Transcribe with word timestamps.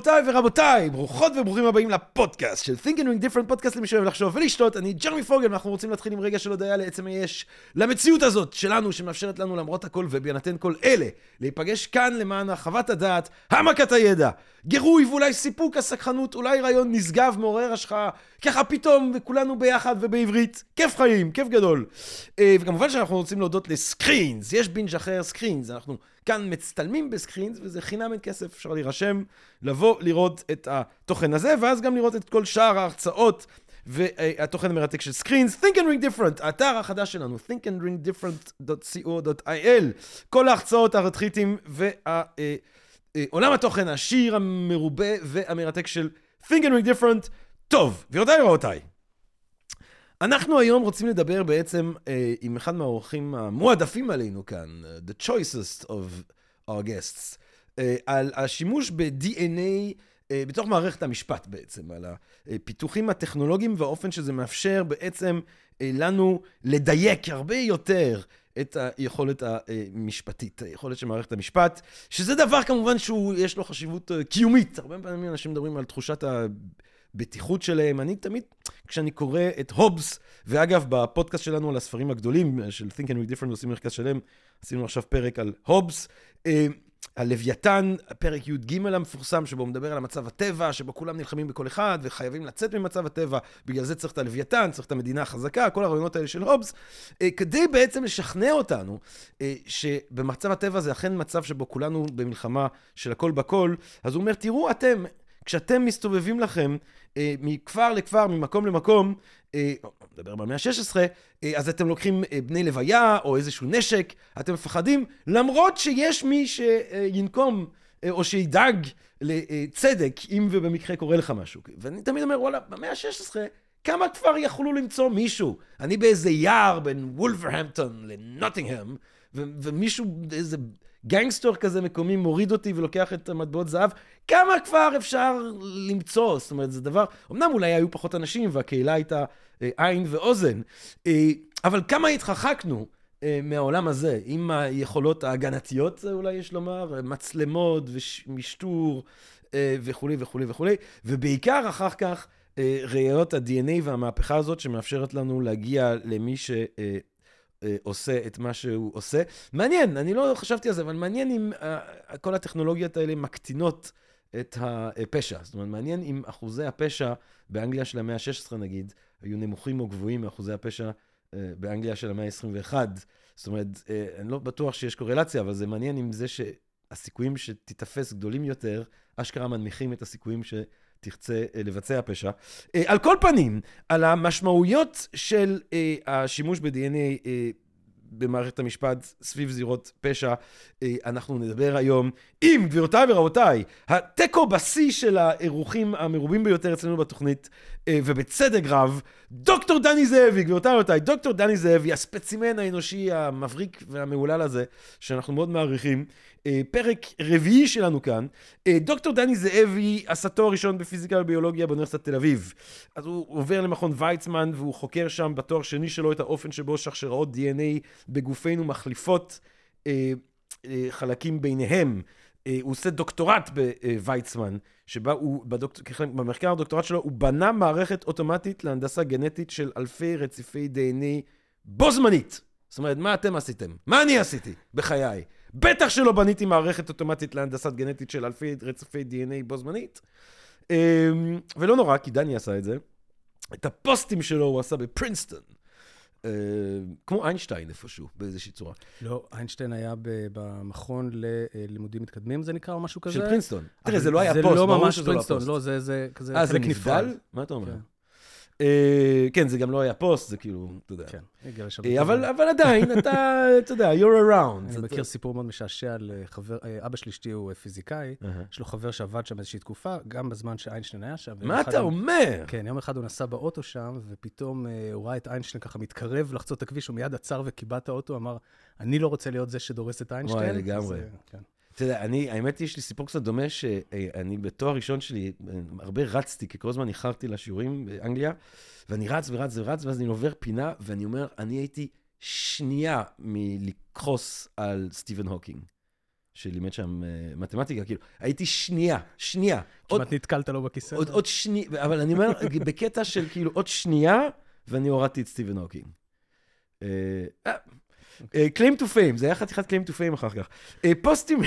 גבירותיי 0.00 0.22
ורבותיי, 0.34 0.90
ברוכות 0.90 1.32
וברוכים 1.40 1.64
הבאים 1.66 1.90
לפודקאסט 1.90 2.64
של 2.64 2.74
Think 2.84 2.96
and 2.96 3.00
Doing 3.00 3.24
Different, 3.24 3.46
פודקאסט 3.48 3.76
למי 3.76 3.86
שאוהב 3.86 4.04
לחשוב 4.04 4.36
ולשתות. 4.36 4.76
אני 4.76 4.92
ג'רמי 4.92 5.22
פוגל, 5.22 5.46
ואנחנו 5.46 5.70
רוצים 5.70 5.90
להתחיל 5.90 6.12
עם 6.12 6.20
רגע 6.20 6.38
של 6.38 6.50
הודיה 6.50 6.76
לעצם 6.76 7.06
היש, 7.06 7.46
למציאות 7.74 8.22
הזאת 8.22 8.52
שלנו, 8.52 8.92
שמאפשרת 8.92 9.38
לנו 9.38 9.56
למרות 9.56 9.84
הכל 9.84 10.06
ובהינתן 10.10 10.56
כל 10.58 10.74
אלה, 10.84 11.06
להיפגש 11.40 11.86
כאן 11.86 12.14
למען 12.18 12.50
הרחבת 12.50 12.90
הדעת, 12.90 13.28
העמקת 13.50 13.92
הידע, 13.92 14.30
גירוי 14.66 15.04
ואולי 15.04 15.32
סיפוק 15.32 15.76
הסקרנות, 15.76 16.34
אולי 16.34 16.60
רעיון 16.60 16.92
נשגב, 16.92 17.34
מעורר 17.38 17.72
השראה, 17.72 18.08
ככה 18.42 18.64
פתאום, 18.64 19.12
וכולנו 19.14 19.58
ביחד 19.58 19.96
ובעברית, 20.00 20.64
כיף 20.76 20.96
חיים, 20.96 21.32
כיף 21.32 21.48
גדול. 21.48 21.86
אה, 22.38 22.56
וכמובן 22.60 22.90
שאנחנו 22.90 23.16
רוצים 23.16 23.38
להודות 23.38 23.68
לסקרינס, 23.68 24.52
יש 24.52 24.68
בינג' 24.68 24.94
אחר 24.94 25.22
סקרינס, 25.22 25.70
אנחנו 25.70 25.96
כאן 26.26 26.52
מצטלמים 26.52 27.10
בסקרינס, 27.10 27.58
וזה 27.62 27.80
חינם 27.80 28.12
אין 28.12 28.20
כסף, 28.22 28.46
אפשר 28.46 28.70
להירשם, 28.70 29.22
לבוא 29.62 29.96
לראות 30.00 30.44
את 30.52 30.68
התוכן 30.70 31.34
הזה, 31.34 31.54
ואז 31.60 31.80
גם 31.80 31.96
לראות 31.96 32.16
את 32.16 32.30
כל 32.30 32.44
שאר 32.44 32.78
ההרצאות 32.78 33.46
והתוכן 33.86 34.70
המרתק 34.70 35.00
של 35.00 35.12
סקרינס. 35.12 35.64
Think 35.64 35.76
and 35.76 35.78
Drink 35.78 36.04
Different, 36.04 36.40
האתר 36.40 36.76
החדש 36.76 37.12
שלנו, 37.12 37.36
thinkanddrinkdifferent.co.il. 37.36 39.84
כל 40.30 40.48
ההרצאות, 40.48 40.94
הרתחיתים 40.94 41.56
ועולם 43.14 43.52
התוכן 43.52 43.88
העשיר, 43.88 44.36
המרובה 44.36 45.14
והמרתק 45.22 45.86
של 45.86 46.10
Think 46.44 46.62
and 46.62 46.72
Ring 46.82 46.86
Different. 46.86 47.28
טוב, 47.68 48.04
גבירותיי 48.10 48.42
ורבותיי, 48.42 48.80
אנחנו 50.20 50.58
היום 50.58 50.82
רוצים 50.82 51.06
לדבר 51.06 51.42
בעצם 51.42 51.92
אה, 52.08 52.34
עם 52.40 52.56
אחד 52.56 52.74
מהאורחים 52.74 53.34
המועדפים 53.34 54.10
עלינו 54.10 54.46
כאן, 54.46 54.82
uh, 54.84 55.10
the 55.10 55.26
choicest 55.26 55.84
of 55.84 56.32
our 56.70 56.82
guests, 56.84 57.36
אה, 57.78 57.96
על 58.06 58.32
השימוש 58.34 58.90
ב-DNA 58.90 59.94
אה, 60.30 60.42
בתוך 60.46 60.66
מערכת 60.66 61.02
המשפט 61.02 61.46
בעצם, 61.46 61.90
על 61.90 62.04
הפיתוחים 62.46 63.10
הטכנולוגיים 63.10 63.74
והאופן 63.78 64.10
שזה 64.10 64.32
מאפשר 64.32 64.84
בעצם 64.84 65.40
אה, 65.80 65.90
לנו 65.94 66.42
לדייק 66.64 67.28
הרבה 67.28 67.56
יותר 67.56 68.20
את 68.60 68.76
היכולת 68.98 69.42
המשפטית, 69.42 70.62
היכולת 70.62 70.98
של 70.98 71.06
מערכת 71.06 71.32
המשפט, 71.32 71.80
שזה 72.10 72.34
דבר 72.34 72.62
כמובן 72.62 72.98
שהוא, 72.98 73.34
יש 73.34 73.56
לו 73.56 73.64
חשיבות 73.64 74.12
אה, 74.12 74.24
קיומית. 74.24 74.78
הרבה 74.78 74.98
פעמים 75.02 75.30
אנשים 75.30 75.50
מדברים 75.50 75.76
על 75.76 75.84
תחושת 75.84 76.24
ה... 77.14 77.20
בטיחות 77.20 77.62
שלהם. 77.62 78.00
אני 78.00 78.16
תמיד, 78.16 78.42
כשאני 78.86 79.10
קורא 79.10 79.40
את 79.60 79.70
הובס, 79.70 80.18
ואגב, 80.46 80.84
בפודקאסט 80.88 81.44
שלנו 81.44 81.70
על 81.70 81.76
הספרים 81.76 82.10
הגדולים 82.10 82.60
של 82.70 82.86
Think 82.86 83.06
and 83.06 83.10
Read 83.10 83.32
Different 83.32 83.50
עושים 83.50 83.68
מרכז 83.68 83.92
שלם, 83.92 84.18
עשינו 84.62 84.84
עכשיו 84.84 85.02
פרק 85.08 85.38
על 85.38 85.52
הובס. 85.66 86.08
אה, 86.46 86.66
הלוויתן, 87.16 87.94
פרק 88.18 88.48
י"ג 88.48 88.86
המפורסם, 88.86 89.46
שבו 89.46 89.62
הוא 89.62 89.68
מדבר 89.68 89.92
על 89.92 89.98
המצב 89.98 90.26
הטבע, 90.26 90.72
שבו 90.72 90.94
כולם 90.94 91.16
נלחמים 91.16 91.48
בכל 91.48 91.66
אחד 91.66 91.98
וחייבים 92.02 92.46
לצאת 92.46 92.74
ממצב 92.74 93.06
הטבע, 93.06 93.38
בגלל 93.66 93.84
זה 93.84 93.94
צריך 93.94 94.12
את 94.12 94.18
הלוויתן, 94.18 94.70
צריך 94.72 94.86
את 94.86 94.92
המדינה 94.92 95.22
החזקה, 95.22 95.70
כל 95.70 95.84
הרעיונות 95.84 96.16
האלה 96.16 96.28
של 96.28 96.42
הובס, 96.42 96.72
אה, 97.22 97.30
כדי 97.30 97.66
בעצם 97.68 98.04
לשכנע 98.04 98.52
אותנו 98.52 98.98
אה, 99.40 99.54
שבמצב 99.66 100.50
הטבע 100.50 100.80
זה 100.80 100.92
אכן 100.92 101.12
מצב 101.16 101.42
שבו 101.42 101.68
כולנו 101.68 102.06
במלחמה 102.14 102.66
של 102.94 103.12
הכל 103.12 103.30
בכל, 103.30 103.74
אז 104.04 104.14
הוא 104.14 104.20
אומר, 104.20 104.34
תראו 104.34 104.70
אתם, 104.70 105.04
כשאתם 105.50 105.84
מסתובבים 105.84 106.40
לכם 106.40 106.76
אה, 107.16 107.34
מכפר 107.40 107.92
לכפר, 107.92 108.26
ממקום 108.26 108.66
למקום, 108.66 109.14
אה, 109.54 109.72
נדבר 110.12 110.36
במאה 110.36 110.56
ה-16, 110.56 110.96
אה, 111.44 111.52
אז 111.56 111.68
אתם 111.68 111.88
לוקחים 111.88 112.24
אה, 112.32 112.38
בני 112.46 112.64
לוויה 112.64 113.18
או 113.24 113.36
איזשהו 113.36 113.66
נשק, 113.66 114.12
אתם 114.40 114.52
מפחדים, 114.52 115.04
למרות 115.26 115.76
שיש 115.76 116.24
מי 116.24 116.46
שינקום 116.46 117.66
אה, 118.04 118.10
או 118.10 118.24
שידאג 118.24 118.86
לצדק, 119.20 120.20
אם 120.30 120.48
ובמקרה 120.50 120.96
קורה 120.96 121.16
לך 121.16 121.30
משהו. 121.30 121.60
ואני 121.78 122.02
תמיד 122.02 122.22
אומר, 122.22 122.40
וואלה, 122.40 122.60
במאה 122.60 122.90
ה-16, 122.90 123.36
כמה 123.84 124.08
כבר 124.08 124.38
יכלו 124.38 124.72
למצוא 124.72 125.08
מישהו? 125.08 125.58
אני 125.80 125.96
באיזה 125.96 126.30
יער 126.30 126.80
בין 126.80 127.12
וולברהמפטון 127.14 128.08
לנוטינגהם, 128.08 128.96
ומישהו, 129.34 130.06
איזה... 130.32 130.56
גנגסטור 131.06 131.56
כזה 131.56 131.80
מקומי 131.80 132.16
מוריד 132.16 132.52
אותי 132.52 132.72
ולוקח 132.72 133.12
את 133.12 133.28
המטבעות 133.28 133.68
זהב, 133.68 133.90
כמה 134.30 134.60
כבר 134.64 134.90
אפשר 134.96 135.38
למצוא? 135.88 136.38
זאת 136.38 136.50
אומרת, 136.50 136.72
זה 136.72 136.80
דבר, 136.80 137.04
אמנם 137.32 137.50
אולי 137.54 137.74
היו 137.74 137.90
פחות 137.90 138.14
אנשים 138.14 138.50
והקהילה 138.52 138.92
הייתה 138.92 139.24
אה, 139.62 139.70
עין 139.76 140.04
ואוזן, 140.06 140.60
אה, 141.06 141.28
אבל 141.64 141.80
כמה 141.88 142.08
התרחקנו 142.08 142.86
אה, 143.22 143.40
מהעולם 143.42 143.88
הזה, 143.88 144.20
עם 144.24 144.50
היכולות 144.50 145.24
ההגנתיות, 145.24 146.04
אולי 146.12 146.32
יש 146.32 146.52
לומר, 146.52 147.00
מצלמות 147.02 147.84
ומשטור 148.26 149.04
וכולי 149.56 150.16
וכולי 150.18 150.46
וכולי, 150.48 150.76
ובעיקר 151.04 151.68
אחר 151.68 151.90
כך 151.90 152.26
ראיות 152.84 153.34
ה-DNA 153.34 153.82
והמהפכה 153.82 154.36
הזאת 154.36 154.60
שמאפשרת 154.60 155.14
לנו 155.14 155.40
להגיע 155.40 155.94
למי 156.04 156.36
ש... 156.36 156.50
אה, 157.64 157.76
עושה 157.82 158.26
את 158.26 158.38
מה 158.38 158.54
שהוא 158.54 158.90
עושה. 158.94 159.22
מעניין, 159.52 159.96
אני 159.96 160.14
לא 160.14 160.32
חשבתי 160.34 160.68
על 160.68 160.74
זה, 160.74 160.82
אבל 160.82 160.92
מעניין 160.92 161.30
אם 161.30 161.52
uh, 161.52 162.18
כל 162.18 162.34
הטכנולוגיות 162.34 162.96
האלה 162.96 163.14
מקטינות 163.14 163.92
את 164.40 164.56
הפשע. 164.60 165.38
זאת 165.42 165.54
אומרת, 165.54 165.68
מעניין 165.68 166.02
אם 166.02 166.22
אחוזי 166.26 166.64
הפשע 166.64 167.12
באנגליה 167.50 167.84
של 167.84 167.98
המאה 167.98 168.14
ה-16, 168.14 168.56
נגיד, 168.56 168.92
היו 169.22 169.36
נמוכים 169.38 169.80
או 169.80 169.88
גבוהים 169.88 170.20
מאחוזי 170.20 170.52
הפשע 170.52 170.90
uh, 170.90 171.38
באנגליה 171.58 171.96
של 171.96 172.10
המאה 172.10 172.24
ה-21. 172.24 172.74
זאת 173.36 173.46
אומרת, 173.46 173.66
uh, 173.66 174.20
אני 174.20 174.30
לא 174.30 174.38
בטוח 174.38 174.74
שיש 174.74 174.94
קורלציה, 174.94 175.40
אבל 175.40 175.54
זה 175.54 175.66
מעניין 175.66 175.96
אם 175.96 176.12
זה 176.12 176.26
שהסיכויים 176.28 177.36
שתיתפס 177.36 178.12
גדולים 178.12 178.44
יותר, 178.44 178.82
אשכרה 179.16 179.48
מנמיכים 179.48 179.92
את 179.92 180.02
הסיכויים 180.02 180.44
ש... 180.44 180.54
תרצה 181.00 181.44
אה, 181.54 181.62
לבצע 181.64 182.00
פשע. 182.04 182.30
אה, 182.74 182.82
על 182.86 182.98
כל 182.98 183.16
פנים, 183.20 183.60
על 183.88 184.04
המשמעויות 184.04 185.08
של 185.14 185.60
אה, 185.72 185.94
השימוש 186.06 186.60
ב-DNA 186.60 187.26
במערכת 188.10 188.58
המשפט 188.58 189.06
סביב 189.22 189.50
זירות 189.50 189.92
פשע, 190.00 190.34
אנחנו 191.06 191.38
נדבר 191.38 191.76
היום 191.76 192.10
עם, 192.40 192.66
גבירותיי 192.68 193.06
ורבותיי, 193.08 193.64
התיקו 193.88 194.46
בשיא 194.46 194.90
של 194.90 195.18
האירוחים 195.18 195.94
המרובים 195.94 196.44
ביותר 196.44 196.72
אצלנו 196.72 196.96
בתוכנית, 196.96 197.48
ובצדק 197.90 198.62
רב, 198.66 199.00
דוקטור 199.32 199.78
דני 199.78 200.06
זאבי, 200.06 200.44
גבירותיי 200.44 200.72
ורבותיי, 200.72 201.00
דוקטור 201.00 201.32
דני 201.32 201.56
זאבי, 201.56 201.92
הספצימן 201.92 202.58
האנושי 202.58 203.12
המבריק 203.12 203.82
והמהולל 203.88 204.42
הזה, 204.42 204.64
שאנחנו 205.00 205.32
מאוד 205.32 205.48
מעריכים. 205.48 206.04
אה, 206.46 206.60
פרק 206.70 207.06
רביעי 207.20 207.68
שלנו 207.68 208.02
כאן. 208.02 208.26
אה, 208.66 208.78
דוקטור 208.80 209.12
דני 209.12 209.36
זאבי 209.36 210.04
עשה 210.06 210.28
תואר 210.28 210.50
ראשון 210.50 210.78
בפיזיקה 210.78 211.20
וביולוגיה 211.20 211.66
באוניברסיטת 211.66 212.04
תל 212.04 212.14
אביב. 212.14 212.54
אז 212.96 213.06
הוא 213.06 213.26
עובר 213.28 213.60
למכון 213.60 213.92
ויצמן 213.96 214.50
והוא 214.54 214.74
חוקר 214.74 215.08
שם 215.08 215.32
בתואר 215.34 215.62
שני 215.62 215.88
שלו 215.88 216.12
את 216.12 216.20
האופן 216.20 216.52
שבו 216.52 216.78
שרשראות 216.78 217.28
DNA 217.34 217.86
בגופנו 218.08 218.64
מחליפות 218.64 219.40
אה, 219.86 220.12
חלקים 220.90 221.40
ביניהם. 221.40 222.02
הוא 222.62 222.70
עושה 222.70 222.90
דוקטורט 222.90 223.50
בוויצמן, 223.54 224.56
שבה 224.86 225.12
הוא, 225.12 225.44
בדוק... 225.46 225.72
במחקר 226.00 226.52
הדוקטורט 226.52 226.84
שלו, 226.84 226.98
הוא 226.98 227.12
בנה 227.12 227.52
מערכת 227.52 228.04
אוטומטית 228.04 228.64
להנדסה 228.64 229.04
גנטית 229.04 229.50
של 229.50 229.72
אלפי 229.76 230.16
רציפי 230.16 230.68
DNA 230.74 231.30
בו 231.64 231.90
זמנית. 231.90 232.40
זאת 232.68 232.78
אומרת, 232.78 232.96
מה 232.96 233.14
אתם 233.14 233.36
עשיתם? 233.36 233.70
מה 233.86 234.02
אני 234.02 234.18
עשיתי 234.18 234.54
בחיי? 234.74 235.24
בטח 235.54 235.88
שלא 235.88 236.12
בניתי 236.12 236.46
מערכת 236.46 236.88
אוטומטית 236.88 237.34
להנדסת 237.34 237.72
גנטית 237.72 238.10
של 238.10 238.24
אלפי 238.24 238.56
רצפי 238.62 239.04
DNA 239.10 239.44
בו 239.46 239.56
זמנית. 239.56 240.00
אמ, 240.70 241.40
ולא 241.56 241.76
נורא, 241.76 241.96
כי 241.96 242.10
דני 242.10 242.36
עשה 242.36 242.58
את 242.58 242.64
זה. 242.64 242.76
את 243.54 243.66
הפוסטים 243.66 244.22
שלו 244.22 244.44
הוא 244.44 244.60
עשה 244.60 244.76
בפרינסטון. 244.76 245.40
אמ, 246.24 246.30
כמו 247.06 247.24
איינשטיין 247.26 247.68
איפשהו, 247.68 248.08
באיזושהי 248.16 248.52
צורה. 248.52 248.72
לא, 249.02 249.26
איינשטיין 249.32 249.72
היה 249.72 249.94
במכון 250.32 251.10
ללימודים 251.12 252.02
מתקדמים, 252.02 252.42
זה 252.42 252.52
נקרא, 252.52 252.74
או 252.74 252.80
משהו 252.80 253.00
כזה. 253.00 253.14
של 253.14 253.26
פרינסטון. 253.26 253.64
תראה, 253.84 254.00
זה 254.00 254.10
לא 254.10 254.20
היה 254.20 254.34
פוסט, 254.34 254.48
זה 254.48 254.54
לא 254.54 254.66
ממש 254.66 254.98
לא 254.98 255.04
פרינסטון, 255.04 255.42
לא, 255.46 255.58
זה 255.58 256.08
כזה... 256.14 256.36
אה, 256.36 256.46
זה 256.46 256.58
נבדל? 256.58 257.14
מה 257.32 257.42
אתה 257.42 257.54
אומר? 257.54 257.72
כן. 258.60 258.66
אה, 258.66 259.28
כן, 259.32 259.48
זה 259.48 259.58
גם 259.58 259.70
לא 259.70 259.80
היה 259.80 259.94
פוסט, 259.94 260.30
זה 260.30 260.36
כאילו, 260.36 260.68
אתה 260.84 260.92
יודע. 260.92 261.06
כן, 261.06 261.18
אה, 261.84 262.00
אבל, 262.00 262.24
אבל 262.24 262.48
עדיין, 262.48 262.92
אתה, 262.98 263.46
אתה 263.58 263.72
יודע, 263.72 263.92
you're 263.92 264.30
around. 264.30 264.72
אני 264.72 264.82
מכיר 264.82 265.04
סיפור 265.04 265.34
מאוד 265.34 265.46
משעשע 265.46 265.94
על 265.94 266.10
אה, 266.14 266.26
חבר, 266.26 266.58
אבא 266.86 266.96
של 266.96 267.10
אשתי 267.10 267.30
הוא 267.30 267.52
פיזיקאי, 267.54 268.14
יש 268.52 268.58
לו 268.58 268.64
חבר 268.64 268.90
שעבד 268.90 269.26
שם 269.26 269.38
איזושהי 269.38 269.58
תקופה, 269.58 269.96
גם 270.08 270.28
בזמן 270.28 270.58
שאיינשטיין 270.58 271.02
היה 271.02 271.16
שם. 271.16 271.34
מה 271.42 271.60
אתה 271.60 271.80
אומר? 271.80 272.44
כן, 272.46 272.66
יום 272.66 272.78
אחד 272.78 272.96
הוא 272.96 273.04
נסע 273.04 273.26
באוטו 273.26 273.62
שם, 273.62 274.00
ופתאום 274.08 274.66
הוא 274.92 275.06
ראה 275.06 275.16
את 275.16 275.28
איינשטיין 275.28 275.60
ככה 275.60 275.78
מתקרב 275.78 276.34
לחצות 276.34 276.58
את 276.58 276.62
הכביש, 276.62 276.88
הוא 276.88 276.94
מיד 276.94 277.14
עצר 277.14 277.42
וקיבע 277.44 277.76
את 277.76 277.88
האוטו, 277.88 278.16
אמר, 278.16 278.36
אני 278.80 278.98
לא 278.98 279.08
רוצה 279.08 279.30
להיות 279.30 279.50
זה 279.50 279.58
שדורס 279.58 280.02
את 280.02 280.12
איינשטיין. 280.12 280.44
וואי, 280.44 280.62
לגמרי. 280.62 281.00
אתה 281.74 281.84
יודע, 281.84 282.04
אני, 282.04 282.30
האמת 282.30 282.58
היא, 282.58 282.64
יש 282.64 282.76
לי 282.76 282.82
סיפור 282.82 283.06
קצת 283.06 283.22
דומה, 283.22 283.48
שאני 283.48 284.38
בתואר 284.38 284.74
ראשון 284.74 285.00
שלי, 285.00 285.32
הרבה 285.78 286.02
רצתי, 286.02 286.48
כי 286.48 286.58
כל 286.58 286.68
הזמן 286.68 286.88
איחרתי 286.88 287.28
לשיעורים 287.28 287.86
באנגליה, 287.86 288.32
ואני 288.88 289.08
רץ 289.08 289.30
ורץ 289.30 289.56
ורץ, 289.56 289.84
ואז 289.84 289.98
אני 289.98 290.08
עובר 290.08 290.32
פינה, 290.38 290.72
ואני 290.80 291.04
אומר, 291.04 291.26
אני 291.38 291.56
הייתי 291.56 291.88
שנייה 292.18 293.02
מלדרוס 293.18 294.48
את 294.56 294.88
סטיבן 294.92 295.26
הוקינג, 295.26 295.64
שלימד 296.34 296.72
שם 296.72 297.02
uh, 297.02 297.36
מתמטיקה, 297.36 297.84
כאילו, 297.84 298.00
הייתי 298.18 298.46
שנייה, 298.46 298.98
שנייה. 299.16 299.60
עוד, 299.88 300.00
כמעט 300.00 300.12
נתקלת 300.12 300.48
לו 300.48 300.62
בכיסא. 300.62 300.94
עוד, 300.94 301.08
עוד 301.08 301.26
שנייה, 301.26 301.84
אבל 301.84 302.00
אני 302.00 302.12
אומר, 302.12 302.28
בקטע 302.66 303.04
של 303.04 303.28
כאילו 303.28 303.50
עוד 303.54 303.66
שנייה, 303.66 304.20
ואני 304.68 304.88
הורדתי 304.88 305.20
את 305.20 305.26
סטיבן 305.26 305.58
הוקינג. 305.58 305.86
אה, 306.82 307.26
claim 308.58 308.80
to 308.80 308.84
fame, 308.94 309.16
זה 309.16 309.26
היה 309.26 309.34
חתיכת 309.34 309.72
claim 309.72 309.88
to 309.88 309.92
fame 309.92 310.14
אחר 310.14 310.30
כך. 310.30 310.48
אה, 310.84 310.92
פוסטים, 311.02 311.38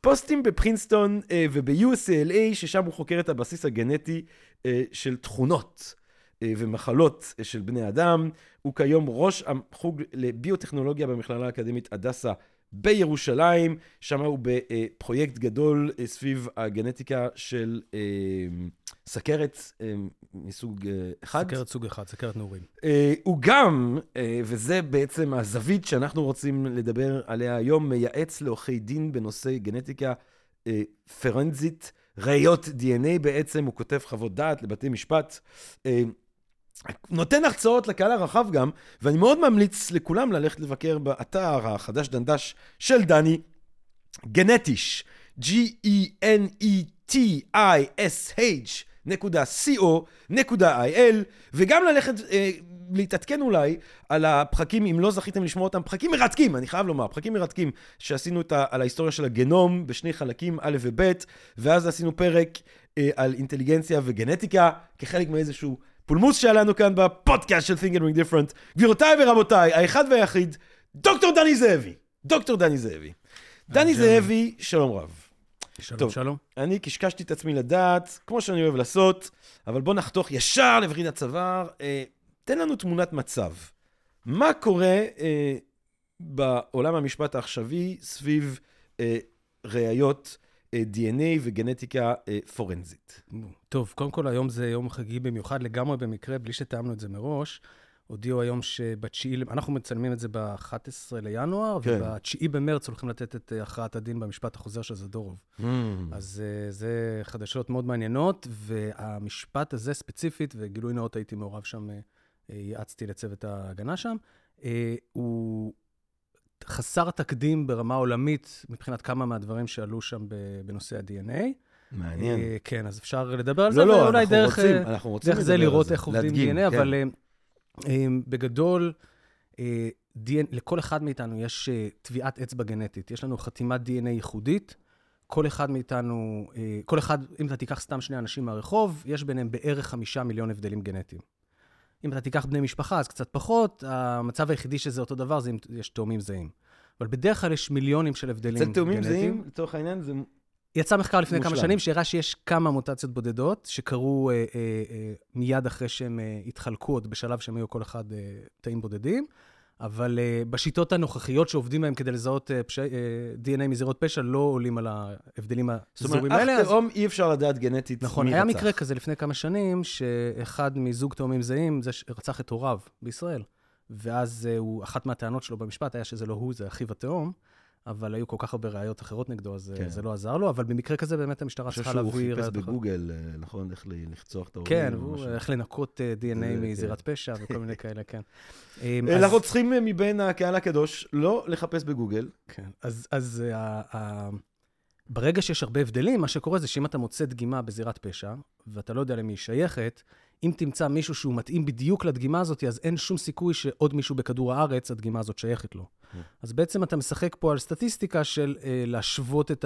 פוסטים 0.00 0.42
בפרינסטון 0.42 1.20
אה, 1.30 1.46
וב-UCLA, 1.52 2.54
ששם 2.54 2.84
הוא 2.84 2.92
חוקר 2.92 3.20
את 3.20 3.28
הבסיס 3.28 3.64
הגנטי 3.64 4.24
אה, 4.66 4.82
של 4.92 5.16
תכונות 5.16 5.94
אה, 6.42 6.52
ומחלות 6.56 7.34
אה, 7.38 7.44
של 7.44 7.60
בני 7.60 7.88
אדם. 7.88 8.30
הוא 8.62 8.74
כיום 8.74 9.04
ראש 9.08 9.44
החוג 9.46 10.02
לביוטכנולוגיה 10.12 11.06
במכללה 11.06 11.46
האקדמית 11.46 11.92
הדסה 11.92 12.32
בירושלים. 12.74 13.76
שם 14.00 14.20
הוא 14.20 14.38
בפרויקט 14.42 15.38
גדול 15.38 15.90
אה, 15.98 16.06
סביב 16.06 16.48
הגנטיקה 16.56 17.28
של 17.34 17.82
אה, 17.94 18.00
סכרת 19.06 19.58
אה, 19.80 19.94
מסוג 20.34 20.88
אחד. 21.24 21.44
סכרת 21.50 21.68
סוג 21.68 21.86
אחד, 21.86 22.08
סכרת 22.08 22.36
נעורים. 22.36 22.62
הוא 23.22 23.38
גם, 23.40 23.98
וזה 24.44 24.82
בעצם 24.82 25.34
הזווית 25.34 25.84
שאנחנו 25.84 26.24
רוצים 26.24 26.66
לדבר 26.66 27.20
עליה 27.26 27.56
היום, 27.56 27.88
מייעץ 27.88 28.40
לעורכי 28.40 28.78
דין 28.78 29.12
בנושא 29.12 29.58
גנטיקה 29.58 30.12
פרנזית, 31.20 31.92
ראיות 32.18 32.64
DNA 32.64 33.18
בעצם, 33.20 33.64
הוא 33.64 33.74
כותב 33.74 33.98
חוות 34.04 34.34
דעת 34.34 34.62
לבתי 34.62 34.88
משפט. 34.88 35.40
נותן 37.10 37.44
הרצאות 37.44 37.88
לקהל 37.88 38.12
הרחב 38.12 38.50
גם, 38.50 38.70
ואני 39.02 39.18
מאוד 39.18 39.50
ממליץ 39.50 39.90
לכולם 39.90 40.32
ללכת 40.32 40.60
לבקר 40.60 40.98
באתר 40.98 41.68
החדש 41.68 42.08
דנדש 42.08 42.54
של 42.78 43.02
דני, 43.02 43.40
גנטיש, 44.26 45.04
G-E-N-E-T-I-S-H. 45.40 46.84
נקודה 49.06 49.42
co, 49.42 50.04
נקודה 50.30 50.84
il, 50.84 51.14
וגם 51.54 51.84
ללכת, 51.84 52.14
אה, 52.30 52.50
להתעדכן 52.92 53.40
אולי 53.40 53.76
על 54.08 54.24
הפרקים, 54.24 54.86
אם 54.86 55.00
לא 55.00 55.10
זכיתם 55.10 55.44
לשמוע 55.44 55.64
אותם, 55.64 55.82
פרקים 55.82 56.10
מרתקים, 56.10 56.56
אני 56.56 56.66
חייב 56.66 56.86
לומר, 56.86 57.08
פרקים 57.08 57.32
מרתקים 57.32 57.70
שעשינו 57.98 58.40
את 58.40 58.52
ה, 58.52 58.64
על 58.70 58.80
ההיסטוריה 58.80 59.12
של 59.12 59.24
הגנום 59.24 59.86
בשני 59.86 60.12
חלקים, 60.12 60.58
א' 60.62 60.76
וב', 60.80 61.12
ואז 61.58 61.86
עשינו 61.86 62.16
פרק 62.16 62.58
אה, 62.98 63.10
על 63.16 63.34
אינטליגנציה 63.34 64.00
וגנטיקה, 64.04 64.70
כחלק 64.98 65.28
מאיזשהו 65.28 65.78
פולמוס 66.06 66.38
שהיה 66.38 66.52
לנו 66.52 66.76
כאן 66.76 66.94
בפודקאסט 66.94 67.66
של 67.66 67.74
Think 67.74 67.96
and 67.96 68.00
Ring 68.00 68.16
Different. 68.18 68.54
גבירותיי 68.76 69.16
ורבותיי, 69.18 69.72
האחד 69.72 70.04
והיחיד, 70.10 70.56
דוקטור 70.94 71.32
דני 71.34 71.56
זאבי. 71.56 71.94
דוקטור 72.24 72.56
דני 72.56 72.78
זאבי. 72.78 73.12
דני 73.68 73.94
זאבי, 73.94 74.54
שלום 74.58 74.92
רב. 74.92 75.10
שלום, 75.80 75.98
טוב. 75.98 76.12
שלום. 76.12 76.36
אני 76.56 76.78
קשקשתי 76.78 77.22
את 77.22 77.30
עצמי 77.30 77.54
לדעת, 77.54 78.18
כמו 78.26 78.40
שאני 78.40 78.62
אוהב 78.62 78.76
לעשות, 78.76 79.30
אבל 79.66 79.80
בוא 79.80 79.94
נחתוך 79.94 80.30
ישר 80.30 80.80
לווריד 80.80 81.06
הצוואר. 81.06 81.68
אה, 81.80 82.04
תן 82.44 82.58
לנו 82.58 82.76
תמונת 82.76 83.12
מצב. 83.12 83.52
מה 84.26 84.52
קורה 84.52 85.02
אה, 85.18 85.56
בעולם 86.20 86.94
המשפט 86.94 87.34
העכשווי 87.34 87.96
סביב 88.00 88.60
אה, 89.00 89.18
ראיות 89.64 90.36
DNA 90.92 91.40
וגנטיקה 91.40 92.14
אה, 92.28 92.38
פורנזית? 92.54 93.22
טוב, 93.68 93.92
קודם 93.94 94.10
כל 94.10 94.26
היום 94.26 94.48
זה 94.48 94.70
יום 94.70 94.90
חגיגי 94.90 95.20
במיוחד, 95.20 95.62
לגמרי 95.62 95.96
במקרה, 95.96 96.38
בלי 96.38 96.52
שתיאמנו 96.52 96.92
את 96.92 97.00
זה 97.00 97.08
מראש. 97.08 97.60
הודיעו 98.06 98.40
היום 98.40 98.62
שבתשיעי, 98.62 99.42
אנחנו 99.50 99.72
מצלמים 99.72 100.12
את 100.12 100.18
זה 100.18 100.28
ב-11 100.28 101.12
לינואר, 101.22 101.82
כן. 101.82 101.98
ובתשיעי 102.02 102.48
במרץ 102.48 102.88
הולכים 102.88 103.08
לתת 103.08 103.36
את 103.36 103.52
אה, 103.56 103.62
הכרעת 103.62 103.96
הדין 103.96 104.20
במשפט 104.20 104.56
החוזר 104.56 104.82
של 104.82 104.94
זדורוב. 104.94 105.36
אז 106.12 106.42
uh, 106.42 106.72
זה 106.72 107.20
חדשות 107.22 107.70
מאוד 107.70 107.84
מעניינות, 107.84 108.46
והמשפט 108.50 109.74
הזה 109.74 109.94
ספציפית, 109.94 110.54
וגילוי 110.56 110.92
נאות 110.92 111.16
הייתי 111.16 111.36
מעורב 111.36 111.64
שם, 111.64 111.88
ייעצתי 112.48 113.06
לצוות 113.06 113.44
ההגנה 113.44 113.96
שם, 113.96 114.16
הוא 115.12 115.72
חסר 116.64 117.10
תקדים 117.10 117.66
ברמה 117.66 117.94
עולמית 117.94 118.64
מבחינת 118.68 119.02
כמה 119.02 119.26
מהדברים 119.26 119.66
שעלו 119.66 120.00
שם 120.00 120.26
בנושא 120.64 120.96
ה-DNA. 120.96 121.42
מעניין. 121.92 122.40
אה, 122.40 122.56
כן, 122.64 122.86
אז 122.86 122.98
אפשר 122.98 123.24
לדבר 123.24 123.62
על 123.62 123.72
זה, 123.72 123.84
לא, 123.84 123.86
לא, 123.86 124.02
ואולי 124.02 124.26
דרך, 124.26 124.58
דרך 125.24 125.40
זה 125.40 125.56
לראות 125.56 125.92
איך 125.92 126.04
עובדים 126.04 126.30
DNA, 126.30 126.36
כן. 126.54 126.64
אבל 126.64 126.94
אה, 126.94 127.02
אה, 127.88 128.06
בגדול, 128.26 128.92
לכל 130.52 130.78
אחד 130.78 131.02
מאיתנו 131.02 131.40
יש 131.40 131.68
טביעת 132.02 132.38
אצבע 132.38 132.64
גנטית. 132.64 133.10
יש 133.10 133.24
לנו 133.24 133.38
חתימת 133.38 133.80
DNA 133.80 134.08
ייחודית. 134.08 134.76
כל 135.26 135.46
אחד 135.46 135.70
מאיתנו, 135.70 136.46
כל 136.84 136.98
אחד, 136.98 137.18
אם 137.40 137.46
אתה 137.46 137.56
תיקח 137.56 137.80
סתם 137.80 138.00
שני 138.00 138.18
אנשים 138.18 138.44
מהרחוב, 138.44 139.02
יש 139.06 139.24
ביניהם 139.24 139.50
בערך 139.50 139.86
חמישה 139.86 140.22
מיליון 140.22 140.50
הבדלים 140.50 140.80
גנטיים. 140.80 141.20
אם 142.04 142.12
אתה 142.12 142.20
תיקח 142.20 142.46
בני 142.46 142.60
משפחה, 142.60 142.98
אז 142.98 143.08
קצת 143.08 143.28
פחות. 143.32 143.84
המצב 143.86 144.50
היחידי 144.50 144.78
שזה 144.78 145.00
אותו 145.00 145.14
דבר 145.14 145.40
זה 145.40 145.50
אם 145.50 145.56
יש 145.70 145.88
תאומים 145.88 146.20
זהים. 146.20 146.50
אבל 147.00 147.08
בדרך 147.08 147.40
כלל 147.40 147.52
יש 147.52 147.70
מיליונים 147.70 148.14
של 148.14 148.30
הבדלים 148.30 148.62
אצל 148.62 148.72
תאומים 148.72 148.94
גנטיים. 148.94 149.20
זהים, 149.20 149.44
לצורך 149.46 149.74
העניין, 149.74 150.02
זה... 150.02 150.12
יצא 150.76 150.96
מחקר 150.96 151.20
לפני 151.20 151.40
כמה 151.40 151.50
מושלם. 151.50 151.62
שנים 151.62 151.78
שהראה 151.78 152.04
שיש 152.04 152.34
כמה 152.34 152.70
מוטציות 152.70 153.14
בודדות 153.14 153.66
שקרו 153.70 154.30
אה, 154.30 154.34
אה, 154.34 154.42
אה, 154.90 155.12
מיד 155.34 155.66
אחרי 155.66 155.88
שהם 155.88 156.20
אה, 156.20 156.40
התחלקו, 156.46 156.92
עוד 156.92 157.10
בשלב 157.10 157.38
שהם 157.38 157.56
היו 157.56 157.68
כל 157.68 157.82
אחד 157.82 158.12
אה, 158.12 158.18
תאים 158.60 158.80
בודדים, 158.80 159.26
אבל 159.80 160.18
אה, 160.18 160.42
בשיטות 160.50 160.92
הנוכחיות 160.92 161.48
שעובדים 161.48 161.80
בהם 161.80 161.94
כדי 161.94 162.10
לזהות 162.12 162.50
אה, 162.50 162.62
פשע, 162.62 162.82
אה, 162.82 162.88
DNA 163.44 163.68
מזירות 163.68 163.96
פשע, 164.00 164.22
לא 164.22 164.38
עולים 164.38 164.78
על 164.78 164.86
ההבדלים 164.86 165.70
זאת 165.94 166.04
אומרת, 166.04 166.16
הזורים 166.16 166.32
האלה. 166.32 166.54
אח 166.54 166.60
אז- 166.60 166.66
תאום 166.66 166.88
אי 166.94 167.06
אפשר 167.06 167.28
לדעת 167.28 167.58
גנטית 167.58 168.02
נכון, 168.02 168.26
מי 168.26 168.34
היה 168.34 168.42
רצח. 168.42 168.56
מקרה 168.56 168.72
כזה 168.72 168.94
לפני 168.94 169.16
כמה 169.16 169.34
שנים, 169.34 169.84
שאחד 169.84 170.78
מזוג 170.78 171.14
תאומים 171.14 171.42
זהים, 171.42 171.82
זה 171.82 171.92
שרצח 171.92 172.40
את 172.40 172.50
הוריו 172.50 172.78
בישראל. 173.02 173.42
ואז 173.90 174.48
אה, 174.52 174.58
הוא, 174.58 174.84
אחת 174.84 175.06
מהטענות 175.06 175.42
שלו 175.42 175.56
במשפט 175.56 175.94
היה 175.94 176.04
שזה 176.04 176.26
לא 176.26 176.34
הוא, 176.34 176.54
זה 176.54 176.66
אחיו 176.66 176.86
התאום, 176.90 177.32
אבל 177.86 178.14
היו 178.14 178.26
כל 178.26 178.36
כך 178.38 178.54
הרבה 178.54 178.68
ראיות 178.68 179.02
אחרות 179.02 179.30
נגדו, 179.30 179.54
אז 179.54 179.70
אה, 179.72 179.76
כן. 179.76 179.88
זה 179.88 180.02
לא 180.02 180.12
עזר 180.12 180.36
לו, 180.36 180.50
אבל 180.50 180.64
במקרה 180.64 180.96
כזה 180.96 181.16
באמת 181.16 181.42
המשטרה 181.42 181.66
אני 181.66 181.70
חושב 181.70 181.82
צריכה 181.82 181.98
שהוא 181.98 182.02
להביא 182.12 182.34
חיפש. 182.34 182.48
בגוגל, 182.48 183.10
אה, 183.14 183.36
נכון, 183.38 183.70
איך 183.70 183.86
לחצוח 183.86 184.48
את 184.48 184.56
ההורים. 184.56 184.68
כן, 184.68 184.94
והוא 184.96 185.14
משהו. 185.14 185.28
איך 185.28 185.50
לנקות 185.50 186.00
אה, 186.00 186.14
זה, 186.20 186.32
DNA 186.32 186.40
כן. 186.44 186.60
מזירת 186.60 187.00
פשע 187.00 187.34
וכל 187.40 187.58
מיני 187.58 187.76
כאלה, 187.76 188.04
כן. 188.04 188.20
אה, 188.82 189.00
אה, 189.08 189.16
אז- 189.16 189.22
אנחנו 189.22 189.40
צריכים 189.40 189.72
אה, 189.72 189.78
מבין 189.80 190.20
הקהל 190.20 190.54
הקדוש 190.54 191.08
לא 191.12 191.44
לחפש 191.48 191.84
בגוגל. 191.84 192.28
כן, 192.48 192.68
אז, 192.82 193.06
אז 193.10 193.42
uh, 193.52 193.94
uh, 193.94 193.96
ברגע 195.10 195.42
שיש 195.42 195.62
הרבה 195.62 195.80
הבדלים, 195.80 196.20
מה 196.20 196.28
שקורה 196.28 196.58
זה 196.58 196.66
שאם 196.66 196.86
אתה 196.86 196.98
מוצא 196.98 197.24
דגימה 197.24 197.62
בזירת 197.62 197.98
פשע, 197.98 198.34
ואתה 198.66 198.92
לא 198.92 199.00
יודע 199.00 199.16
למי 199.16 199.32
היא 199.32 199.38
שייכת, 199.38 200.02
אם 200.44 200.52
תמצא 200.56 200.88
מישהו 200.88 201.14
שהוא 201.14 201.34
מתאים 201.34 201.64
בדיוק 201.64 202.04
לדגימה 202.04 202.40
הזאת, 202.40 202.64
אז 202.64 202.80
אין 202.84 202.96
שום 202.96 203.16
סיכוי 203.18 203.54
שעוד 203.54 203.94
מישהו 203.94 204.14
בכדור 204.14 204.52
הארץ, 204.52 204.90
הדגימה 204.90 205.20
הזאת 205.20 205.38
שייכת 205.38 205.74
לו. 205.74 205.86
אז 206.42 206.52
בעצם 206.52 206.82
אתה 206.82 206.96
משחק 206.96 207.36
פה 207.38 207.52
על 207.52 207.58
סטטיסטיקה 207.58 208.24
של 208.24 208.56
uh, 208.60 208.64
להשוות 208.86 209.50
את 209.50 209.64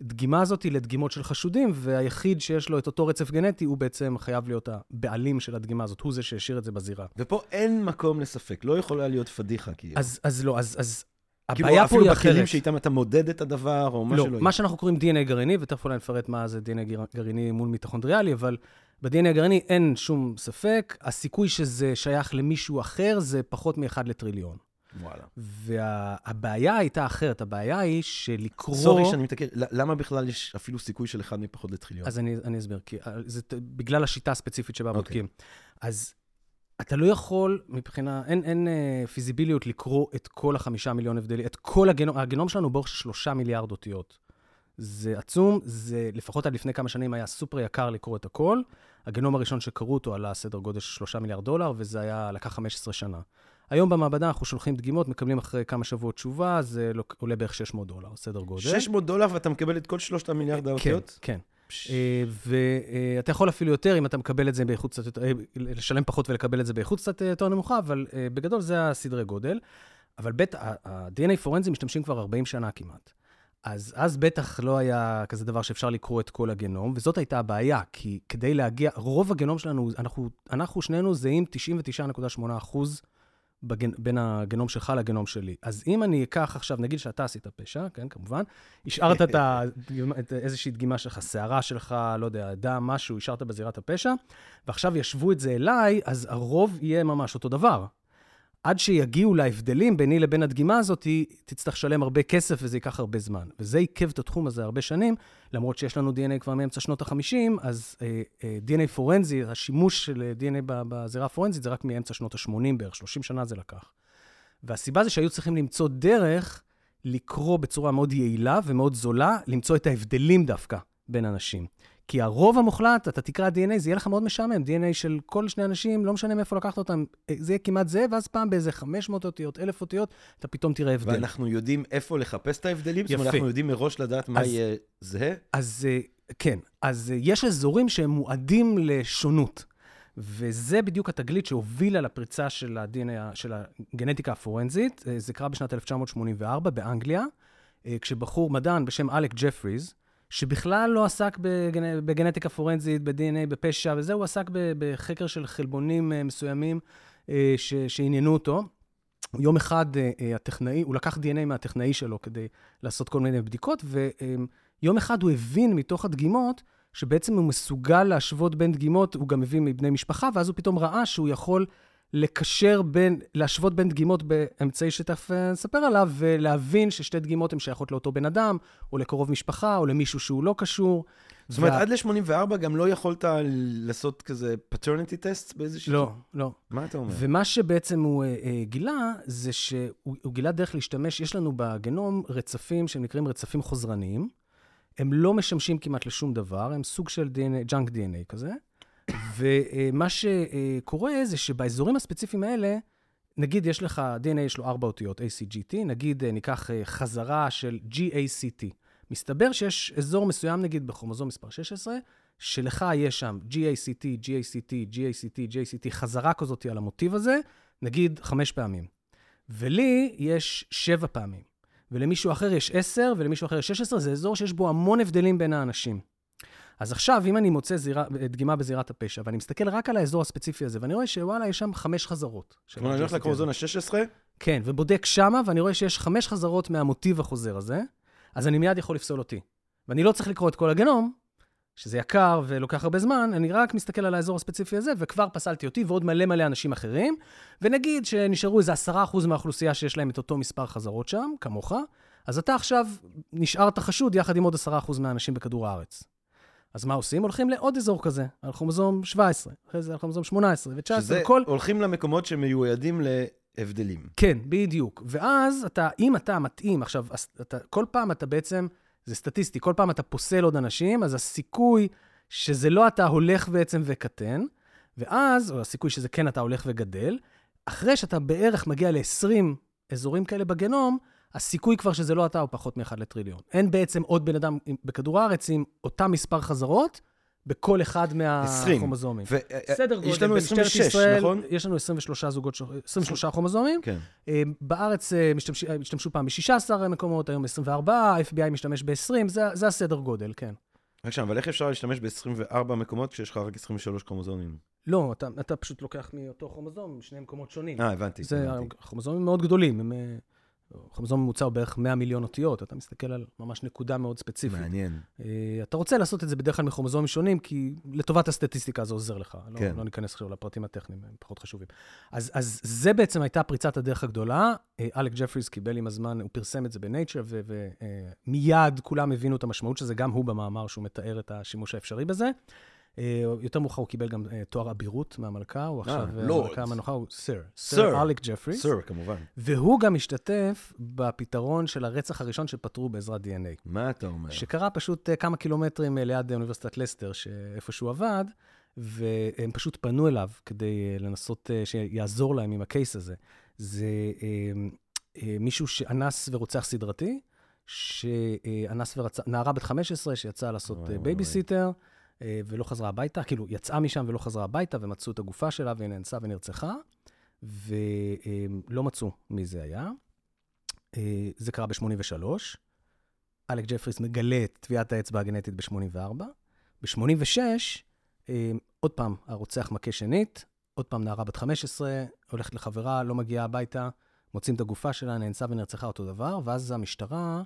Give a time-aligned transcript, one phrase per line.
[0.00, 4.48] הדגימה הזאת לדגימות של חשודים, והיחיד שיש לו את אותו רצף גנטי, הוא בעצם חייב
[4.48, 7.06] להיות הבעלים של הדגימה הזאת, הוא זה שהשאיר את זה בזירה.
[7.16, 9.98] ופה אין מקום לספק, לא יכולה להיות פדיחה, כאילו.
[9.98, 11.04] אז, אז לא, אז, אז
[11.54, 12.32] כאילו, הבעיה פה היא אפילו אחרת.
[12.32, 15.56] בכלים שאיתם אתה מודד את הדבר, או מה לא, שלא מה שאנחנו קוראים DNA גרעיני,
[15.60, 18.56] ותכף אולי נפרט מה זה DNA גר- גרעיני מול מיטוכונדריאלי, אבל
[19.02, 24.56] ב-DNA הגרעיני אין שום ספק, הסיכוי שזה שייך למישהו אחר זה פחות מאחד לטריליון.
[25.00, 25.22] וואלה.
[25.36, 28.76] והבעיה הייתה אחרת, הבעיה היא שלקרוא...
[28.76, 32.08] סורי שאני ל- למה בכלל יש אפילו סיכוי של אחד מפחות לטריליון?
[32.08, 35.02] אז אני, אני אסביר, כי אה, זה בגלל השיטה הספציפית שבה אוקיי.
[35.02, 35.26] בודקים.
[35.80, 36.14] אז
[36.80, 41.56] אתה לא יכול, מבחינה, אין, אין אה, פיזיביליות לקרוא את כל החמישה מיליון הבדלים, את
[41.56, 44.18] כל הגנום, הגנום שלנו באורך של שלושה מיליארד אותיות.
[44.76, 48.62] זה עצום, זה לפחות עד לפני כמה שנים היה סופר יקר לקרוא את הכל.
[49.06, 52.92] הגנום הראשון שקראו אותו עלה סדר גודל של שלושה מיליארד דולר, וזה היה, לקח 15
[52.92, 53.20] שנה.
[53.70, 58.08] היום במעבדה אנחנו שולחים דגימות, מקבלים אחרי כמה שבועות תשובה, זה עולה בערך 600 דולר,
[58.16, 58.60] סדר גודל.
[58.62, 61.18] 600 דולר ואתה מקבל את כל שלושת המיליארד כן, האותיות?
[61.22, 61.38] כן.
[61.90, 66.04] אה, ואתה יכול אפילו יותר, אם אתה מקבל את זה באיכות קצת יותר, אה, לשלם
[66.04, 69.58] פחות ולקבל את זה באיכות קצת יותר נמוכה, אבל אה, בגדול זה הסדרי גודל.
[70.18, 73.12] אבל בטח, ה-DNA פורנזי משתמשים כבר 40 שנה כמעט.
[73.64, 77.80] אז אז בטח לא היה כזה דבר שאפשר לקרוא את כל הגנום, וזאת הייתה הבעיה,
[77.92, 81.44] כי כדי להגיע, רוב הגנום שלנו, אנחנו, אנחנו שנינו זהים
[82.38, 83.02] 99.8 אחוז
[83.62, 83.90] בגנ...
[83.98, 85.54] בין הגנום שלך לגנום שלי.
[85.62, 88.42] אז אם אני אקח עכשיו, נגיד שאתה עשית פשע, כן, כמובן,
[88.86, 89.62] השארת את, ה...
[90.18, 94.12] את איזושהי דגימה שלך, שערה שלך, לא יודע, דם, משהו, השארת בזירת הפשע,
[94.66, 97.86] ועכשיו ישבו את זה אליי, אז הרוב יהיה ממש אותו דבר.
[98.64, 101.06] עד שיגיעו להבדלים ביני לבין הדגימה הזאת,
[101.44, 103.48] תצטרך לשלם הרבה כסף וזה ייקח הרבה זמן.
[103.58, 105.14] וזה עיכב את התחום הזה הרבה שנים,
[105.52, 110.32] למרות שיש לנו DNA כבר מאמצע שנות ה-50, אז אה, אה, DNA פורנזי, השימוש של
[110.40, 113.92] DNA בזירה הפורנזית זה רק מאמצע שנות ה-80 בערך, 30 שנה זה לקח.
[114.62, 116.62] והסיבה זה שהיו צריכים למצוא דרך
[117.04, 121.66] לקרוא בצורה מאוד יעילה ומאוד זולה, למצוא את ההבדלים דווקא בין אנשים.
[122.08, 124.62] כי הרוב המוחלט, אתה תקרא DNA, זה יהיה לך מאוד משעמם.
[124.62, 128.04] DNA של כל שני אנשים, לא משנה מאיפה לקחת אותם, אה, זה יהיה כמעט זהה,
[128.12, 131.12] ואז פעם באיזה 500 אותיות, 1,000 אותיות, אתה פתאום תראה הבדל.
[131.12, 133.06] ואנחנו יודעים איפה לחפש את ההבדלים?
[133.06, 133.36] זאת אומרת, יפה.
[133.36, 135.32] אנחנו יודעים מראש לדעת מה אז- יהיה זהה?
[135.52, 136.00] אז אה,
[136.38, 139.64] כן, אז אה, יש אזורים שהם מועדים לשונות.
[140.16, 143.52] וזה בדיוק התגלית שהובילה לפריצה של ה-DNA, של
[143.94, 145.04] הגנטיקה הפורנזית.
[145.16, 147.24] זה קרה בשנת 1984 באנגליה,
[148.00, 149.94] כשבחור מדען בשם אלק ג'פריז,
[150.30, 152.06] שבכלל לא עסק בגנ...
[152.06, 156.80] בגנטיקה פורנזית, ב-DNA, בפשע וזה, הוא עסק בחקר של חלבונים אה, מסוימים
[157.30, 157.74] אה, ש...
[157.74, 158.64] שעניינו אותו.
[159.38, 162.48] יום אחד אה, הטכנאי, הוא לקח DNA מהטכנאי שלו כדי
[162.82, 168.72] לעשות כל מיני בדיקות, ויום אחד הוא הבין מתוך הדגימות שבעצם הוא מסוגל להשוות בין
[168.72, 171.66] דגימות, הוא גם הביא מבני משפחה, ואז הוא פתאום ראה שהוא יכול
[172.12, 177.92] לקשר בין, להשוות בין דגימות באמצעי שתכף אה, נספר עליו, ולהבין ששתי דגימות הן שייכות
[177.92, 178.56] לאותו בן אדם,
[178.92, 181.04] או לקרוב משפחה, או למישהו שהוא לא קשור.
[181.48, 183.24] זאת אומרת, וה- עד ל-84 גם לא יכולת
[183.86, 185.92] לעשות כזה פטרניטי טסט באיזושהי...
[185.92, 186.52] לא, לא.
[186.70, 187.12] מה אתה אומר?
[187.18, 189.90] ומה שבעצם הוא אה, אה, גילה, זה שהוא
[190.22, 194.28] הוא גילה דרך להשתמש, יש לנו בגנום רצפים שנקראים רצפים חוזרניים.
[194.98, 198.50] הם לא משמשים כמעט לשום דבר, הם סוג של DNA, ג'אנק DNA כזה.
[199.36, 202.78] ומה שקורה זה שבאזורים הספציפיים האלה,
[203.36, 207.78] נגיד יש לך, DNA יש לו ארבע אותיות, ACGT, נגיד אה, ניקח אה, חזרה של
[207.90, 208.64] GACT.
[209.10, 211.94] מסתבר שיש אזור מסוים, נגיד בכרומוזום מספר 16,
[212.38, 217.38] שלך יש שם GACT, GACT, GACT, GACT, חזרה כזאת על המוטיב הזה,
[217.82, 218.86] נגיד חמש פעמים.
[219.48, 221.42] ולי יש שבע פעמים.
[221.90, 225.52] ולמישהו אחר יש עשר, ולמישהו אחר יש 16, זה אזור שיש בו המון הבדלים בין
[225.52, 226.00] האנשים.
[226.80, 230.64] אז עכשיו, אם אני מוצא זירה, דגימה בזירת הפשע, ואני מסתכל רק על האזור הספציפי
[230.64, 232.56] הזה, ואני רואה שוואלה, יש שם חמש חזרות.
[232.74, 233.44] כלומר, אני הולך הזה.
[233.48, 233.94] ה-16,
[234.40, 237.80] כן, ובודק שמה, ואני רואה שיש חמש חזרות מהמוטיב החוזר הזה,
[238.34, 239.40] אז אני מיד יכול לפסול אותי.
[239.88, 241.12] ואני לא צריך לקרוא את כל הגנום,
[241.76, 245.84] שזה יקר ולוקח הרבה זמן, אני רק מסתכל על האזור הספציפי הזה, וכבר פסלתי אותי
[245.84, 247.16] ועוד מלא מלא אנשים אחרים,
[247.62, 251.72] ונגיד שנשארו איזה עשרה אחוז מהאוכלוסייה שיש להם את אותו מספר חזרות שם, כמוך,
[252.26, 252.86] אז אתה עכשיו
[253.32, 256.04] נשארת חשוד יחד עם עוד עשרה אחוז מהאנשים בכדור הארץ.
[256.74, 257.22] אז מה עושים?
[257.22, 261.42] הולכים לעוד אזור כזה, על כרומוזום 17, אחרי זה על כרומוזום 18 ו-19, שזה וכל...
[261.46, 263.00] הולכים למקומות שמיועדים
[263.58, 264.08] להבדלים.
[264.16, 265.02] כן, בדיוק.
[265.06, 267.06] ואז אתה, אם אתה מתאים, עכשיו,
[267.40, 268.66] אתה, כל פעם אתה בעצם,
[269.04, 271.88] זה סטטיסטי, כל פעם אתה פוסל עוד אנשים, אז הסיכוי
[272.28, 274.44] שזה לא אתה הולך בעצם וקטן,
[274.98, 277.18] ואז, או הסיכוי שזה כן אתה הולך וגדל,
[277.66, 279.54] אחרי שאתה בערך מגיע ל-20
[279.92, 280.98] אזורים כאלה בגנום,
[281.34, 283.40] הסיכוי כבר שזה לא אתה הוא פחות מ-1 לטריליון.
[283.52, 287.00] אין בעצם עוד בן אדם בכדור הארץ עם אותם מספר חזרות
[287.46, 288.74] בכל אחד 20.
[288.74, 289.26] מהכרומוזומים.
[289.74, 291.42] סדר גודל, יש לנו במשטרת 26, ישראל, נכון?
[291.50, 293.80] יש לנו 23 זוגות, ש- 23 כרומוזומים.
[293.82, 293.98] כן.
[294.28, 299.42] אה, בארץ אה, משתמש, אה, השתמשו פעם ב-16 מקומות, היום 24, ה-FBI משתמש ב-20, זה,
[299.52, 300.54] זה הסדר גודל, כן.
[301.04, 304.56] רק שם, אבל איך אפשר להשתמש ב-24 מקומות כשיש לך רק 23 כרומוזומים?
[304.86, 307.80] לא, אתה, אתה פשוט לוקח מאותו כרומוזום, משני מקומות שונים.
[307.80, 308.24] אה, הבנתי.
[308.24, 308.76] זה, הבנתי.
[308.76, 309.92] כרומוזומים מאוד גדולים, הם...
[310.92, 314.60] כרומוזום ממוצע הוא בערך 100 מיליון אותיות, אתה מסתכל על ממש נקודה מאוד ספציפית.
[314.60, 315.00] מעניין.
[315.20, 315.26] אה,
[315.62, 319.38] אתה רוצה לעשות את זה בדרך כלל מכרומוזומים שונים, כי לטובת הסטטיסטיקה זה עוזר לך.
[319.56, 319.70] כן.
[319.70, 321.68] לא, לא ניכנס עכשיו לפרטים הטכניים, הם פחות חשובים.
[322.12, 324.54] אז, אז זה בעצם הייתה פריצת הדרך הגדולה.
[324.80, 327.22] אה, אלק ג'פריס קיבל עם הזמן, הוא פרסם את זה בנייצ'ר,
[328.26, 332.04] ומיד כולם הבינו את המשמעות של זה, גם הוא במאמר שהוא מתאר את השימוש האפשרי
[332.04, 332.30] בזה.
[332.98, 336.46] אה, יותר מאוחר הוא קיבל גם אה, תואר אבירות מהמלכה, הוא עכשיו אה, לורד.
[336.46, 337.40] המלכה המנוחה, הוא סר.
[337.56, 338.62] סר אלק ג'פריס.
[338.62, 339.16] סר, כמובן.
[339.36, 343.60] והוא גם השתתף בפתרון של הרצח הראשון שפתרו בעזרת DNA.
[343.64, 344.30] מה אתה אומר?
[344.30, 347.12] שקרה פשוט כמה קילומטרים ליד אוניברסיטת לסטר,
[347.54, 348.24] איפה שהוא עבד,
[348.76, 353.14] והם פשוט פנו אליו כדי לנסות שיעזור להם עם ה case הזה.
[353.56, 353.86] זה
[355.16, 357.20] אה, מישהו שאנס ורוצח סדרתי,
[357.66, 361.70] שאנס ורצח, נערה בת 15 שיצאה לעשות בייביסיטר,
[362.22, 366.18] ולא חזרה הביתה, כאילו, יצאה משם ולא חזרה הביתה, ומצאו את הגופה שלה, והיא נאנסה
[366.22, 366.74] ונרצחה,
[367.42, 369.90] ולא מצאו מי זה היה.
[370.96, 372.24] אה, זה קרה ב-83.
[373.50, 376.24] אלק ג'פריס מגלה את טביעת האצבע הגנטית ב-84.
[376.82, 377.38] ב-86,
[378.28, 383.44] אה, עוד פעם, הרוצח מכה שנית, עוד פעם נערה בת 15, הולכת לחברה, לא מגיעה
[383.44, 383.88] הביתה,
[384.34, 387.42] מוצאים את הגופה שלה, נאנסה ונרצחה אותו דבר, ואז המשטרה אה,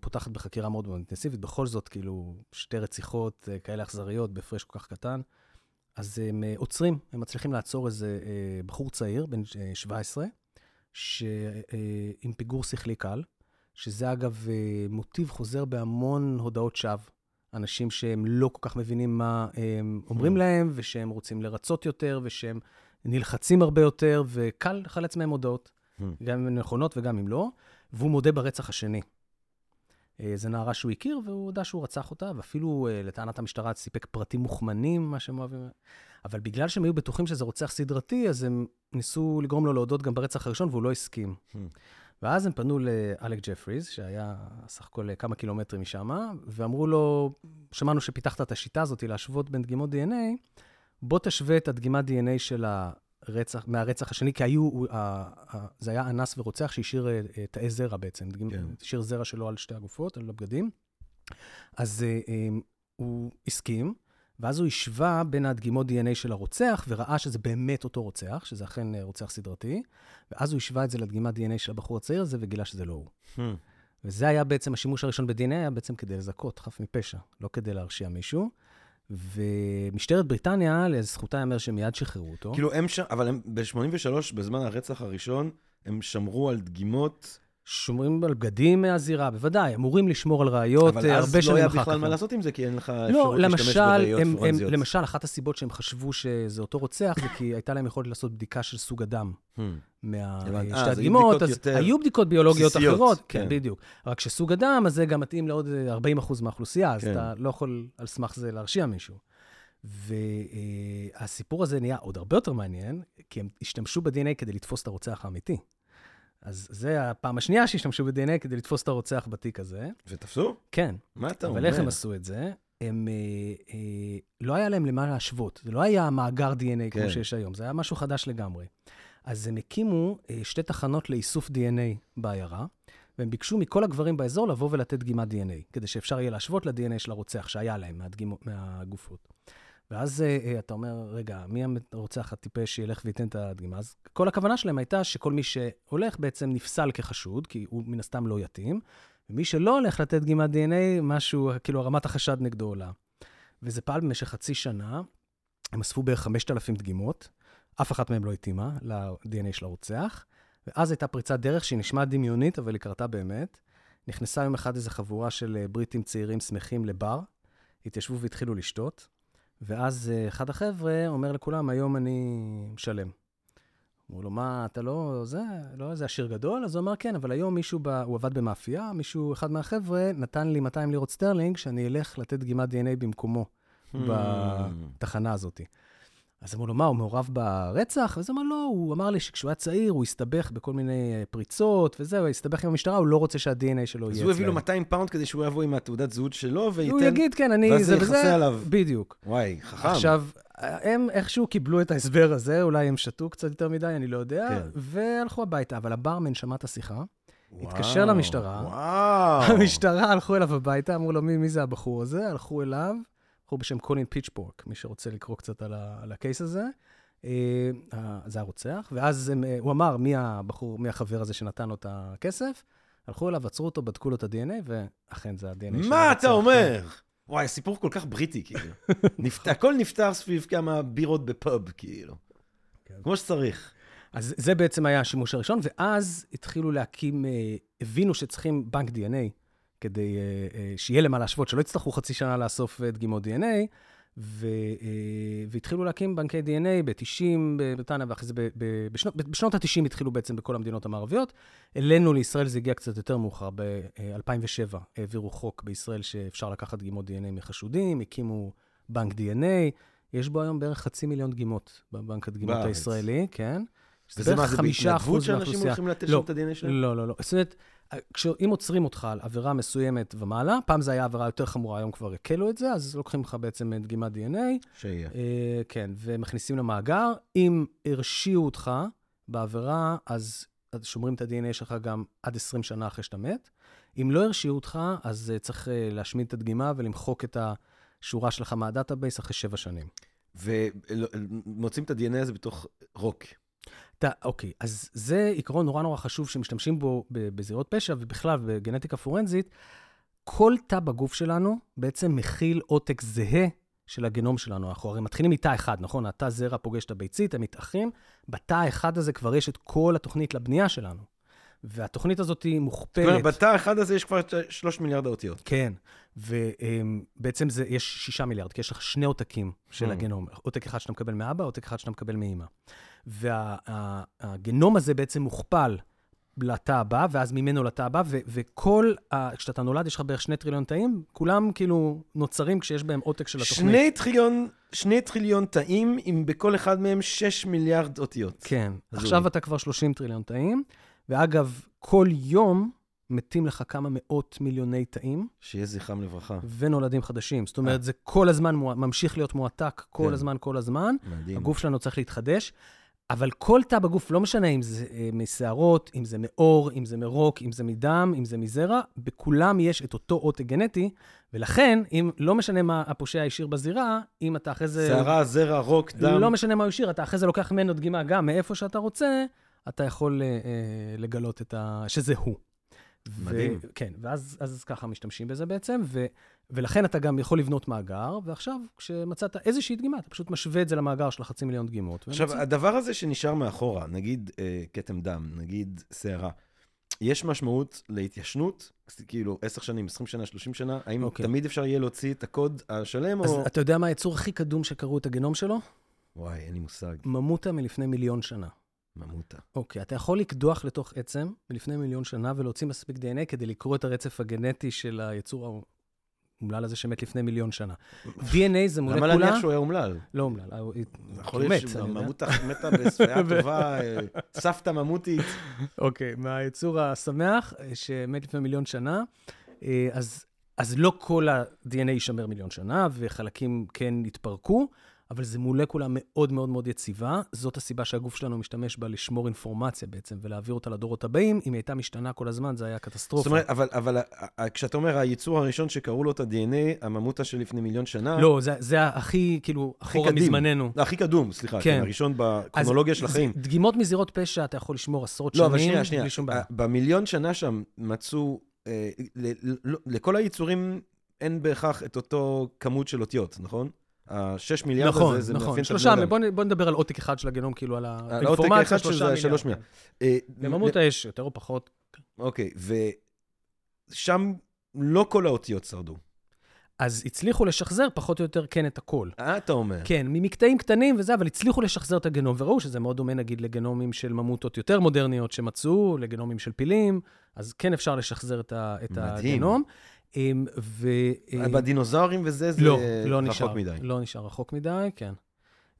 [0.00, 1.40] פותחת בחקירה מאוד מאוד אינטנסיבית.
[1.40, 5.20] בכל זאת, כאילו, שתי רציחות אה, כאלה אכזריות בהפרש כל כך קטן.
[5.96, 10.24] אז הם אה, עוצרים, הם מצליחים לעצור איזה אה, בחור צעיר, בן אה, 17,
[10.92, 13.22] ש, אה, עם פיגור שכלי קל,
[13.74, 14.54] שזה אגב אה,
[14.90, 17.04] מוטיב חוזר בהמון הודעות שווא.
[17.54, 20.38] אנשים שהם לא כל כך מבינים מה הם אומרים Hmm.
[20.38, 22.60] להם, ושהם רוצים לרצות יותר, ושהם
[23.04, 26.02] נלחצים הרבה יותר, וקל לחלץ מהם הודעות, Hmm.
[26.24, 27.48] גם אם הן נכונות וגם אם לא,
[27.92, 29.00] והוא מודה ברצח השני.
[30.20, 34.06] אה, זו נערה שהוא הכיר, והוא הודה שהוא רצח אותה, ואפילו אה, לטענת המשטרה סיפק
[34.06, 35.68] פרטים מוכמנים, מה שהם אוהבים.
[36.24, 40.14] אבל בגלל שהם היו בטוחים שזה רוצח סדרתי, אז הם ניסו לגרום לו להודות גם
[40.14, 41.34] ברצח הראשון, והוא לא הסכים.
[41.52, 41.58] Hmm.
[42.22, 44.36] ואז הם פנו לאלק ג'פריז, שהיה
[44.68, 46.10] סך הכל כמה קילומטרים משם,
[46.46, 47.34] ואמרו לו,
[47.72, 50.54] שמענו שפיתחת את השיטה הזאת להשוות בין דגימות DNA,
[51.02, 52.64] בוא תשווה את הדגימת DNA של
[53.28, 57.44] הרצח, מהרצח השני, כי היו, הוא- ה- ה- זה היה אנס ורוצח שהשאיר אה, אה,
[57.50, 58.64] תאי זרע בעצם, כן.
[58.82, 60.70] השאיר זרע שלו על שתי הגופות, על הבגדים.
[61.76, 62.48] אז אה, אה,
[62.96, 63.94] הוא הסכים,
[64.40, 68.94] ואז הוא השווה בין הדגימות DNA של הרוצח, וראה שזה באמת אותו רוצח, שזה אכן
[69.02, 69.82] רוצח סדרתי,
[70.32, 73.06] ואז הוא השווה את זה לדגימת DNA של הבחור הצעיר הזה, וגילה שזה לא הוא.
[73.36, 73.40] Hmm.
[74.04, 78.08] וזה היה בעצם, השימוש הראשון ב-DNA היה בעצם כדי לזכות חף מפשע, לא כדי להרשיע
[78.08, 78.50] מישהו.
[79.10, 82.52] ומשטרת בריטניה, לזכותה ייאמר שמיד שחררו אותו.
[82.52, 85.50] כאילו הם שם, אבל הם ב-83, בזמן הרצח הראשון,
[85.86, 87.38] הם שמרו על דגימות,
[87.70, 91.56] שומרים על בגדים מהזירה, בוודאי, אמורים לשמור על ראיות אבל אה, אז הרבה לא שנים
[91.56, 91.80] היה אחר כך.
[91.80, 94.72] בכלל מה לעשות עם זה, כי אין לך לא, אפשרות להשתמש למשל, בראיות הם, פורנזיות.
[94.72, 98.62] למשל, אחת הסיבות שהם חשבו שזה אותו רוצח, זה כי הייתה להם יכולת לעשות בדיקה
[98.62, 99.32] של סוג הדם.
[99.56, 99.60] Hmm.
[100.02, 103.40] משתי אה, אז הדגימות, אז היו בדיקות ביולוגיות אחרות, כן.
[103.40, 103.80] כן, בדיוק.
[104.06, 107.12] רק שסוג הדם, אז זה גם מתאים לעוד אה, 40% מהאוכלוסייה, אז כן.
[107.12, 109.14] אתה לא יכול על סמך זה להרשיע מישהו.
[109.84, 115.24] והסיפור הזה נהיה עוד הרבה יותר מעניין, כי הם השתמשו ב-DNA כדי לתפוס את הרוצח
[115.24, 115.56] האמיתי.
[116.42, 119.88] אז זה הפעם השנייה שהשתמשו ב-DNA כדי לתפוס את הרוצח בתיק הזה.
[120.06, 120.56] ותפסו?
[120.72, 121.58] כן, מה אתה אומר?
[121.58, 122.52] אבל איך הם עשו את זה?
[122.80, 125.60] הם, אה, אה, לא היה להם למה להשוות.
[125.64, 127.00] זה לא היה מאגר DNA כן.
[127.00, 128.66] כמו שיש היום, זה היה משהו חדש לגמרי.
[129.24, 132.66] אז הם הקימו אה, שתי תחנות לאיסוף DNA בעיירה,
[133.18, 137.10] והם ביקשו מכל הגברים באזור לבוא ולתת דגימת DNA, כדי שאפשר יהיה להשוות ל-DNA של
[137.10, 138.34] הרוצח שהיה להם מהדגימ...
[138.44, 139.28] מהגופות.
[139.90, 143.78] ואז אה, אה, אתה אומר, רגע, מי הרוצח הטיפש שילך וייתן את הדגימה?
[143.78, 148.26] אז כל הכוונה שלהם הייתה שכל מי שהולך בעצם נפסל כחשוד, כי הוא מן הסתם
[148.26, 148.80] לא יתאים,
[149.30, 152.90] ומי שלא הולך לתת דגימת DNA, משהו, כאילו רמת החשד נגדו עולה.
[153.62, 155.02] וזה פעל במשך חצי שנה,
[155.72, 157.28] הם אספו בערך 5,000 דגימות,
[157.80, 160.24] אף אחת מהן לא התאימה ל-DNA של הרוצח,
[160.66, 163.60] ואז הייתה פריצת דרך שהיא נשמעת דמיונית, אבל היא קרתה באמת.
[164.08, 167.20] נכנסה יום אחד איזו חבורה של אה, בריטים צעירים שמחים לבר,
[167.86, 169.08] התיישבו והתחילו לשתות,
[169.62, 172.40] ואז אה, אחד החבר'ה אומר לכולם, היום אני
[172.74, 173.08] משלם.
[174.10, 175.42] אמרו לו, מה, אתה לא, זה,
[175.76, 176.64] לא איזה עשיר גדול?
[176.64, 177.88] אז הוא אמר, כן, אבל היום מישהו, ב...
[177.88, 182.68] הוא עבד במאפייה, מישהו, אחד מהחבר'ה, נתן לי 200 לירות סטרלינג, שאני אלך לתת דגימת
[182.68, 183.46] DNA במקומו,
[183.94, 183.98] Hmm.
[184.98, 185.60] בתחנה הזאת.
[186.42, 188.18] אז אמרו לו, מה, הוא מעורב ברצח?
[188.18, 191.96] אז אמר, לא, הוא אמר לי שכשהוא היה צעיר, הוא הסתבך בכל מיני אה, פריצות
[192.00, 194.24] וזהו, הסתבך עם המשטרה, הוא לא רוצה שה-DNA שלו יהיה אז אצלם.
[194.24, 196.92] הוא הביא לו 200 פאונד כדי שהוא יבוא עם התעודת זהות שלו וייתן...
[196.92, 197.72] הוא יגיד, כן, אני...
[197.72, 198.60] ואז זה וזה." עליו.
[198.68, 199.16] בדיוק.
[199.26, 199.88] וואי, חכם.
[199.88, 200.24] עכשיו,
[200.58, 204.48] הם איכשהו קיבלו את ההסבר הזה, אולי הם שתו קצת יותר מדי, אני לא יודע,
[204.48, 204.68] כן.
[204.74, 205.76] והלכו הביתה.
[205.76, 206.94] אבל הברמן שמע את השיחה,
[207.52, 208.62] וואו, התקשר למשטרה.
[208.64, 209.42] וואו.
[209.42, 212.28] המשטרה הלכו אליו הביתה, אמרו לו, מי, מי זה הבחור הזה?
[212.28, 212.94] הלכו אליו,
[213.48, 216.62] בחור בשם קולין פיצ'פורק, מי שרוצה לקרוא קצת על, ה, על הקייס הזה.
[217.24, 217.70] אה,
[218.26, 221.86] זה הרוצח, ואז הם, אה, הוא אמר מי הבחור, מי החבר הזה שנתן לו את
[221.88, 222.64] הכסף.
[223.06, 226.12] הלכו אליו, עצרו אותו, בדקו לו את ה-DNA, ואכן זה ה-DNA של מה.
[226.12, 226.86] אתה אומר?
[227.28, 228.60] וואי, סיפור כל כך בריטי, כאילו.
[229.18, 232.14] נפת- הכל נפתר סביב כמה בירות בפאב, כאילו.
[232.84, 232.94] כן.
[233.02, 233.72] כמו שצריך.
[234.12, 239.30] אז זה בעצם היה השימוש הראשון, ואז התחילו להקים, אה, הבינו שצריכים בנק DNA
[239.80, 240.22] כדי אה,
[240.60, 243.66] אה, שיהיה למה להשוות, שלא יצטרכו חצי שנה לאסוף אה, דגימות DNA,
[244.20, 244.46] ו,
[244.82, 247.22] אה, והתחילו להקים בנקי DNA ב-90
[247.56, 251.32] בבריטניה, ואחרי זה ב- ב- בשנות, בשנות ה-90 התחילו בעצם בכל המדינות המערביות.
[251.76, 253.50] אלינו, לישראל, זה הגיע קצת יותר מאוחר.
[253.54, 258.52] ב-2007 העבירו חוק בישראל שאפשר לקחת דגימות DNA מחשודים, הקימו
[258.88, 259.70] בנק DNA.
[260.12, 262.66] יש בו היום בערך חצי מיליון דגימות בבנק הדגימות בארץ.
[262.66, 263.62] הישראלי, כן.
[264.18, 265.72] וזה מה, בערך זה חמישה בהתנדבות אחוז שאנשים מהאוכלוסייה.
[265.72, 266.72] הולכים לתת לא, שם את ה-DNA שלהם?
[266.72, 267.14] לא, לא, לא.
[267.20, 267.54] זאת אומרת,
[268.44, 272.12] אם עוצרים אותך על עבירה מסוימת ומעלה, פעם זה היה עבירה יותר חמורה, היום כבר
[272.12, 275.08] הקלו את זה, אז לוקחים לך בעצם דגימת DNA, שיהיה.
[275.14, 277.12] אה, כן, ומכניסים למאגר.
[277.36, 278.70] אם הרשיעו אותך
[279.28, 280.46] בעבירה, אז
[280.82, 283.50] שומרים את ה-DNA שלך גם עד 20 שנה אחרי שאתה מת.
[284.02, 288.52] אם לא הרשיעו אותך, אז אה, צריך אה, להשמיד את הדגימה ולמחוק את השורה שלך
[288.52, 289.86] מה database אחרי 7 שנים.
[290.34, 293.24] ומוצאים את ה-DNA הזה בתוך רוק.
[293.98, 299.50] אתה, אוקיי, אז זה עיקרון נורא נורא חשוב שמשתמשים בו בזירות פשע ובכלל בגנטיקה פורנזית.
[300.24, 303.46] כל תא בגוף שלנו בעצם מכיל עותק זהה
[303.86, 304.68] של הגנום שלנו.
[304.68, 306.06] אנחנו הרי מתחילים מתא אחד, נכון?
[306.06, 307.90] התא זרע פוגש את הביצית, הם מתאחים.
[308.28, 311.02] בתא האחד הזה כבר יש את כל התוכנית לבנייה שלנו.
[311.64, 313.06] והתוכנית הזאת היא זאת מוכפלת.
[313.06, 315.42] אומרת, בתא האחד הזה יש כבר שלוש מיליארד האותיות.
[315.44, 315.72] כן,
[316.16, 319.92] ובעצם זה, יש שישה מיליארד, כי יש לך שני עותקים של Hmm.
[319.92, 320.26] הגנום.
[320.42, 322.44] עותק אחד שאתה מקבל מאבא, עותק אחד שאתה מקבל מאמא.
[324.20, 325.76] והגנום הזה בעצם מוכפל
[326.42, 330.36] לתא הבא, ואז ממנו לתא הבא, ו- וכל, ה- כשאתה נולד יש לך בערך שני
[330.36, 333.58] טריליון תאים, כולם כאילו נוצרים כשיש בהם עותק של התוכנית.
[333.70, 338.42] שני טריליון, שני טריליון תאים, עם בכל אחד מהם שש מיליארד אותיות.
[338.44, 338.72] כן.
[338.92, 340.62] עכשיו אתה כבר 30 טריליון תאים,
[341.08, 342.70] ואגב, כל יום
[343.10, 345.28] מתים לך כמה מאות מיליוני תאים.
[345.40, 346.38] שיהיה זכרם לברכה.
[346.58, 347.46] ונולדים חדשים.
[347.46, 350.12] זאת אומרת, זה כל הזמן ממשיך להיות מועתק, כל כן.
[350.12, 350.94] הזמן, כל הזמן.
[351.20, 351.36] מדהים.
[351.36, 352.52] הגוף שלנו צריך להתחדש,
[353.10, 356.96] אבל כל תא בגוף, לא משנה אם זה אה, משערות, אם זה מעור, אם זה
[356.96, 360.90] מרוק, אם זה מדם, אם זה מזרע, בכולם יש את אותו עותק גנטי,
[361.32, 364.88] ולכן, אם לא משנה מה הפושע השאיר בזירה, אם אתה אחרי זה...
[364.88, 366.20] שערה, זרע, רוק, דם.
[366.20, 369.24] לא משנה מה הוא השאיר, אתה אחרי זה לוקח ממנו דגימה גם מאיפה שאתה רוצה,
[369.68, 370.40] אתה יכול אה, אה,
[370.98, 371.84] לגלות את ה...
[371.88, 372.47] שזה הוא.
[373.24, 373.58] מדהים.
[373.62, 376.06] ו- כן, ואז אז ככה משתמשים בזה בעצם, ו,
[376.50, 380.76] ולכן אתה גם יכול לבנות מאגר, ועכשיו, כשמצאת איזושהי דגימה, אתה פשוט משווה את זה
[380.76, 382.08] למאגר של החצי מיליון דגימות.
[382.08, 386.30] עכשיו, ומצא- הדבר הזה שנשאר מאחורה, נגיד אה, כתם דם, נגיד שערה,
[387.00, 388.72] יש משמעות להתיישנות?
[389.08, 390.80] כאילו, 10 שנים, 20 שנה, 30 שנה?
[390.86, 391.26] האם אוקיי.
[391.26, 393.46] תמיד אפשר יהיה להוציא את הקוד השלם, אז או...
[393.46, 395.58] אתה יודע מה היצור הכי קדום שקראו את הגנום שלו?
[396.16, 396.96] וואי, אין לי מושג.
[397.04, 398.48] ממוטה מלפני מיליון שנה.
[398.98, 399.38] ממותה.
[399.56, 403.84] אוקיי, אתה יכול לקדוח לתוך עצם מלפני מיליון שנה ולהוציא מספיק DNA כדי לקרוא את
[403.84, 405.62] הרצף הגנטי של היצור
[406.40, 407.74] האומלל הזה שמת לפני מיליון שנה.
[408.06, 409.14] DNA זה למה מולקולה...
[409.16, 409.98] להניח שהוא היה אומלל?
[410.14, 410.74] לא אומלל, הוא
[411.20, 411.80] יכול הוא מת, אני יודע.
[411.80, 413.96] שממותה מתה בשפיה טובה, אה,
[414.34, 415.24] סבתא ממותית.
[415.78, 419.02] אוקיי, מהיצור השמח, אה, שמת לפני מיליון שנה.
[419.62, 420.24] אה, אז,
[420.56, 424.68] אז לא כל ה-DNA יישמר מיליון שנה, וחלקים כן יתפרקו,
[425.10, 427.20] אבל זו מולקולה מאוד מאוד מאוד יציבה.
[427.32, 431.36] זאת הסיבה שהגוף שלנו משתמש בה לשמור אינפורמציה בעצם, ולהעביר אותה לדורות הבאים.
[431.46, 433.22] אם היא הייתה משתנה כל הזמן, זה היה קטסטרופה.
[433.22, 434.02] זאת אומרת, אבל, אבל ה-
[434.38, 438.54] ה- כשאתה אומר, היצור הראשון שקראו לו את ה-DNA, הממותה שלפני מיליון שנה, לא, זה,
[438.58, 440.22] זה הכי, כאילו, אחורה קדים.
[440.22, 440.72] מזמננו.
[440.76, 441.64] לא, הכי קדום, סליחה, כן.
[441.76, 443.32] כן, הראשון בקרונולוגיה של החיים.
[443.36, 446.02] דגימות מזירות פשע אתה יכול לשמור עשרות לא, שנים, אבל שנייה, שנייה.
[446.02, 446.40] בלי שום בעיה.
[446.40, 450.80] ה- במיליון שנה שם מצאו, אה, ל- ל- לכל היצורים
[451.20, 453.68] אין בהכרח את אותו כמות של אותיות, נכון?
[454.08, 455.46] השש מיליארד נכון, הזה, זה נכון.
[455.46, 456.34] מאפיין את שלושה, הבני אדם.
[456.34, 459.16] בוא, נדבר על עותק אחד של הגנום, כאילו על האינפורמציה, האחד שלושה מיליארד.
[459.16, 459.62] שלוש מיליארד.
[460.00, 460.76] כן.
[460.76, 461.70] אה, יש יותר או פחות.
[462.18, 462.50] אוקיי,
[463.90, 464.32] ושם
[464.74, 465.96] לא כל האותיות שרדו.
[466.78, 469.08] אז הצליחו לשחזר פחות או יותר כן את הכל.
[469.20, 469.80] אה, אתה אומר.
[469.84, 473.92] כן, ממקטעים קטנים וזה, אבל הצליחו לשחזר את הגנום, וראו שזה מאוד דומה נגיד לגנומים
[473.92, 477.00] של ממוטות יותר מודרניות שמצאו, לגנומים של פילים,
[477.36, 479.34] אז כן אפשר לשחזר את, ה, את מדהים.
[479.34, 479.62] הגנום.
[479.62, 479.72] אמ,
[480.58, 480.88] ו...
[481.32, 483.46] אמ, בדינוזאורים וזה, זה לא, לא נשאר.
[483.46, 483.76] רחוק מדי.
[483.82, 485.12] לא נשאר רחוק מדי, כן.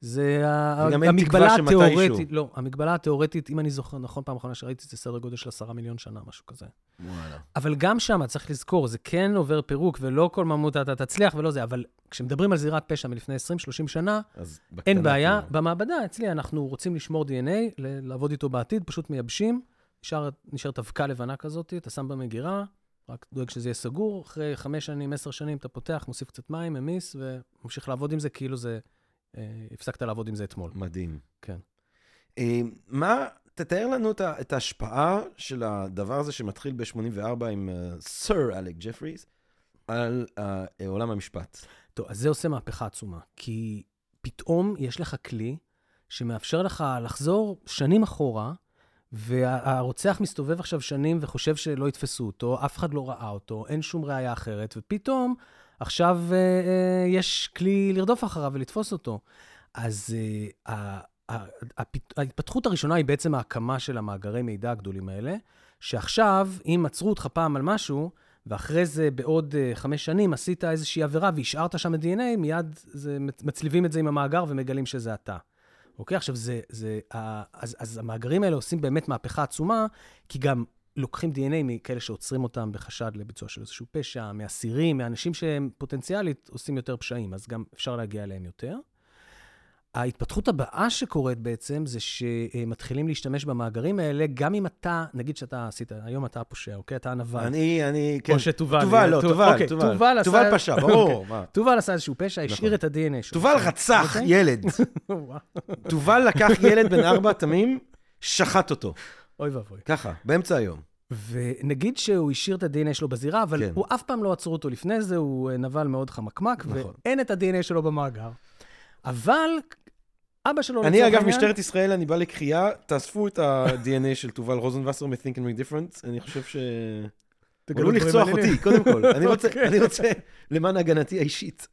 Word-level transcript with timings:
זה 0.01 0.41
המגבלה. 0.45 1.55
התיאורטית, 1.55 2.31
לא, 2.31 2.49
המגבלה 2.55 2.95
התיאורטית, 2.95 3.49
אם 3.49 3.59
אני 3.59 3.69
זוכר 3.69 3.97
נכון, 3.97 4.23
פעם 4.23 4.35
אחרונה 4.37 4.55
שראיתי, 4.55 4.85
זה 4.89 4.97
סדר 4.97 5.17
גודל 5.17 5.35
של 5.35 5.49
עשרה 5.49 5.73
מיליון 5.73 5.97
שנה, 5.97 6.19
משהו 6.27 6.45
כזה. 6.45 6.65
וואלה. 6.99 7.37
אבל 7.55 7.75
גם 7.75 7.99
שם, 7.99 8.25
צריך 8.27 8.49
לזכור, 8.49 8.87
זה 8.87 8.97
כן 8.97 9.31
עובר 9.35 9.61
פירוק, 9.61 9.97
ולא 10.01 10.29
כל 10.33 10.45
ממות 10.45 10.77
אתה 10.77 10.95
תצליח 10.95 11.35
ולא 11.35 11.51
זה, 11.51 11.63
אבל 11.63 11.83
כשמדברים 12.11 12.51
על 12.51 12.57
זירת 12.57 12.83
פשע 12.87 13.07
מלפני 13.07 13.35
20-30 13.35 13.87
שנה, 13.87 14.21
אין 14.87 15.03
בעיה. 15.03 15.39
כאילו. 15.41 15.53
במעבדה, 15.53 16.05
אצלי, 16.05 16.31
אנחנו 16.31 16.67
רוצים 16.67 16.95
לשמור 16.95 17.25
DNA, 17.25 17.51
לעבוד 17.77 18.31
איתו 18.31 18.49
בעתיד, 18.49 18.83
פשוט 18.83 19.09
מייבשים, 19.09 19.61
נשאר- 20.03 20.29
נשארת 20.53 20.79
אבקה 20.79 21.07
לבנה 21.07 21.35
כזאת, 21.35 21.73
אתה 21.77 21.89
שם 21.89 22.07
במגירה, 22.07 22.63
רק 23.09 23.25
דואג 23.33 23.49
שזה 23.49 23.69
יהיה 23.69 23.73
סגור, 23.73 24.21
אחרי 24.21 24.55
חמש 24.55 24.85
שנים, 24.85 25.13
עשר 25.13 25.31
שנים, 25.31 25.57
אתה 25.57 25.67
פותח, 25.67 26.05
מוסיף 26.07 26.27
קצת 26.27 26.49
מים, 26.49 26.73
ממיס, 26.73 27.15
וממשיך 27.15 27.89
לעבוד 27.89 28.11
עם 28.11 28.19
זה 28.19 28.29
כאילו 28.29 28.57
זה... 28.57 28.79
אה, 29.37 29.67
הפסקת 29.71 30.01
לעבוד 30.01 30.27
עם 30.27 30.35
זה 30.35 30.43
אתמול. 30.43 30.71
מדהים. 30.75 31.19
כן. 31.41 31.57
אה, 32.37 32.61
מה, 32.87 33.27
תתאר 33.55 33.87
לנו 33.87 34.11
את 34.11 34.21
את 34.21 34.53
ההשפעה 34.53 35.21
של 35.37 35.63
הדבר 35.63 36.19
הזה 36.19 36.31
שמתחיל 36.31 36.73
ב-84 36.73 37.45
עם 37.45 37.69
אה, 37.69 37.91
סר 37.99 38.57
אלק 38.57 38.75
ג'פריס 38.77 39.25
על 39.87 40.25
אה, 40.37 40.65
עולם 40.87 41.11
המשפט. 41.11 41.65
טוב, 41.93 42.05
אז 42.09 42.19
זה 42.19 42.29
עושה 42.29 42.47
מהפכה 42.47 42.85
עצומה, 42.85 43.19
כי 43.35 43.83
פתאום 44.21 44.75
יש 44.77 44.99
לך 44.99 45.15
כלי 45.25 45.57
שמאפשר 46.09 46.61
לך 46.61 46.83
לחזור 47.01 47.61
שנים 47.65 48.03
אחורה, 48.03 48.53
והרוצח 49.11 50.17
מסתובב 50.21 50.59
עכשיו 50.59 50.81
שנים 50.81 51.17
וחושב 51.21 51.55
שלא 51.55 51.87
יתפסו 51.87 52.25
אותו, 52.25 52.65
אף 52.65 52.77
אחד 52.77 52.93
לא 52.93 53.09
ראה 53.09 53.29
אותו, 53.29 53.65
אין 53.67 53.81
שום 53.81 54.05
ראייה 54.05 54.33
אחרת, 54.33 54.73
ופתאום 54.77 55.35
עכשיו 55.79 56.21
אה, 56.31 56.35
אה, 56.35 57.07
יש 57.07 57.49
כלי 57.57 57.93
לרדוף 57.93 58.23
אחריו 58.23 58.51
ולתפוס 58.53 58.91
אותו. 58.91 59.19
אז 59.73 60.15
אה, 60.67 60.99
ההתפתחות 62.17 62.65
הראשונה 62.65 62.95
היא 62.95 63.05
בעצם 63.05 63.35
ההקמה 63.35 63.79
של 63.79 63.97
המאגרי 63.97 64.41
מידע 64.41 64.71
הגדולים 64.71 65.09
האלה, 65.09 65.35
שעכשיו, 65.79 66.49
אם 66.65 66.83
עצרו 66.85 67.09
אותך 67.09 67.27
פעם 67.33 67.55
על 67.55 67.61
משהו, 67.61 68.11
ואחרי 68.47 68.85
זה 68.85 69.11
בעוד 69.11 69.55
uh, 69.55 69.75
חמש 69.75 70.05
שנים 70.05 70.33
עשית 70.33 70.63
איזושהי 70.63 71.03
עבירה 71.03 71.29
והשארת 71.35 71.79
שם 71.79 71.95
את 71.95 71.99
DNA, 71.99 72.37
מיד 72.37 72.65
זה, 72.75 73.17
מצליבים 73.43 73.85
את 73.85 73.91
זה 73.91 73.99
עם 73.99 74.07
המאגר 74.07 74.45
ומגלים 74.47 74.85
שזה 74.85 75.13
אתה, 75.13 75.37
אוקיי? 75.99 76.17
עכשיו, 76.17 76.35
זה, 76.35 76.61
זה, 76.69 76.99
אז, 77.53 77.75
אז 77.79 77.97
המאגרים 77.97 78.43
האלה 78.43 78.55
עושים 78.55 78.81
באמת 78.81 79.07
מהפכה 79.07 79.43
עצומה, 79.43 79.85
כי 80.29 80.39
גם 80.39 80.63
לוקחים 80.95 81.31
DNA 81.31 81.63
מכאלה 81.63 81.99
שעוצרים 81.99 82.43
אותם 82.43 82.71
בחשד 82.71 83.11
לביצוע 83.15 83.49
של 83.49 83.61
איזשהו 83.61 83.85
פשע, 83.91 84.31
מאסירים, 84.31 84.97
מאנשים 84.97 85.33
שהם 85.33 85.69
פוטנציאלית 85.77 86.49
עושים 86.51 86.77
יותר 86.77 86.97
פשעים, 86.97 87.33
אז 87.33 87.47
גם 87.47 87.63
אפשר 87.73 87.95
להגיע 87.95 88.23
אליהם 88.23 88.45
יותר. 88.45 88.77
ההתפתחות 89.95 90.47
הבאה 90.47 90.89
שקורית 90.89 91.37
בעצם, 91.37 91.85
זה 91.85 91.99
שמתחילים 91.99 93.07
להשתמש 93.07 93.45
במאגרים 93.45 93.99
האלה, 93.99 94.25
גם 94.33 94.53
אם 94.53 94.65
אתה, 94.65 95.05
נגיד 95.13 95.37
שאתה 95.37 95.67
עשית, 95.67 95.91
היום 96.05 96.25
אתה 96.25 96.41
הפושע, 96.41 96.75
אוקיי? 96.75 96.95
אתה 96.97 97.11
הנבל. 97.11 97.39
אני, 97.39 97.89
אני, 97.89 98.19
כן. 98.23 98.33
או 98.33 98.39
שתובל. 98.39 98.81
תובל, 98.81 99.09
לא, 99.09 99.21
טוב, 99.21 99.31
תובל, 99.31 99.51
אוקיי, 99.53 99.67
תובל. 99.67 99.93
תובל 99.93 100.17
עשה- 100.17 100.23
תובל 100.23 100.51
פשע, 100.53 100.75
ברור. 100.75 101.11
אוקיי. 101.13 101.29
מה. 101.29 101.43
תובל 101.51 101.77
עשה 101.77 101.93
איזשהו 101.93 102.15
פשע, 102.17 102.41
נכון. 102.43 102.53
השאיר 102.53 102.75
את 102.75 102.83
ה-DNA 102.83 103.21
שלו. 103.23 103.41
תובל 103.41 103.55
רצח 103.65 104.15
אוקיי? 104.15 104.27
ילד. 104.39 104.65
תובל 105.89 106.19
לקח 106.27 106.49
ילד 106.63 106.89
בן 106.91 107.03
ארבע 107.03 107.33
תמים, 107.33 107.79
שחט 108.21 108.71
אותו. 108.71 108.93
אוי 109.39 109.49
ואבוי. 109.49 109.79
ככה, 109.85 110.13
באמצע 110.25 110.55
היום. 110.55 110.79
ונגיד 111.31 111.97
שהוא 111.97 112.31
השאיר 112.31 112.55
את 112.57 112.63
ה-DNA 112.63 112.93
שלו 112.93 113.07
בזירה, 113.09 113.43
אבל 113.43 113.59
כן. 113.59 113.71
הוא 113.75 113.85
אף 113.89 114.03
פעם 114.03 114.23
לא 114.23 114.31
עצרו 114.33 114.53
אותו 114.53 114.69
לפני 114.69 115.01
זה, 115.01 115.15
הוא 115.15 115.51
אה, 115.51 115.57
נבל 115.57 115.87
מאוד 115.87 116.09
חמקמק, 116.09 116.65
נכון. 116.65 116.93
ואין 117.05 117.19
את 117.19 117.31
ה-DNA 117.31 117.63
שלו 117.63 117.83
במאגר. 117.83 118.29
אבל 119.05 119.49
אבא 120.49 120.61
שלו, 120.61 120.83
אני, 120.83 120.89
לצורך 120.97 121.07
אגב, 121.07 121.15
העניין- 121.21 121.35
משטרת 121.37 121.59
ישראל, 121.59 121.91
אני 121.91 122.05
בא 122.05 122.15
לקריאה, 122.15 122.69
תאספו 122.85 123.27
את 123.27 123.39
ה-DNA 123.39 124.15
של 124.15 124.29
תובל 124.29 124.57
רוזנבסר 124.57 125.05
מ-Think 125.05 125.35
and 125.35 125.39
Make 125.39 125.59
Difference. 125.71 126.01
אני 126.03 126.19
חושב 126.21 126.43
ש... 126.43 126.55
תגלו 127.65 127.91
לרצוח. 127.91 128.29
אותי, 128.29 128.57
קודם 128.57 128.83
כל. 128.83 129.05
אני 129.05 129.25
רוצה, 129.25 129.47
אוקיי. 129.47 129.67
אני 129.67 129.79
רוצה, 129.79 130.03
למען 130.51 130.77
הגנתי 130.77 131.19
האישית. 131.19 131.67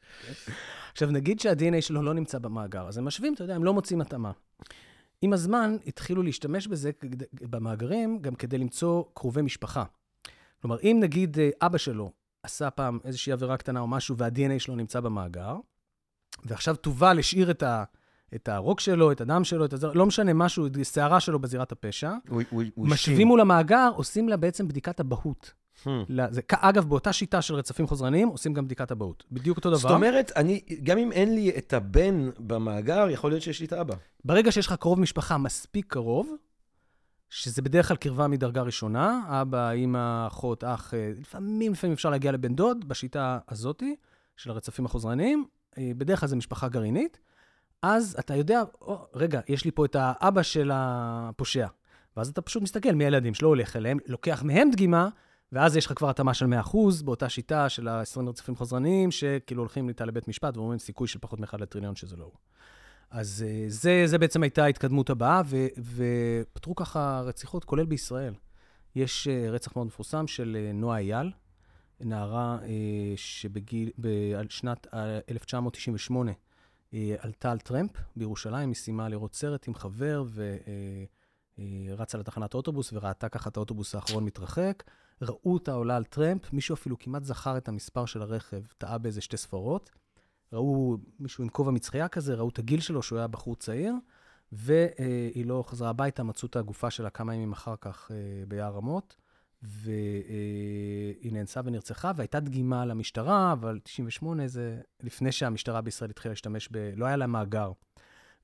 עכשיו, 0.92 1.10
נגיד 1.10 1.40
שה-DNA 1.40 1.80
שלו 1.80 2.02
לא 2.02 2.14
נמצא 2.14 2.38
במאגר, 2.38 2.88
אז 2.88 2.98
הם 2.98 3.04
משווים, 3.04 3.34
אתה 3.34 3.44
יודע, 3.44 3.54
הם 3.54 3.64
לא 3.64 3.74
מוצאים 3.74 4.00
התאמה. 4.00 4.30
עם 5.22 5.32
הזמן 5.32 5.76
התחילו 5.86 6.22
להשתמש 6.22 6.66
בזה 6.66 6.90
במאגרים 7.32 8.18
גם 8.20 8.34
כדי 8.34 8.58
למצוא 8.58 9.04
קרובי 9.14 9.42
משפחה. 9.42 9.84
כלומר, 10.62 10.76
אם 10.82 10.96
נגיד 11.00 11.38
אה, 11.38 11.48
אבא 11.62 11.78
שלו 11.78 12.12
עשה 12.42 12.70
פעם 12.70 12.98
איזושהי 13.04 13.32
עבירה 13.32 13.56
קטנה 13.56 13.80
או 13.80 13.86
משהו 13.86 14.16
וה-DNA 14.16 14.58
שלו 14.58 14.76
נמצא 14.76 15.00
במאגר, 15.00 15.56
ועכשיו 16.44 16.76
תובל 16.76 17.18
השאיר 17.18 17.50
את, 17.50 17.62
ה, 17.62 17.84
את 18.34 18.48
הרוק 18.48 18.80
שלו, 18.80 19.12
את 19.12 19.20
הדם 19.20 19.44
שלו, 19.44 19.64
את 19.64 19.72
הזר, 19.72 19.92
לא 19.92 20.06
משנה 20.06 20.32
משהו, 20.32 20.66
את 20.66 20.76
השערה 20.80 21.20
שלו 21.20 21.38
בזירת 21.38 21.72
הפשע, 21.72 22.12
הוא- 22.28 22.42
הוא- 22.50 22.62
הוא 22.74 22.88
משווים 22.88 23.26
מול 23.26 23.40
המאגר, 23.40 23.90
עושים 23.94 24.28
לה 24.28 24.36
בעצם 24.36 24.68
בדיקת 24.68 25.00
אבהות. 25.00 25.52
Hmm. 25.84 25.88
אגב, 26.52 26.84
באותה 26.88 27.12
שיטה 27.12 27.42
של 27.42 27.54
רצפים 27.54 27.86
חוזרניים, 27.86 28.28
עושים 28.28 28.54
גם 28.54 28.64
בדיקת 28.64 28.92
אבהות. 28.92 29.24
בדיוק 29.32 29.56
אותו 29.56 29.68
דבר. 29.70 29.78
זאת 29.78 29.90
אומרת, 29.90 30.32
אני, 30.36 30.60
גם 30.82 30.98
אם 30.98 31.12
אין 31.12 31.34
לי 31.34 31.50
את 31.58 31.72
הבן 31.72 32.30
במאגר, 32.38 33.06
יכול 33.10 33.30
להיות 33.30 33.42
שיש 33.42 33.60
לי 33.60 33.66
את 33.66 33.72
האבא. 33.72 33.94
ברגע 34.24 34.52
שיש 34.52 34.66
לך 34.66 34.72
קרוב 34.72 35.00
משפחה 35.00 35.38
מספיק 35.38 35.86
קרוב, 35.92 36.34
שזה 37.30 37.62
בדרך 37.62 37.88
כלל 37.88 37.96
קרבה 37.96 38.26
מדרגה 38.28 38.62
ראשונה, 38.62 39.20
אבא, 39.28 39.70
אימא, 39.70 40.26
אחות, 40.26 40.64
אח, 40.64 40.94
אה, 40.94 41.12
לפעמים, 41.20 41.72
לפעמים 41.72 41.94
אפשר 41.94 42.10
להגיע 42.10 42.32
לבן 42.32 42.54
דוד, 42.54 42.88
בשיטה 42.88 43.38
הזאתי 43.48 43.96
של 44.36 44.50
הרצפים 44.50 44.86
החוזרניים, 44.86 45.44
אה, 45.78 45.90
בדרך 45.98 46.20
כלל 46.20 46.28
זה 46.28 46.36
משפחה 46.36 46.68
גרעינית, 46.68 47.18
אז 47.82 48.16
אתה 48.18 48.34
יודע, 48.34 48.62
או, 48.80 49.06
רגע, 49.14 49.40
יש 49.48 49.64
לי 49.64 49.70
פה 49.70 49.84
את 49.84 49.96
האבא 49.98 50.42
של 50.42 50.70
הפושע. 50.74 51.66
ואז 52.16 52.28
אתה 52.28 52.42
פשוט 52.42 52.62
מסתכל 52.62 52.92
מי 52.92 53.04
הילדים 53.04 53.34
שלו, 53.34 53.48
הולך 53.48 53.76
אליהם, 53.76 53.98
לוקח 54.06 54.42
מהם 54.42 54.70
דגימה, 54.70 55.08
ואז 55.52 55.76
יש 55.76 55.86
לך 55.86 55.92
כבר 55.96 56.10
התאמה 56.10 56.34
של 56.34 56.46
100% 56.46 56.76
באותה 57.04 57.28
שיטה 57.28 57.68
של 57.68 57.88
ה-20 57.88 58.28
רצפים 58.28 58.56
חוזרניים, 58.56 59.10
שכאילו 59.10 59.62
הולכים 59.62 59.88
איתה 59.88 60.04
לבית 60.04 60.28
משפט 60.28 60.56
ואומרים 60.56 60.78
סיכוי 60.78 61.08
של 61.08 61.18
פחות 61.18 61.40
מ-1 61.40 61.56
לטריליון 61.58 61.96
שזה 61.96 62.16
לא 62.16 62.24
הוא. 62.24 62.32
אז 63.10 63.44
אה, 63.48 63.64
זה, 63.68 64.02
זה 64.06 64.18
בעצם 64.18 64.42
הייתה 64.42 64.64
ההתקדמות 64.64 65.10
הבאה, 65.10 65.42
ו, 65.46 65.66
ופתרו 65.78 66.74
ככה 66.74 67.20
רציחות, 67.24 67.64
כולל 67.64 67.86
בישראל. 67.86 68.34
יש 68.94 69.28
אה, 69.28 69.50
רצח 69.50 69.76
מאוד 69.76 69.86
מפורסם 69.86 70.26
של 70.26 70.56
אה, 70.60 70.72
נועה 70.72 70.98
אייל, 70.98 71.30
נערה 72.00 72.58
שבגיל, 73.16 73.90
בשנת 73.98 74.86
אה, 74.94 75.18
1998 75.30 76.30
אה, 76.30 76.36
עלתה 77.18 77.50
על 77.50 77.58
טרמפ 77.58 77.90
בירושלים, 78.16 78.68
היא 78.68 78.76
סיימה 78.76 79.08
לראות 79.08 79.34
סרט 79.34 79.68
עם 79.68 79.74
חבר, 79.74 80.24
ורצה 81.58 82.18
לתחנת 82.18 82.54
האוטובוס 82.54 82.92
וראתה 82.92 83.28
ככה 83.28 83.50
את 83.50 83.56
האוטובוס 83.56 83.94
האחרון 83.94 84.24
מתרחק. 84.24 84.82
ראו 85.22 85.54
אותה 85.54 85.72
עולה 85.72 85.96
על 85.96 86.04
טרמפ, 86.04 86.52
מישהו 86.52 86.74
אפילו 86.74 86.98
כמעט 86.98 87.24
זכר 87.24 87.56
את 87.56 87.68
המספר 87.68 88.06
של 88.06 88.22
הרכב, 88.22 88.62
טעה 88.78 88.98
באיזה 88.98 89.20
שתי 89.20 89.36
ספרות. 89.36 89.90
ראו 90.52 90.96
מישהו 91.20 91.44
עם 91.44 91.48
כובע 91.48 91.70
מצחייה 91.70 92.08
כזה, 92.08 92.34
ראו 92.34 92.48
את 92.48 92.58
הגיל 92.58 92.80
שלו, 92.80 93.02
שהוא 93.02 93.18
היה 93.18 93.28
בחור 93.28 93.56
צעיר, 93.56 93.94
והיא 94.52 95.46
לא 95.46 95.64
חזרה 95.66 95.88
הביתה, 95.88 96.22
מצאו 96.22 96.48
את 96.48 96.56
הגופה 96.56 96.90
שלה 96.90 97.10
כמה 97.10 97.34
ימים 97.34 97.52
אחר 97.52 97.74
כך 97.80 98.10
אה, 98.10 98.16
ביער 98.48 98.72
רמות, 98.72 99.16
והיא 99.62 101.32
נאנסה 101.32 101.60
ונרצחה, 101.64 102.12
והייתה 102.16 102.40
דגימה 102.40 102.84
למשטרה, 102.84 103.52
אבל 103.52 103.80
98 103.82 104.48
זה 104.48 104.80
לפני 105.02 105.32
שהמשטרה 105.32 105.80
בישראל 105.80 106.10
התחילה 106.10 106.32
להשתמש 106.32 106.68
ב... 106.72 106.92
לא 106.96 107.06
היה 107.06 107.16
לה 107.16 107.26
מאגר. 107.26 107.72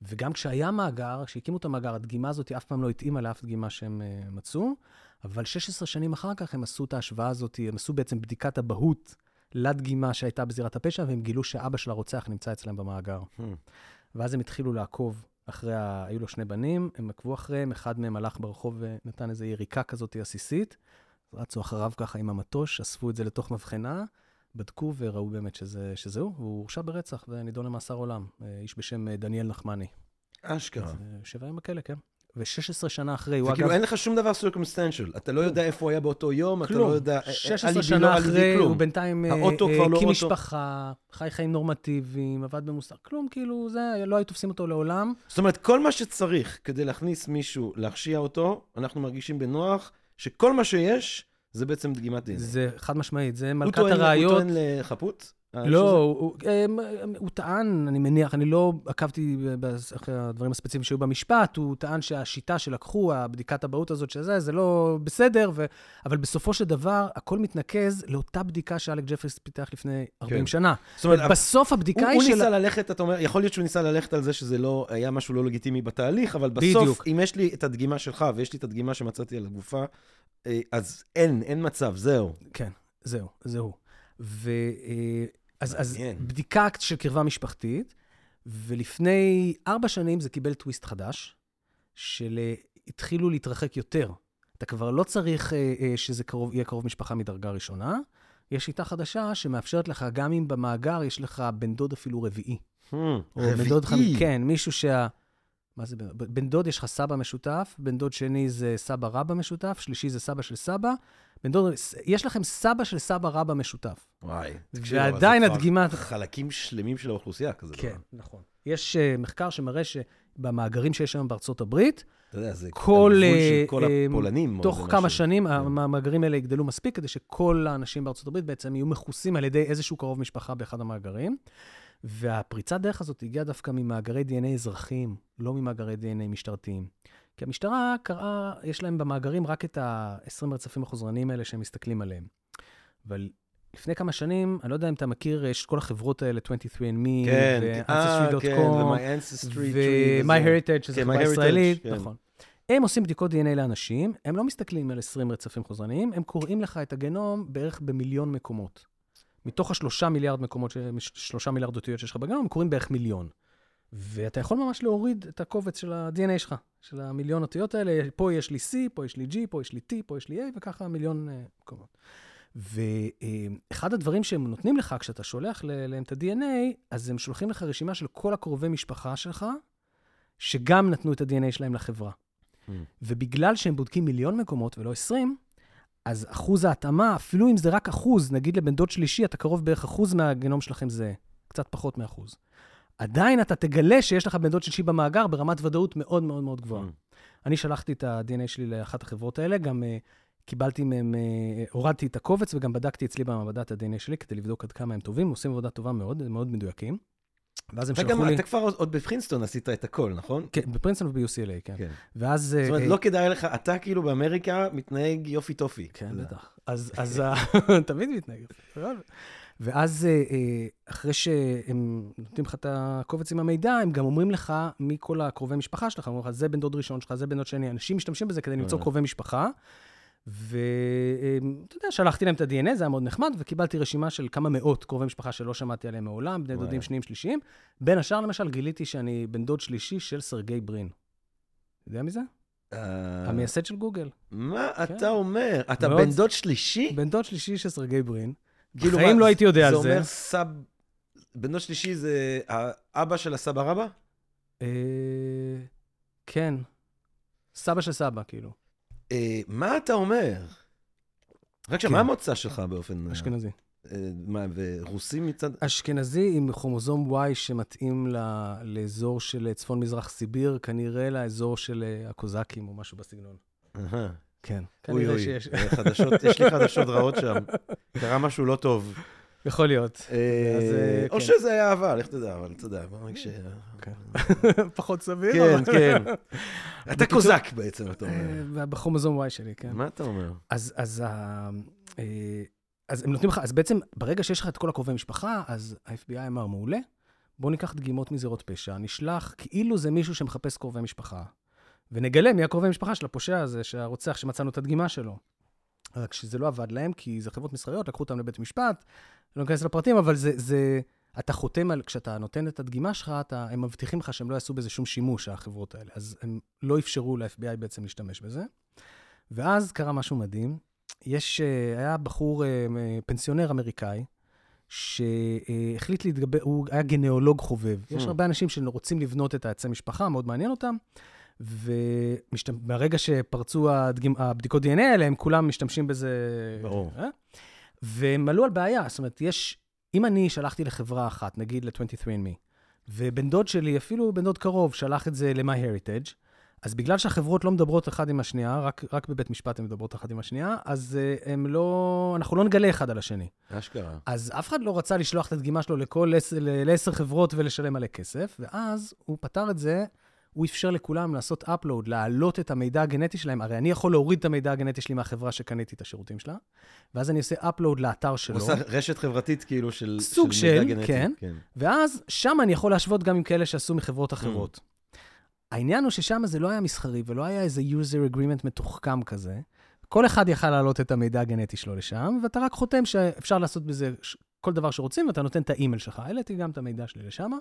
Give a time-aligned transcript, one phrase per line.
[0.01, 4.01] וגם כשהיה מאגר, כשהקימו את המאגר, הדגימה הזאת אף פעם לא התאימה לאף דגימה שהם
[4.01, 4.73] uh, מצאו,
[5.23, 9.15] אבל 16 שנים אחר כך הם עשו את ההשוואה הזאת, הם עשו בעצם בדיקת אבהות
[9.55, 13.21] לדגימה שהייתה בזירת הפשע, והם גילו שאבא של הרוצח נמצא אצלם במאגר.
[13.39, 13.43] Hmm.
[14.15, 16.05] ואז הם התחילו לעקוב אחרי, ה...
[16.05, 20.15] היו לו שני בנים, הם עקבו אחריהם, אחד מהם הלך ברחוב ונתן איזו יריקה כזאת
[20.15, 20.77] עסיסית,
[21.33, 24.03] רצו אחריו ככה עם המטוש, אספו את זה לתוך מבחנה,
[24.55, 28.25] בדקו וראו באמת שזה, שזה הוא, והוא הורשע ברצח ונידון למאסר עולם.
[28.41, 29.87] אה, איש בשם אה, דניאל נחמני.
[30.43, 30.87] אשכרה.
[30.87, 31.95] אה, שבע ימים בכלא, כן.
[32.35, 33.73] ו-16 שנה אחרי, הוא וכאילו אגב...
[33.73, 35.11] אין לך שום דבר סרקומסטנשל.
[35.17, 36.85] אתה לא יודע איפה הוא היה באותו יום, אתה לא.
[36.85, 37.19] יודע...
[37.27, 38.55] אה, 16 אליבי שנה לא אחרי.
[38.55, 40.09] הוא בינתיים לא הקים.
[40.09, 45.13] משפחה, חי חיים נורמטיביים, עבד במוסר, כלום, כאילו, זה, לא היו תופסים אותו לעולם.
[45.27, 50.63] זאת אומרת, כל מה שצריך כדי להכניס מישהו, להרשיע אותו, אנחנו מרגישים בנוח שכל מה
[50.63, 52.37] שיש זה בעצם דגימת דנ"א.
[52.37, 54.31] זה חד משמעית, זה מלכת הראיות.
[54.31, 55.33] הוא טוען לחפות?
[55.53, 55.95] האיש לא, הזה?
[55.95, 59.37] הוא, הוא, הוא טען, אני מניח, אני לא עקבתי
[59.95, 64.97] אחרי הדברים הספציפיים שהיו במשפט, הוא טען שהשיטה שלקחו, הבדיקת אבהות הזאת שזה, זה לא
[65.03, 65.65] בסדר, ו...
[66.05, 70.45] אבל בסופו של דבר, הכל מתנקז לאותה בדיקה שאלק ג'פריס פיתח לפני 40 כן.
[70.45, 70.73] שנה.
[70.95, 72.33] זאת אומרת, בסוף הבדיקה הוא, היא הוא של...
[72.33, 75.33] ניסה ללכת, אתה אומר, יכול להיות שהוא ניסה ללכת על זה שזה לא, היה משהו
[75.33, 77.01] לא לגיטימי בתהליך, אבל בסוף.
[77.07, 79.83] אם יש לי את הדגימה שלך ויש לי את הדגימה שמצאתי על הגופה,
[80.47, 82.33] אה, אז אין, אין מצב, זהו.
[82.53, 82.69] כן,
[83.03, 83.73] זהו, זהו.
[85.63, 85.97] אז, אז.
[86.19, 87.95] בדיקה של קרבה משפחתית,
[88.45, 91.35] ולפני ארבע שנים זה קיבל טוויסט חדש,
[91.95, 92.53] של אה,
[92.87, 94.11] התחילו להתרחק יותר.
[94.57, 97.99] אתה כבר לא צריך אה, אה, שזה קרוב, יהיה קרוב משפחה מדרגה ראשונה.
[98.51, 102.57] יש שיטה חדשה שמאפשרת לך, גם אם במאגר יש לך בן דוד אפילו רביעי.
[102.91, 102.95] Hmm,
[103.35, 104.03] או בן דוד חמישי.
[104.03, 104.19] רביעי.
[104.19, 105.07] כן, מישהו שה...
[105.77, 105.95] מה זה?
[106.13, 110.19] בן דוד יש לך סבא משותף, בן דוד שני זה סבא רבא משותף, שלישי זה
[110.19, 110.93] סבא של סבא.
[112.05, 114.07] יש לכם סבא של סבא רבא משותף.
[114.23, 115.89] וואי, תקשיב, ועדיין הדגימה...
[115.89, 117.73] חלקים שלמים של האוכלוסייה כזה.
[117.77, 117.97] כן, דבר.
[118.13, 118.41] נכון.
[118.65, 122.03] יש uh, מחקר שמראה שבמאגרים שיש היום בארצות הברית,
[122.33, 124.59] אתה יודע, זה כל, של כל אה, הפולנים.
[124.61, 125.17] תוך כמה משהו.
[125.17, 125.53] שנים כן.
[125.53, 129.97] המאגרים האלה יגדלו מספיק כדי שכל האנשים בארצות הברית בעצם יהיו מכוסים על ידי איזשהו
[129.97, 131.37] קרוב משפחה באחד המאגרים.
[132.03, 136.87] והפריצת דרך הזאת הגיעה דווקא ממאגרי DNA אזרחיים, לא ממאגרי DNA משטרתיים.
[137.37, 142.23] כי המשטרה קראה, יש להם במאגרים רק את ה-20 רצפים החוזרניים האלה שהם מסתכלים עליהם.
[143.07, 143.29] אבל
[143.73, 147.25] לפני כמה שנים, אני לא יודע אם אתה מכיר, יש את כל החברות האלה, 23andMe,
[147.25, 149.57] כן, אה, כן, ו-Ancestry.com, Tree.
[149.57, 150.21] וזה.
[150.25, 151.93] ו-MyHeritage, שזו כן, חברה ישראלית, כן.
[151.93, 152.15] נכון.
[152.69, 156.77] הם עושים בדיקות DNA לאנשים, הם לא מסתכלים על 20 רצפים חוזרניים, הם קוראים לך
[156.77, 158.85] את הגנום בערך במיליון מקומות.
[159.45, 163.29] מתוך השלושה מיליארד מקומות, שלושה מיליארד אותיות שיש לך בגנום, הם קוראים בערך מיליון.
[163.95, 168.09] ואתה יכול ממש להוריד את הקובץ של ה-DNA שלך, של המיליון אותיות האלה.
[168.15, 170.39] פה יש לי C, פה יש לי G, פה יש לי T, פה יש לי
[170.39, 171.97] A, וככה מיליון אה, מקומות.
[172.55, 177.95] ואחד הדברים שהם נותנים לך כשאתה שולח להם את ה-DNA, אז הם שולחים לך רשימה
[177.95, 179.45] של כל הקרובי משפחה שלך,
[180.37, 182.11] שגם נתנו את ה-DNA שלהם לחברה.
[182.11, 182.71] Mm.
[183.01, 185.37] ובגלל שהם בודקים מיליון מקומות ולא 20,
[186.05, 189.83] אז אחוז ההתאמה, אפילו אם זה רק אחוז, נגיד לבן דוד שלישי, אתה קרוב בערך
[189.83, 191.13] אחוז מהגנום שלכם זה
[191.47, 192.35] קצת פחות מאחוז.
[192.97, 196.83] עדיין אתה תגלה שיש לך בן דוד שלישי במאגר ברמת ודאות מאוד מאוד מאוד גבוהה.
[196.83, 197.15] Mm.
[197.45, 200.01] אני שלחתי את ה-DNA שלי לאחת החברות האלה, גם uh,
[200.45, 204.63] קיבלתי מהם, uh, הורדתי את הקובץ וגם בדקתי אצלי במעבדה את ה-DNA שלי כדי לבדוק
[204.63, 206.97] עד כמה הם טובים, עושים עבודה טובה מאוד, הם מאוד מדויקים.
[207.73, 208.35] ואז הם שלחו לי...
[208.35, 210.45] אתה כבר עוד- בפרינסטון עשית את הכל, נכון?
[210.51, 211.73] כן, בפרינסטון וב-UCLA, כן.
[211.77, 211.89] כן.
[212.15, 212.41] ואז...
[212.43, 215.87] זאת אומרת, אה, לא כדאי לך, אתה כאילו באמריקה מתנהג יופי טופי.
[215.93, 216.17] כן.
[216.17, 216.57] בטח.
[216.67, 217.23] אז, אז
[217.87, 218.45] תמיד מתנהג.
[219.63, 224.53] ואז אה, אה, אחרי שהם נותנים לך את הקובץ עם המידע, הם גם אומרים לך
[224.79, 227.47] מי כל הקרובי משפחה שלך, אומרים לך, זה בן דוד ראשון שלך, זה בן דוד
[227.47, 227.69] שני.
[227.69, 228.83] אנשים משתמשים בזה כדי למצוא אה.
[228.83, 229.49] קרובי משפחה.
[230.27, 234.83] ואתה יודע, שלחתי להם את ה-DNA, זה היה מאוד נחמד, וקיבלתי רשימה של כמה מאות
[234.83, 236.81] קרובי משפחה שלא שמעתי עליהם מעולם, בני דודים.
[236.81, 237.39] שניים שלישיים.
[237.81, 240.89] בין השאר, למשל, גיליתי שאני בן דוד שלישי של סרגי ברין.
[241.87, 242.19] יודע מי זה?
[243.27, 244.09] המייסד של גוגל.
[244.31, 244.83] מה כן.
[244.83, 245.61] אתה אומר?
[245.71, 246.93] אתה בן דוד שלישי?
[246.95, 248.33] בן דוד שלישי של סרגי ברין.
[248.79, 249.89] כאילו, בחיים מה, לא הייתי יודע על זה זה.
[249.93, 250.45] אומר סב...
[251.35, 252.39] דוד שלישי זה
[252.93, 253.87] האבא של הסבא רבא?
[254.61, 254.67] אה,
[256.25, 256.55] כן.
[257.55, 258.51] סבא של סבא, כאילו.
[259.11, 260.41] אה, מה אתה אומר?
[261.69, 261.95] רק שם, כן.
[261.95, 263.11] המוצא שלך באופן...
[263.11, 263.49] אשכנזי.
[263.91, 265.49] אה, מה, ורוסים מצד...
[265.59, 272.67] אשכנזי עם כרומוזום Y שמתאים ל- לאזור של צפון-מזרח סיביר, כנראה לאזור של אה, הקוזקים
[272.67, 273.35] או משהו בסגנון.
[273.75, 274.09] אהה.
[274.43, 274.63] כן.
[274.89, 275.47] אוי אוי, שיש.
[275.47, 277.35] אה, חדשות, יש לי חדשות רעות שם.
[277.99, 278.93] קרה משהו לא טוב.
[279.45, 280.07] יכול להיות.
[280.11, 281.19] אה, אה, או כן.
[281.19, 283.27] שזה היה אהבה, לך תדע, אבל אתה יודע, בוא נקש...
[284.75, 285.71] פחות סביר, כן.
[285.71, 286.03] כן.
[286.93, 288.65] אתה קוזק בעצם, אתה אומר.
[288.65, 289.71] בכרומוזום Y שלי, כן.
[289.71, 290.31] מה אתה אומר?
[290.49, 291.03] אז, אז,
[292.89, 296.47] הם נותנים לך, אז בעצם ברגע שיש לך את כל הקרובי משפחה, אז ה-FBI אמר,
[296.47, 296.77] מעולה,
[297.39, 301.23] בואו ניקח דגימות מזירות פשע, נשלח כאילו זה מישהו שמחפש קרובי משפחה,
[301.93, 305.17] ונגלה מי הקרובי משפחה של הפושע הזה, שהרוצח שמצאנו את הדגימה שלו.
[305.95, 308.85] רק שזה לא עבד להם, כי זה חברות מסחריות, לקחו אותם לבית משפט,
[309.35, 310.79] לא ניכנס לפרטים, אבל זה, זה,
[311.19, 314.53] אתה חותם על, כשאתה נותן את הדגימה שלך, אתה, הם מבטיחים לך שהם לא יעשו
[314.53, 315.91] בזה שום שימוש, החברות האלה.
[315.95, 318.43] אז הם לא אפשרו ל-FBI בעצם להשתמש בזה.
[319.31, 320.57] ואז קרה משהו מדהים.
[321.05, 322.67] יש, אה, היה בחור אה,
[323.05, 324.05] פנסיונר אמריקאי,
[324.69, 327.79] שהחליט להתגבר, הוא היה גנאולוג חובב.
[327.91, 328.07] יש Hmm.
[328.07, 330.75] הרבה אנשים שרוצים לבנות את העצי משפחה, מאוד מעניין אותם.
[331.39, 334.13] ומהרגע שפרצו הדגימ...
[334.17, 336.09] הבדיקות DNA האלה, הם כולם משתמשים בזה.
[336.61, 336.91] ברור.
[336.97, 337.07] אה?
[337.81, 339.57] והם עלו על בעיה, זאת אומרת, יש,
[339.93, 342.35] אם אני שלחתי לחברה אחת, נגיד ל-23andMe,
[342.89, 346.13] ובן דוד שלי, אפילו בן דוד קרוב, שלח את זה ל-MyHeritage,
[346.63, 350.11] אז בגלל שהחברות לא מדברות אחד עם השנייה, רק, רק בבית משפט הן מדברות אחת
[350.11, 353.27] עם השנייה, אז uh, הם לא, אנחנו לא נגלה אחד על השני.
[353.49, 353.97] אשכרה.
[354.05, 358.37] אז אף אחד לא רצה לשלוח את הדגימה שלו לכל לעשר חברות ולשלם מלא כסף,
[358.39, 359.85] ואז הוא פתר את זה,
[360.33, 363.41] הוא אפשר לכולם לעשות upload, להעלות את המידע הגנטי שלהם.
[363.41, 366.35] הרי אני יכול להוריד את המידע הגנטי שלי מהחברה שקניתי את השירותים שלה,
[366.95, 370.59] ואז אני עושה upload לאתר שלו, הוא עושה רשת חברתית כאילו של סוג של של,
[370.59, 371.13] מידע גנטי.
[371.17, 371.33] כן.
[371.55, 374.59] ואז שם אני יכול להשוות גם עם כאלה שעשו מחברות אחרות.
[375.51, 379.39] העניין הוא ששם זה לא היה מסחרי ולא היה איזה user agreement מתוחכם כזה.
[379.89, 383.91] כל אחד יכל להעלות את המידע הגנטי שלו לשם, ואתה רק חותם שאפשר לעשות בזה
[384.43, 385.99] כל דבר שרוצים, ואתה נותן את האימייל שלך.
[385.99, 387.31] העליתי גם את המידע שלי לשם,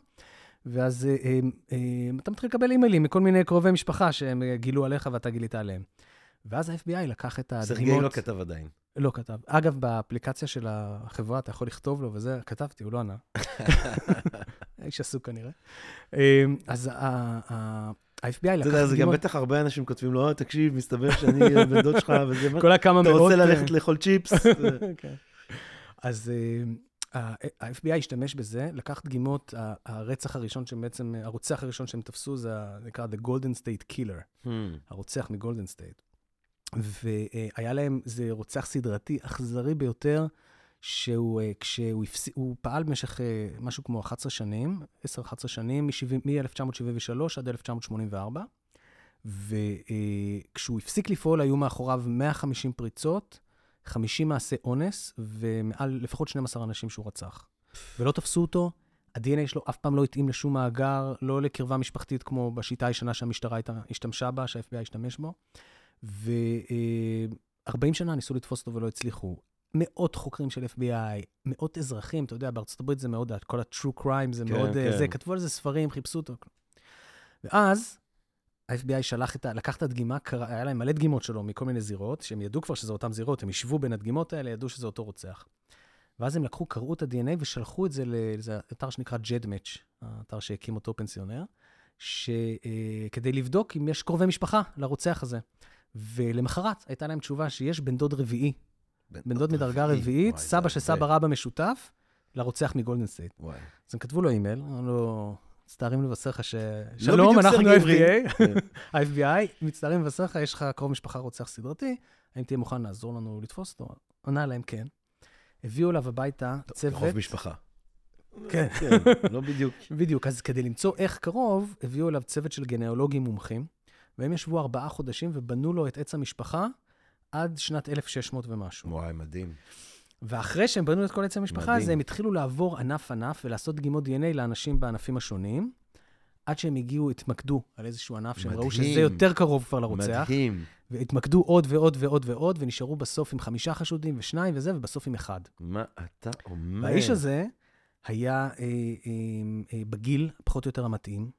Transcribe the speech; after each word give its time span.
ואז 0.67 1.07
אה, 1.07 1.17
אה, 1.25 1.41
אה, 1.73 1.79
אתה 2.23 2.31
מתחיל 2.31 2.49
לקבל 2.49 2.71
אימיילים 2.71 3.03
מכל 3.03 3.21
מיני 3.21 3.45
קרובי 3.45 3.71
משפחה 3.71 4.13
שהם 4.13 4.43
אה, 4.43 4.57
גילו 4.57 4.85
עליך 4.85 5.09
ואתה 5.13 5.31
גילית 5.31 5.55
עליהם. 5.55 5.83
ואז 6.47 6.69
ה-FBI 6.69 7.07
לקח 7.07 7.39
את 7.39 7.53
הדגימות... 7.53 7.79
סרגי 7.93 8.01
לא 8.01 8.09
כתב 8.09 8.41
עדיין. 8.41 8.69
לא 8.97 9.11
כתב. 9.15 9.39
אגב, 9.47 9.75
באפליקציה 9.81 10.49
של 10.49 10.67
החברה 10.69 11.39
אתה 11.39 11.51
יכול 11.51 11.67
לכתוב 11.67 12.03
לו 12.03 12.13
וזה, 12.13 12.39
כתבתי, 12.47 12.85
הוא 12.85 12.93
לא 12.93 13.01
ענה. 13.01 13.17
האיש 14.83 15.01
עסוק 15.01 15.27
כנראה. 15.27 15.51
אמ, 16.13 16.57
אז 16.67 16.91
ה-FBI 16.93 18.27
לקח 18.43 18.61
אתה 18.61 18.69
יודע, 18.69 18.87
זה 18.87 18.97
גם 18.97 19.11
בטח 19.11 19.37
הרבה 19.37 19.61
אנשים 19.61 19.85
כותבים 19.85 20.13
לו, 20.13 20.29
"אה, 20.29 20.35
תקשיב, 20.35 20.75
מסתבר 20.75 21.11
שאני 21.11 21.41
בן 21.41 21.83
דוד 21.83 22.01
שלך, 22.01 22.13
וזה... 22.29 22.61
כל 22.61 22.73
הכמה 22.73 23.01
אתה 23.01 23.09
מאות... 23.09 23.21
רוצה 23.21 23.35
אה, 23.35 23.47
ללכת 23.47 23.71
לאכול 23.71 23.97
צ'יפס? 23.97 24.33
כן. 24.97 25.15
אז 26.03 26.33
ה-FBI 27.15 27.97
השתמש 27.99 28.35
בזה, 28.35 28.71
לקח 28.73 29.03
דגימות, 29.05 29.55
הרצח 29.87 30.37
הראשון 30.37 30.67
שהם 30.67 30.81
בעצם, 30.81 31.15
הרוצח 31.25 31.63
הראשון 31.63 31.87
שהם 31.87 32.03
תפסו 32.03 32.37
זה 32.37 32.53
נקרא 32.83 33.07
The 33.07 33.27
Golden 33.27 33.59
State 33.59 33.93
Killer. 33.93 34.47
Hmm. 34.47 34.49
הרוצח 34.91 35.31
מגולדן 35.31 35.67
סטייט. 35.67 36.03
והיה 36.73 37.73
להם, 37.73 38.01
זה 38.05 38.31
רוצח 38.31 38.67
סדרתי 38.67 39.19
אכזרי 39.23 39.75
ביותר, 39.75 40.27
שהוא, 40.81 41.41
אה, 41.41 41.53
כשהוא 41.61 42.05
הפס... 42.05 42.29
הוא 42.35 42.57
פעל 42.61 42.83
במשך 42.83 43.21
אה, 43.21 43.49
משהו 43.61 43.85
כמו 43.85 44.01
11 44.01 44.31
שנים, 44.31 44.81
10-11 45.07 45.49
שנים, 45.49 45.87
מ-1973 45.87 47.39
עד 47.39 47.49
1984, 47.49 48.43
וכשהוא 49.25 50.79
הפסיק 50.79 51.11
לפעול 51.11 51.41
היו 51.41 51.57
מאחוריו 51.57 52.03
150 52.07 52.73
פריצות, 52.73 53.39
50 53.85 54.29
מעשי 54.29 54.57
אונס, 54.65 55.15
ומעל 55.19 55.99
לפחות 56.03 56.29
12 56.29 56.65
אנשים 56.65 56.91
שהוא 56.91 57.07
רצח. 57.07 57.47
ולא 57.99 58.13
תפסו 58.13 58.41
אותו, 58.41 58.71
ה-DNA 59.15 59.47
שלו 59.47 59.63
אף 59.69 59.77
פעם 59.77 59.97
לא 59.97 60.05
התאים 60.05 60.29
לשום 60.29 60.53
מאגר, 60.53 61.15
לא 61.23 61.43
לקרבה 61.43 61.77
משפחתית 61.77 62.23
כמו 62.23 62.51
בשיטה 62.51 62.87
הישנה 62.87 63.15
שהמשטרה 63.15 63.59
השתמשה 63.91 64.31
בה, 64.31 64.47
שה-FBI 64.47 64.79
השתמש 64.81 65.17
בו. 65.17 65.35
ו-40 66.03 67.93
שנה 67.93 68.15
ניסו 68.15 68.35
לתפוס 68.35 68.61
אותו 68.61 68.75
ולא 68.75 68.89
הצליחו. 68.89 69.37
מאות 69.75 70.15
חוקרים 70.15 70.51
של 70.51 70.65
FBI, 70.65 71.25
מאות 71.45 71.79
אזרחים, 71.79 72.25
אתה 72.25 72.35
יודע, 72.35 72.51
בארצות 72.51 72.81
הברית 72.81 72.99
זה 72.99 73.09
מאוד, 73.09 73.33
כל 73.47 73.61
ה-true 73.61 74.03
crime 74.03 74.33
זה 74.33 74.45
כן, 74.45 74.53
מאוד, 74.53 74.77
אה, 74.77 74.91
כן. 74.93 74.99
זה, 74.99 75.09
כתבו 75.09 75.33
על 75.33 75.39
זה 75.39 75.51
ספרים, 75.51 75.91
חיפשו 75.91 76.19
אותו. 76.19 76.35
ואז 77.45 77.99
ה-FBI 78.73 79.03
שלח 79.03 79.37
את 79.37 79.47
ה... 79.47 79.53
לקח 79.53 79.77
את 79.77 79.83
הדגימה, 79.83 80.19
קרא, 80.19 80.47
היה 80.47 80.65
להם 80.65 80.79
מלא 80.79 80.93
דגימות 80.93 81.23
שלו 81.23 81.43
מכל 81.43 81.65
מיני 81.65 81.81
זירות, 81.81 82.23
שהם 82.23 82.43
ידעו 82.43 82.61
כבר 82.61 82.75
שזה 82.75 82.93
אותן 82.93 83.13
זירות, 83.13 83.43
הם 83.43 83.49
ישבו 83.49 83.79
בין 83.79 83.93
הדגימות 83.93 84.33
האלה, 84.33 84.51
ידעו 84.51 84.69
שזה 84.69 84.87
אותו 84.87 85.05
רוצח. 85.05 85.45
ואז 86.21 86.37
הם 86.37 86.45
לקחו, 86.45 86.67
קראו 86.67 86.95
את 86.95 87.03
ה-DNA 87.03 87.37
ושלחו 87.39 87.87
את 87.87 87.93
זה 87.93 88.05
לאיזה 88.05 88.61
אתר 88.73 88.91
שנקרא 88.91 89.19
GEDmatch, 89.19 89.79
האתר 90.03 90.41
שהקים 90.41 90.75
אותו 90.75 90.97
פנסיונר, 90.97 91.45
שכדי 91.99 93.33
לבדוק 93.33 93.77
אם 93.77 93.89
יש 93.89 94.03
קרובי 94.03 94.27
משפחה 94.27 94.63
לרוצח 94.77 95.23
הזה. 95.23 95.39
ולמחרת 95.95 96.85
הייתה 96.89 97.07
להם 97.07 97.19
תשובה 97.19 97.51
שיש 97.51 97.81
בן 97.81 97.97
דוד 97.97 98.15
רביעי, 98.15 98.53
בן 99.11 99.39
דוד 99.39 99.53
מדרגה 99.53 99.87
רביעית, 99.87 100.37
סבא 100.37 100.69
של 100.69 100.81
סבא 100.81 101.07
רבא 101.07 101.29
משותף, 101.29 101.91
לרוצח 102.35 102.73
מגולדן 102.77 103.07
סטייט. 103.07 103.33
אז 103.89 103.95
הם 103.95 103.99
כתבו 103.99 104.23
לו 104.23 104.31
אימייל, 104.31 104.59
אמרו 104.59 104.83
לו, 104.83 105.37
מצטערים 105.73 106.03
לבשר 106.03 106.31
לך 106.31 106.45
ש... 106.45 106.55
לא 106.55 106.99
שלום, 106.99 107.39
אנחנו 107.39 107.59
סרגי 107.59 107.75
עברי." 107.75 108.27
ה-FBI, 108.27 108.33
כן. 108.39 108.55
ה-FBI, 108.93 109.49
מצטערים 109.63 110.01
לבשר 110.03 110.25
לך, 110.25 110.39
יש 110.43 110.55
לך 110.55 110.65
קרוב 110.77 110.91
משפחה 110.91 111.19
רוצח 111.19 111.49
סדרתי, 111.49 111.97
האם 112.37 112.45
תהיה 112.45 112.59
מוכן 112.59 112.83
לעזור 112.83 113.15
לנו 113.15 113.41
לתפוס 113.43 113.73
אותו? 113.73 113.95
ענה 114.27 114.47
להם 114.47 114.63
כן. 114.63 114.87
הביאו 115.65 115.91
אליו 115.91 116.09
הביתה 116.09 116.57
צוות, 116.73 116.95
קרוב 116.95 117.17
משפחה. 117.17 117.53
כן. 118.49 118.69
כן, 118.69 118.91
לא 119.31 119.41
בדיוק. 119.41 119.75
בדיוק, 120.01 120.27
אז 120.27 120.41
כדי 120.41 120.63
למצוא 120.63 120.93
איך 120.99 121.19
קרוב, 121.19 121.75
הביאו 121.83 122.09
אליו 122.09 122.23
צוות 122.23 122.53
של 122.53 122.65
גנאולוגים 122.65 123.23
מומחים, 123.23 123.67
והם 124.19 124.33
ישבו 124.33 124.61
ארבעה 124.61 124.89
חודשים 124.89 125.31
ובנו 125.35 125.73
לו 125.73 125.87
את 125.87 125.99
עץ 125.99 126.15
המשפחה 126.15 126.67
עד 127.33 127.59
שנת 127.59 127.89
1600 127.89 128.47
ומשהו. 128.49 128.91
וואי, 128.91 129.13
מדהים. 129.13 129.53
ואחרי 130.23 130.69
שהם 130.69 130.85
בנו 130.85 131.05
את 131.05 131.11
כל 131.11 131.25
עץ 131.25 131.37
המשפחה. 131.37 131.75
הזה, 131.75 131.93
הם 131.93 132.01
התחילו 132.01 132.33
לעבור 132.33 132.79
ענף-ענף 132.79 133.43
ולעשות 133.45 133.77
דגימות 133.77 134.07
DNA 134.07 134.35
לאנשים 134.35 134.81
בענפים 134.81 135.17
השונים, 135.17 135.73
עד 136.47 136.59
שהם 136.59 136.75
הגיעו, 136.75 137.11
התמקדו 137.11 137.63
על 137.77 137.87
איזשהו 137.87 138.17
ענף, 138.17 138.39
שהם 138.39 138.53
ראו 138.53 138.67
מדהים. 138.67 138.71
שזה 138.71 139.01
יותר 139.01 139.33
קרוב 139.33 139.65
כבר 139.65 139.81
לרוצח, 139.81 140.25
מדהים. 140.25 140.65
והתמקדו 140.91 141.41
עוד 141.41 141.67
ועוד 141.69 141.97
ועוד 142.01 142.25
ועוד, 142.29 142.59
ונשארו 142.61 142.97
בסוף 142.97 143.33
עם 143.33 143.39
חמישה 143.39 143.75
חשודים 143.75 144.15
ושניים 144.19 144.55
וזה, 144.57 144.77
ובסוף 144.77 145.07
עם 145.07 145.15
אחד. 145.15 145.41
מה 145.61 145.85
אתה 145.95 146.31
אומר? 146.51 146.89
והאיש 146.89 147.11
הזה 147.11 147.45
היה 148.07 148.35
אה, 148.35 148.49
אה, 148.49 148.69
אה, 149.73 149.83
בגיל 149.91 150.31
פחות 150.45 150.67
או 150.67 150.69
יותר 150.69 150.85
המתאים, 150.85 151.31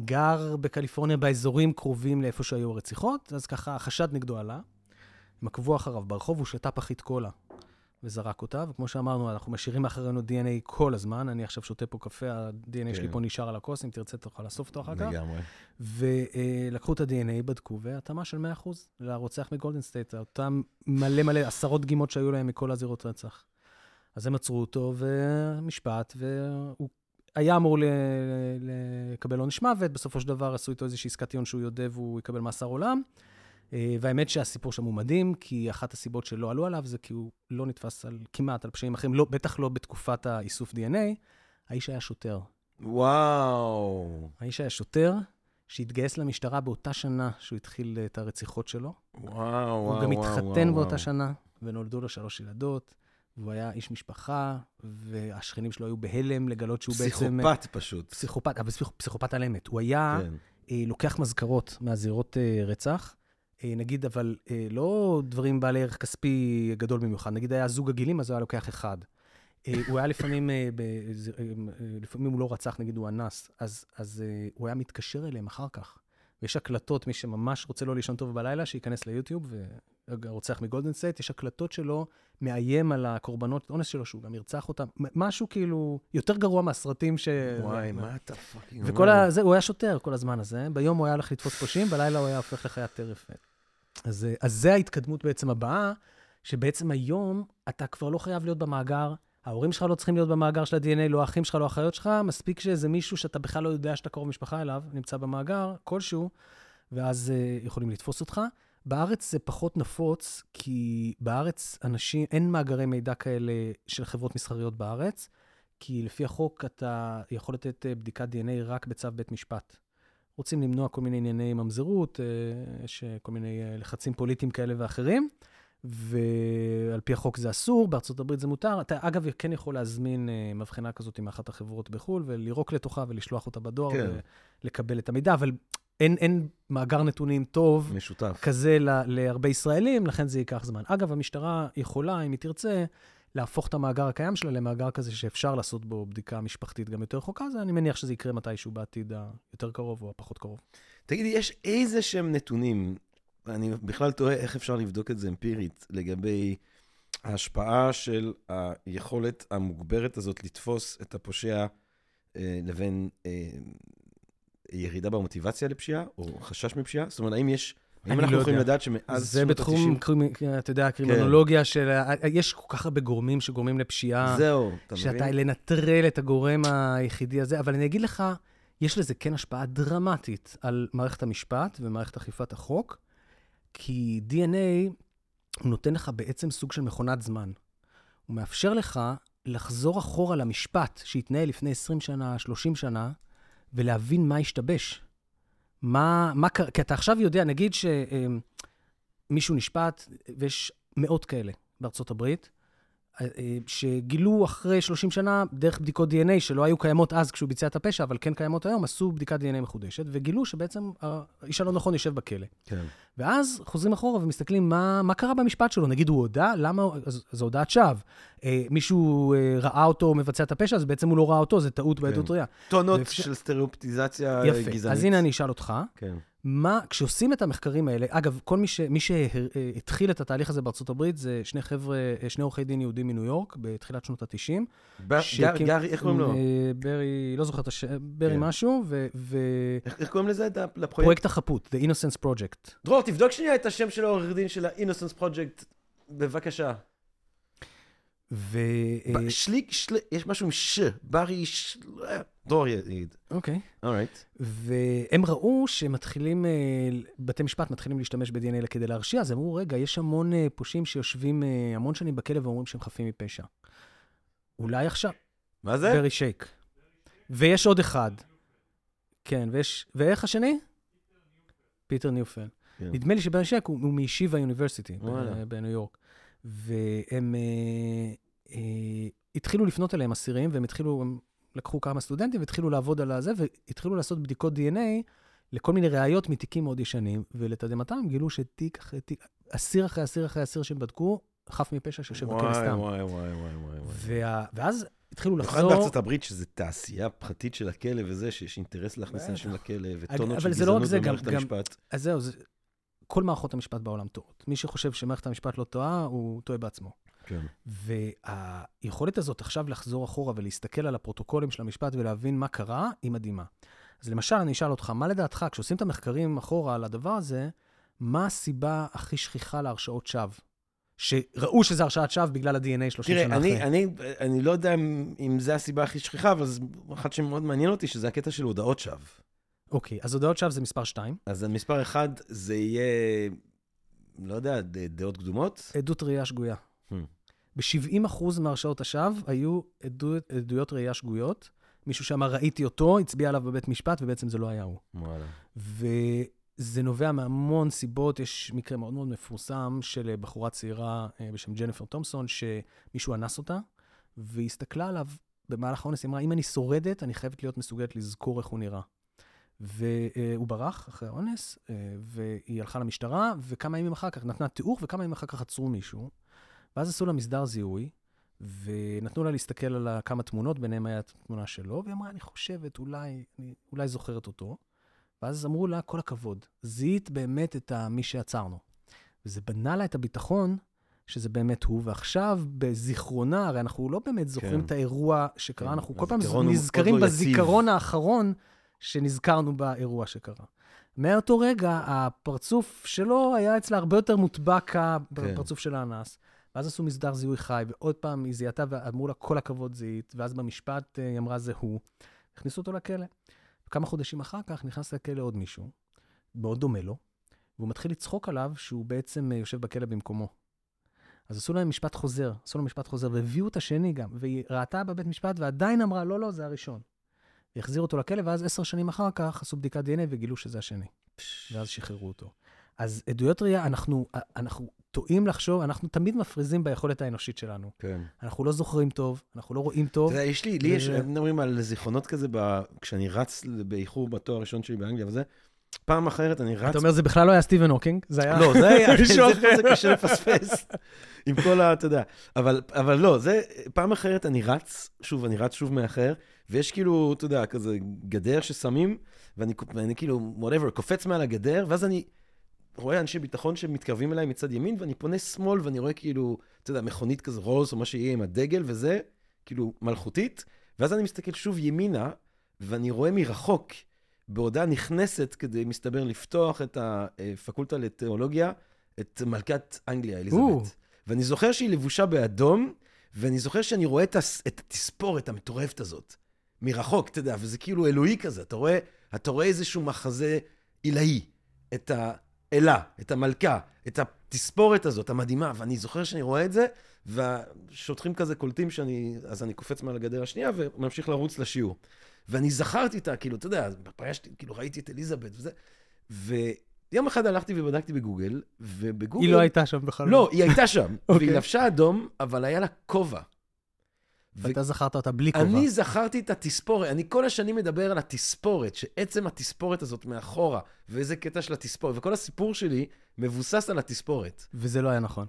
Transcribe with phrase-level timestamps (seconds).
[0.00, 4.60] גר בקליפורניה באזורים קרובים לאיפה שהיו הרציחות, אז ככה החשד נגדו עלה.
[5.42, 7.30] הם עקבו אחריו ברחוב, הוא שתה פחית קולה
[8.02, 12.32] וזרק אותה, וכמו שאמרנו, אנחנו משאירים מאחורינו DNA כל הזמן, אני עכשיו שותה פה קפה,
[12.32, 13.12] ה-DNA שלי כן.
[13.12, 15.08] פה נשאר על הכוס, אם תרצה תוכל לאסוף אותו אחר כך.
[15.10, 15.40] לגמרי.
[15.80, 18.68] ולקחו את ה-DNA, בדקו, והתאמה של 100%
[19.00, 23.44] לרוצח מגולדן סטייט, אותם מלא מלא, עשרות דגימות שהיו להם מכל הזירות רצח.
[24.16, 26.88] אז הם עצרו אותו, ומשפט, והוא
[27.36, 27.84] היה אמור ל-
[28.60, 32.40] לקבל עונש מוות, בסופו של דבר עשו איתו איזושהי עסקת טיעון שהוא יודה והוא יקבל
[32.40, 33.02] מאסר עולם.
[33.72, 37.30] אה, והאמת שהסיפור שם הוא מדהים, כי אחת הסיבות שלא עלו עליו זה כי הוא
[37.50, 41.14] לא נתפס על, כמעט על פשעים אחרים, לא, בטח לא בתקופת האיסוף DNA.
[41.68, 42.40] האיש היה שוטר.
[42.80, 44.30] וואו.
[44.40, 45.14] האיש היה שוטר
[45.68, 48.92] שהתגייס למשטרה באותה שנה שהוא התחיל אה, את הרציחות שלו.
[49.14, 50.98] וואו, וואו, הוא גם וואו, התחתן וואו, באותה וואו.
[50.98, 52.94] שנה, ונולדו לו שלוש ילדות,
[53.36, 57.38] והוא היה איש משפחה, והשכנים שלו היו בהלם לגלות שהוא בעצם...
[57.40, 58.10] פסיכופת פשוט.
[58.10, 59.66] פסיכופת, אבל פסיכ- פסיכופת על אמת.
[59.66, 60.34] הוא היה כן.
[60.70, 63.14] אה, לוקח מזכרות מהזירות אה, רצח,
[63.64, 67.32] נגיד, אבל אה, לא דברים בעלי ערך כספי גדול במיוחד.
[67.32, 68.96] נגיד היה זוג עגילים, אז הוא היה לוקח אחד.
[69.68, 70.84] אה, הוא היה לפעמים, אה, אה,
[71.38, 71.44] אה,
[72.00, 75.66] לפעמים הוא לא רצח, נגיד הוא אנס, אז, אז אה, הוא היה מתקשר אליהם אחר
[75.72, 75.98] כך.
[76.42, 79.52] ויש הקלטות, מי שממש רוצה לא לישון טוב בלילה, שייכנס ליוטיוב,
[80.08, 82.06] והרוצח מגולדן סטייט, יש הקלטות שלו,
[82.40, 84.84] מאיים על הקורבנות אונס שלו, שהוא גם ירצח אותם.
[84.96, 87.28] משהו כאילו יותר גרוע מהסרטים ש...
[87.60, 89.30] וואי, מה אתה fucking וכל ה...
[89.30, 90.66] זה, הוא היה שוטר כל הזמן הזה.
[90.72, 93.26] ביום הוא היה הולך לתפוס פושעים, בלילה הוא היה הופך לחיית טרף.
[94.04, 95.92] אז, אה, אז זה ההתקדמות בעצם הבאה,
[96.42, 100.76] שבעצם היום אתה כבר לא חייב להיות במאגר, ההורים שלך לא צריכים להיות במאגר של
[100.76, 104.08] ה-DNA, לא האחים שלך, לא האחיות שלך, מספיק שאיזה מישהו שאתה בכלל לא יודע שאתה
[104.08, 106.30] קרוב משפחה אליו, נמצא במאגר כלשהו,
[106.92, 108.40] ואז uh, יכולים לתפוס אותך.
[108.86, 113.52] בארץ זה פחות נפוץ, כי בארץ אנשים, אין מאגרי מידע כאלה
[113.86, 115.28] של חברות מסחריות בארץ,
[115.80, 119.76] כי לפי החוק אתה יכול לתת אה, בדיקת DNA רק בצו בית משפט.
[120.40, 124.74] רוצים למנוע כל מיני ענייני ממזרות, אה, יש אה, כל מיני אה, לחצים פוליטיים כאלה
[124.78, 125.28] ואחרים,
[125.84, 128.80] ועל פי החוק זה אסור, בארצות הברית זה מותר.
[128.80, 133.60] אתה, אגב, כן יכול להזמין מבחנה כזאת עם אחת החברות בחו"ל, ולירוק לתוכה ולשלוח אותה
[133.60, 134.10] בדואר, כן.
[134.64, 135.50] ולקבל את המידע, אבל
[136.00, 138.38] אין, אין מאגר נתונים טוב משותף.
[138.42, 140.82] כזה ל- להרבה ישראלים, לכן זה ייקח זמן.
[140.86, 142.84] אגב, המשטרה יכולה, אם היא תרצה,
[143.34, 147.44] להפוך את המאגר הקיים שלה למאגר כזה שאפשר לעשות בו בדיקה משפחתית גם יותר רחוקה,
[147.44, 149.12] אז אני מניח שזה יקרה מתישהו בעתיד
[149.52, 150.60] היותר קרוב או הפחות קרוב.
[151.06, 152.96] תגידי, יש איזה שהם נתונים,
[153.46, 156.56] אני בכלל תוהה איך אפשר לבדוק את זה אמפירית, לגבי
[157.24, 161.66] ההשפעה של היכולת המוגברת הזאת לתפוס את הפושע
[162.36, 163.50] אה, לבין אה,
[164.72, 167.08] ירידה במוטיבציה לפשיעה, או חשש מפשיעה?
[167.08, 167.74] זאת אומרת, האם יש...
[168.06, 168.58] האם אנחנו לא יכולים.
[168.58, 169.98] לדעת שמאז זה שנות בתחום, ה-90...
[169.98, 172.00] קרימ- אתה יודע, הקרימינולוגיה של...
[172.32, 174.36] יש כל כך הרבה גורמים שגורמים לפשיעה.
[174.38, 175.34] זהו, אתה שאתה מבין?
[175.36, 178.22] לנטרל את הגורם היחידי הזה, אבל אני אגיד לך,
[178.80, 182.98] יש לזה כן השפעה דרמטית על מערכת המשפט ומערכת אכיפת החוק,
[183.74, 184.92] כי DNA
[185.64, 187.52] נותן לך בעצם סוג של מכונת זמן.
[188.26, 189.00] הוא מאפשר לך
[189.46, 193.10] לחזור אחורה למשפט שהתנהל לפני 20 שנה, 30 שנה,
[193.74, 195.02] ולהבין מה השתבש.
[195.82, 197.72] מה, מה קרה, כי אתה עכשיו יודע, נגיד
[199.30, 200.08] שמישהו נשפט,
[200.38, 202.59] ויש מאות כאלה בארצות הברית, אה, אה,
[203.66, 208.04] שגילו אחרי 30 שנה, דרך בדיקות DNA שלא היו קיימות אז כשהוא ביצע את הפשע,
[208.04, 210.90] אבל כן קיימות היום, עשו בדיקת DNA מחודשת, וגילו שבעצם
[211.42, 212.46] האיש הלא נכון יושב בכלא.
[212.64, 212.82] כן.
[213.18, 215.86] ואז חוזרים אחורה ומסתכלים מה, מה קרה במשפט שלו.
[215.86, 216.82] נגיד הוא הודה, למה?
[217.32, 217.94] זו הודעת שווא.
[218.44, 221.70] אה, מישהו אה, ראה אותו מבצע את הפשע, אז בעצם הוא לא ראה אותו, זה
[221.70, 222.44] טעות בעדות ראייה.
[222.68, 224.70] טונות ואפשר- של סטריאופטיזציה יפה.
[224.70, 224.98] גזענית.
[224.98, 226.14] אז הנה אני אשאל אותך, כן.
[226.44, 230.88] מה, כשעושים את המחקרים האלה, אגב, כל מי, ש, מי שהתחיל את התהליך הזה בארצות
[230.90, 234.60] הברית, זה שני חבר'ה, אה, שני עורכי דין יהודים מניו יורק, בתחילת שנות ה-90.
[235.08, 236.34] ב- גר- גרי, איך קוראים לו?
[236.76, 238.38] ברי, לא זוכר את השם, ברי כן.
[238.40, 240.48] משהו, ופרויקט איך איך קוראים לזה?
[240.76, 241.24] לפרויקט?
[241.24, 242.70] החפות, The Innocence Project.
[242.84, 245.64] דרור, תבדוק שנייה את השם של העורך דין של ה-Innocence Project,
[246.10, 246.72] בבקשה.
[248.32, 248.58] ו...
[249.06, 251.78] אה, שליק, של- יש משהו עם ש, ברי, ש...
[252.46, 253.14] דרור יגיד.
[253.30, 253.60] אוקיי.
[253.82, 254.18] אורייט.
[254.40, 256.50] והם ראו שמתחילים, אה,
[257.18, 261.42] בתי משפט מתחילים להשתמש ב-DNA כדי להרשיע, אז אמרו, רגע, יש המון אה, פושעים שיושבים
[261.42, 263.42] אה, המון שנים בכלא ואומרים שהם חפים מפשע.
[264.58, 265.10] אולי עכשיו,
[265.62, 265.92] מה זה?
[265.92, 266.48] ברי שייק.
[267.30, 268.10] ויש עוד אחד.
[269.24, 269.86] כן, ויש...
[269.94, 270.58] ואיך השני?
[271.86, 272.48] פיטר ניופל.
[272.78, 272.90] כן.
[272.92, 274.98] נדמה לי שברי שייק הוא, מישיבה יוניברסיטי.
[275.48, 275.96] בניו יורק.
[276.44, 278.14] והם אה,
[278.54, 281.18] אה, התחילו לפנות אליהם אסירים, והם התחילו, הם
[281.56, 285.02] לקחו כמה סטודנטים והתחילו לעבוד על הזה, והתחילו לעשות בדיקות DNA
[285.52, 290.42] לכל מיני ראיות מתיקים מאוד ישנים, ולתדהמתם גילו שתיק אחרי תיק, אסיר אחרי אסיר אחרי
[290.42, 291.20] אסיר שהם בדקו,
[291.50, 292.78] חף מפשע שיושב בכלא סתם.
[292.78, 293.78] וואי, וואי, וואי, וואי.
[293.86, 295.70] וה, ואז התחילו במיוחד לחזור...
[295.70, 299.30] בארצות הברית, שזה תעשייה פרטית של הכלא וזה, שיש אינטרס להכניס.
[299.30, 301.76] אנשים לכלא, וטונות של לא גזענות במערכת המשפט.
[301.90, 302.32] אז זהו, זה,
[303.10, 304.44] כל מערכות המשפט בעולם טועות.
[304.48, 306.92] מי שחושב שמערכת המשפט לא טועה, הוא טועה בעצמו.
[307.26, 307.40] כן.
[307.66, 313.44] והיכולת הזאת עכשיו לחזור אחורה ולהסתכל על הפרוטוקולים של המשפט ולהבין מה קרה, היא מדהימה.
[314.02, 317.48] אז למשל, אני אשאל אותך, מה לדעתך, כשעושים את המחקרים אחורה על הדבר הזה,
[318.00, 320.34] מה הסיבה הכי שכיחה להרשעות שווא?
[320.96, 323.66] שראו שזה הרשעת שווא בגלל ה-DNA 30 תראה, שנה אני, אחרי.
[323.66, 323.86] אני,
[324.20, 324.74] אני לא יודע
[325.18, 326.46] אם, זה הסיבה הכי שכיחה, אבל
[326.92, 328.96] אחת שמאוד מעניין אותי, שזה הקטע של הודעות שווא.
[329.70, 331.16] אוקיי, אז הודעות שווא זה מספר 2.
[331.26, 333.30] אז המספר אחד, זה יהיה,
[334.18, 335.72] לא יודע, דעות קדומות?
[335.78, 336.54] עדות ראייה שגויה.
[336.90, 336.94] Hmm.
[337.56, 341.50] ב-70% מהרשעות השווא היו עדות, עדויות ראייה שגויות.
[341.86, 344.78] מישהו שאמר, ראיתי אותו, הצביע עליו בבית משפט, ובעצם זה לא היה הוא.
[344.94, 345.26] וואלה.
[345.56, 348.20] וזה נובע מהמון סיבות.
[348.20, 353.38] יש מקרה מאוד מאוד מפורסם של אה, בחורה צעירה אה, בשם ג'ניפר תומפסון, שמישהו אנס
[353.38, 353.58] אותה,
[354.16, 355.06] והיא הסתכלה עליו
[355.48, 358.80] במהלך האונס, היא אמרה, אם אני שורדת, אני חייבת להיות מסוגלת לזכור איך הוא נראה.
[359.60, 365.04] והוא ברח אחרי האונס, אה, והיא הלכה למשטרה, וכמה ימים אחר כך נתנה תיאור, וכמה
[365.04, 366.10] ימים אחר כך עצרו מישהו.
[366.76, 367.90] ואז עשו לה מסדר זיהוי,
[368.64, 373.24] ונתנו לה להסתכל על כמה תמונות, ביניהם היה תמונה שלו, והיא אמרה, אני חושבת, אולי,
[373.38, 374.56] אני אולי זוכרת אותו.
[375.22, 378.58] ואז אמרו לה, כל הכבוד, זיהית באמת את מי שעצרנו.
[379.26, 380.56] וזה בנה לה את הביטחון
[381.06, 384.66] שזה באמת הוא, ועכשיו בזיכרונה, הרי אנחנו לא באמת זוכרים כן.
[384.66, 387.28] את האירוע שקרה, כן, אנחנו כל פעם נזכרים לא יציב.
[387.28, 388.32] בזיכרון האחרון
[388.80, 390.46] שנזכרנו באירוע שקרה.
[390.96, 394.78] מאותו רגע, הפרצוף שלו היה אצלה הרבה יותר מוטבק כן.
[395.10, 396.18] בפרצוף של האנס.
[396.54, 400.34] ואז עשו מסדר זיהוי חי, ועוד פעם היא זיהתה ואמרו לה, כל הכבוד זיהית, ואז
[400.34, 401.80] במשפט אה, היא אמרה, זה הוא.
[402.34, 403.06] הכניסו אותו לכלא.
[403.70, 405.70] כמה חודשים אחר כך נכנס לכלא עוד מישהו,
[406.34, 406.96] מאוד דומה לו,
[407.58, 410.28] והוא מתחיל לצחוק עליו שהוא בעצם אה, יושב בכלא במקומו.
[411.28, 414.84] אז עשו להם משפט חוזר, עשו להם משפט חוזר, והביאו את השני גם, והיא ראתה
[414.84, 416.80] בבית משפט ועדיין אמרה, לא, לא, זה הראשון.
[417.56, 420.86] והחזירו אותו לכלא, ואז עשר שנים אחר כך עשו בדיקת דנ"א וגילו שזה השני.
[421.52, 422.30] ואז שחררו אותו.
[422.78, 427.70] אז עדויות ראייה, אנחנו, אנחנו טועים לחשוב, אנחנו תמיד מפריזים ביכולת האנושית שלנו.
[427.78, 428.00] כן.
[428.22, 430.10] אנחנו לא זוכרים טוב, אנחנו לא רואים טוב.
[430.10, 434.36] אתה יודע, יש לי, לי יש, מדברים על זיכרונות כזה, ב- כשאני רץ באיחור בתואר
[434.36, 435.22] הראשון שלי באנגליה וזה,
[435.84, 436.68] פעם אחרת אני רץ...
[436.70, 438.40] אתה אומר, זה בכלל לא היה סטיבן הוקינג, זה היה...
[438.40, 439.56] לא, זה היה, מישהו זה אחר.
[439.56, 440.66] זה קשה לפספס,
[441.26, 441.72] עם כל ה...
[441.72, 442.02] אתה יודע.
[442.36, 443.40] אבל, אבל לא, זה,
[443.74, 446.12] פעם אחרת אני רץ, שוב, אני רץ שוב מאחר,
[446.50, 447.78] ויש כאילו, אתה יודע, כזה
[448.08, 448.98] גדר ששמים,
[449.36, 452.04] ואני, ואני כאילו, whatever, קופץ מעל הגדר, ואז אני
[452.76, 456.80] רואה אנשי ביטחון שמתקרבים אליי מצד ימין, ואני פונה שמאל, ואני רואה כאילו, אתה יודע,
[456.80, 458.98] מכונית כזה רולס, או מה שיהיה עם הדגל וזה,
[459.46, 460.44] כאילו, מלכותית,
[460.78, 462.10] ואז אני מסתכל שוב ימינה,
[462.60, 463.72] ואני רואה מרחוק,
[464.28, 468.52] בעודה נכנסת כדי, מסתבר, לפתוח את הפקולטה לתיאולוגיה,
[469.00, 470.18] את מלכת אנגליה.
[470.18, 470.40] אליזבת.
[471.06, 472.72] ואני זוכר שהיא לבושה באדום,
[473.14, 474.04] ואני זוכר שאני רואה.
[474.04, 476.16] את התספורת המטורפת הזאת,
[476.62, 478.78] מרחוק, אתה יודע, וזה כאילו אלוהי כזה, אתה רואה,
[479.14, 480.38] אתה רואה איזשהו מחזה
[480.82, 481.20] עילאי.
[481.74, 482.12] את, ה...
[482.52, 483.58] אלה, את המלכה,
[483.88, 486.66] את התספורת הזאת, המדהימה, ואני זוכר שאני רואה את זה,
[487.06, 491.76] והשוטרים כזה קולטים שאני, אז אני קופץ מעל הגדר השנייה וממשיך לרוץ לשיעור.
[492.28, 495.50] ואני זכרתי אותה, כאילו, אתה יודע, פגשתי, כאילו, ראיתי את אליזבת וזה,
[496.10, 499.26] ויום אחד הלכתי ובדקתי בגוגל, ובגוגל...
[499.26, 500.08] היא לא הייתה שם בכלל.
[500.08, 501.26] לא, היא הייתה שם, אוקיי.
[501.26, 503.20] והיא לבשה אדום, אבל היה לה כובע.
[504.40, 505.44] ואתה זכרת אותה בלי כובע.
[505.44, 511.16] אני זכרתי את התספורת, אני כל השנים מדבר על התספורת, שעצם התספורת הזאת מאחורה, ואיזה
[511.16, 512.86] קטע של התספורת, וכל הסיפור שלי
[513.18, 514.44] מבוסס על התספורת.
[514.54, 515.26] וזה לא היה נכון.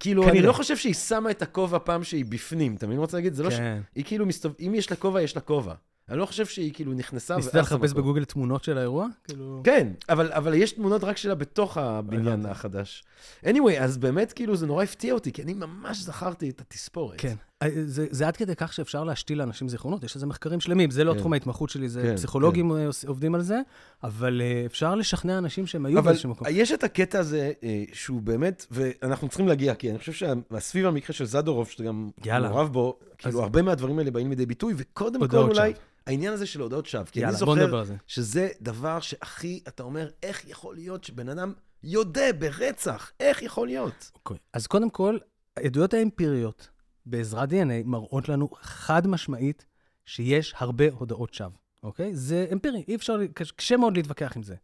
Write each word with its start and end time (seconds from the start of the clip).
כאילו, 0.00 0.22
כנראה. 0.22 0.38
אני 0.38 0.46
לא 0.46 0.52
חושב 0.52 0.76
שהיא 0.76 0.94
שמה 0.94 1.30
את 1.30 1.42
הכובע 1.42 1.78
פעם 1.78 2.04
שהיא 2.04 2.24
בפנים, 2.24 2.74
אתה 2.74 2.86
מבין 2.86 2.96
מה 2.98 3.02
רוצה 3.02 3.16
להגיד? 3.16 3.34
זה 3.34 3.42
לא 3.42 3.50
ש... 3.50 3.54
כן. 3.54 3.80
היא 3.94 4.04
כאילו 4.04 4.26
מסתובב... 4.26 4.54
אם 4.60 4.74
יש 4.74 4.90
לה 4.90 4.96
כובע, 4.96 5.22
יש 5.22 5.36
לה 5.36 5.42
כובע. 5.42 5.74
אני 6.08 6.18
לא 6.18 6.26
חושב 6.26 6.46
שהיא 6.46 6.72
כאילו 6.74 6.92
נכנסה 6.92 7.36
ניסית 7.36 7.54
ואז 7.54 7.68
שמה 7.68 7.76
לחפש 7.76 7.90
כובע. 7.90 8.02
בגוגל 8.02 8.24
תמונות 8.24 8.64
של 8.64 8.78
האירוע? 8.78 9.06
כאילו... 9.24 9.60
כן, 9.64 9.92
אבל, 10.08 10.32
אבל 10.32 10.54
יש 10.54 10.72
תמונות 10.72 11.04
רק 11.04 11.16
שלה 11.16 11.34
בתוך 11.34 11.76
הבניין. 11.76 12.46
החדש. 12.46 13.04
anyway, 13.44 13.80
אז 13.80 13.98
באמת, 13.98 14.32
כאילו, 14.32 14.56
זה 14.56 14.66
נורא 14.66 14.84
הפתיע 14.84 15.14
אותי, 15.14 15.32
כי 15.32 15.42
אני 15.42 15.54
ממש 15.54 15.98
זכרתי 15.98 16.50
את 16.50 16.60
התספורת. 16.60 17.20
כן. 17.20 17.34
אה, 17.64 17.82
זה, 17.86 18.06
זה 18.10 18.28
עד 18.28 18.36
כדי 18.36 18.56
כך 18.56 18.72
שאפשר 18.72 19.04
להשתיל 19.04 19.38
לאנשים 19.38 19.68
זיכרונות, 19.68 20.04
יש 20.04 20.16
לזה 20.16 20.26
מחקרים 20.26 20.60
שלמים. 20.60 20.90
זה 20.90 21.04
לא 21.04 21.12
כן. 21.12 21.18
תחום 21.18 21.32
ההתמחות 21.32 21.70
שלי, 21.70 21.88
זה 21.88 22.02
כן, 22.02 22.16
פסיכולוגים 22.16 22.72
אה, 22.72 22.86
עוש- 22.86 23.04
עובדים 23.04 23.34
על 23.34 23.42
זה, 23.42 23.60
אבל 24.02 24.40
אה, 24.44 24.62
אפשר 24.66 24.94
לשכנע 24.94 25.38
אנשים 25.38 25.66
שהם 25.66 25.86
היו 25.86 25.98
אבל 25.98 26.06
באיזשהו 26.06 26.30
מקום. 26.30 26.46
יש 26.50 26.72
את 26.72 26.84
הקטע 26.84 27.18
הזה, 27.18 27.52
שהוא 27.92 28.22
באמת, 28.22 28.66
ואנחנו 28.70 29.28
צריכים 29.28 29.48
להגיע, 29.48 29.74
כי 29.74 29.90
אני 29.90 29.98
חושב 29.98 30.12
שסביב 30.12 30.86
המקרה 30.86 31.12
של 31.16 31.24
זדורוב, 31.24 31.68
שאתה 31.68 31.82
גם. 31.84 32.10
מעורב 32.26 32.72
בו, 32.72 32.98
כאילו, 33.18 33.34
אז- 33.38 33.42
הרבה 33.44 33.62
מהדברים 33.62 33.98
האלה 33.98 34.10
באים 34.10 34.30
לידי 34.30 34.46
ביטוי, 34.46 34.74
וקודם 34.76 35.28
כל 35.28 35.36
אולי, 35.38 35.54
שווא. 35.54 35.82
העניין 36.06 36.32
הזה 36.32 36.46
של 36.46 36.60
הודעות 36.60 36.86
שווא. 36.86 37.04
כי 37.04 37.24
אני 37.24 37.32
יאללה, 37.32 37.46
בוא 37.46 37.84
זוכר. 37.84 37.94
שזה 38.06 38.48
דבר 38.60 39.00
שהכי, 39.00 39.60
אתה 39.68 39.82
אומר, 39.82 40.08
איך 40.22 40.48
יכול 40.48 40.74
להיות 40.74 41.04
שבן 41.04 41.28
אדם 41.28 41.52
יודה 41.82 42.32
ברצח? 42.38 43.10
איך 43.20 43.42
יכול 43.42 43.66
להיות? 43.66 44.10
אוקיי. 44.14 44.36
אז 44.52 44.66
קודם 44.66 44.90
כל, 44.90 45.18
העדויות 45.56 45.94
האמפיריות 45.94 46.68
בעזרת 47.06 47.50
DNA 47.50 47.54
מראות 47.84 48.28
לנו 48.28 48.48
חד 48.60 49.06
משמעית 49.06 49.66
שיש 50.06 50.54
הרבה 50.56 50.84
הודעות 50.90 51.34
שווא, 51.34 51.50
אוקיי? 51.82 52.14
זה 52.16 52.46
אמפירי, 52.52 52.84
אי 52.88 52.94
אפשר, 52.94 53.16
קש- 53.34 53.50
קשה 53.52 53.76
מאוד 53.76 53.96
להתווכח 53.96 54.32
עם 54.36 54.42
זה. 54.42 54.54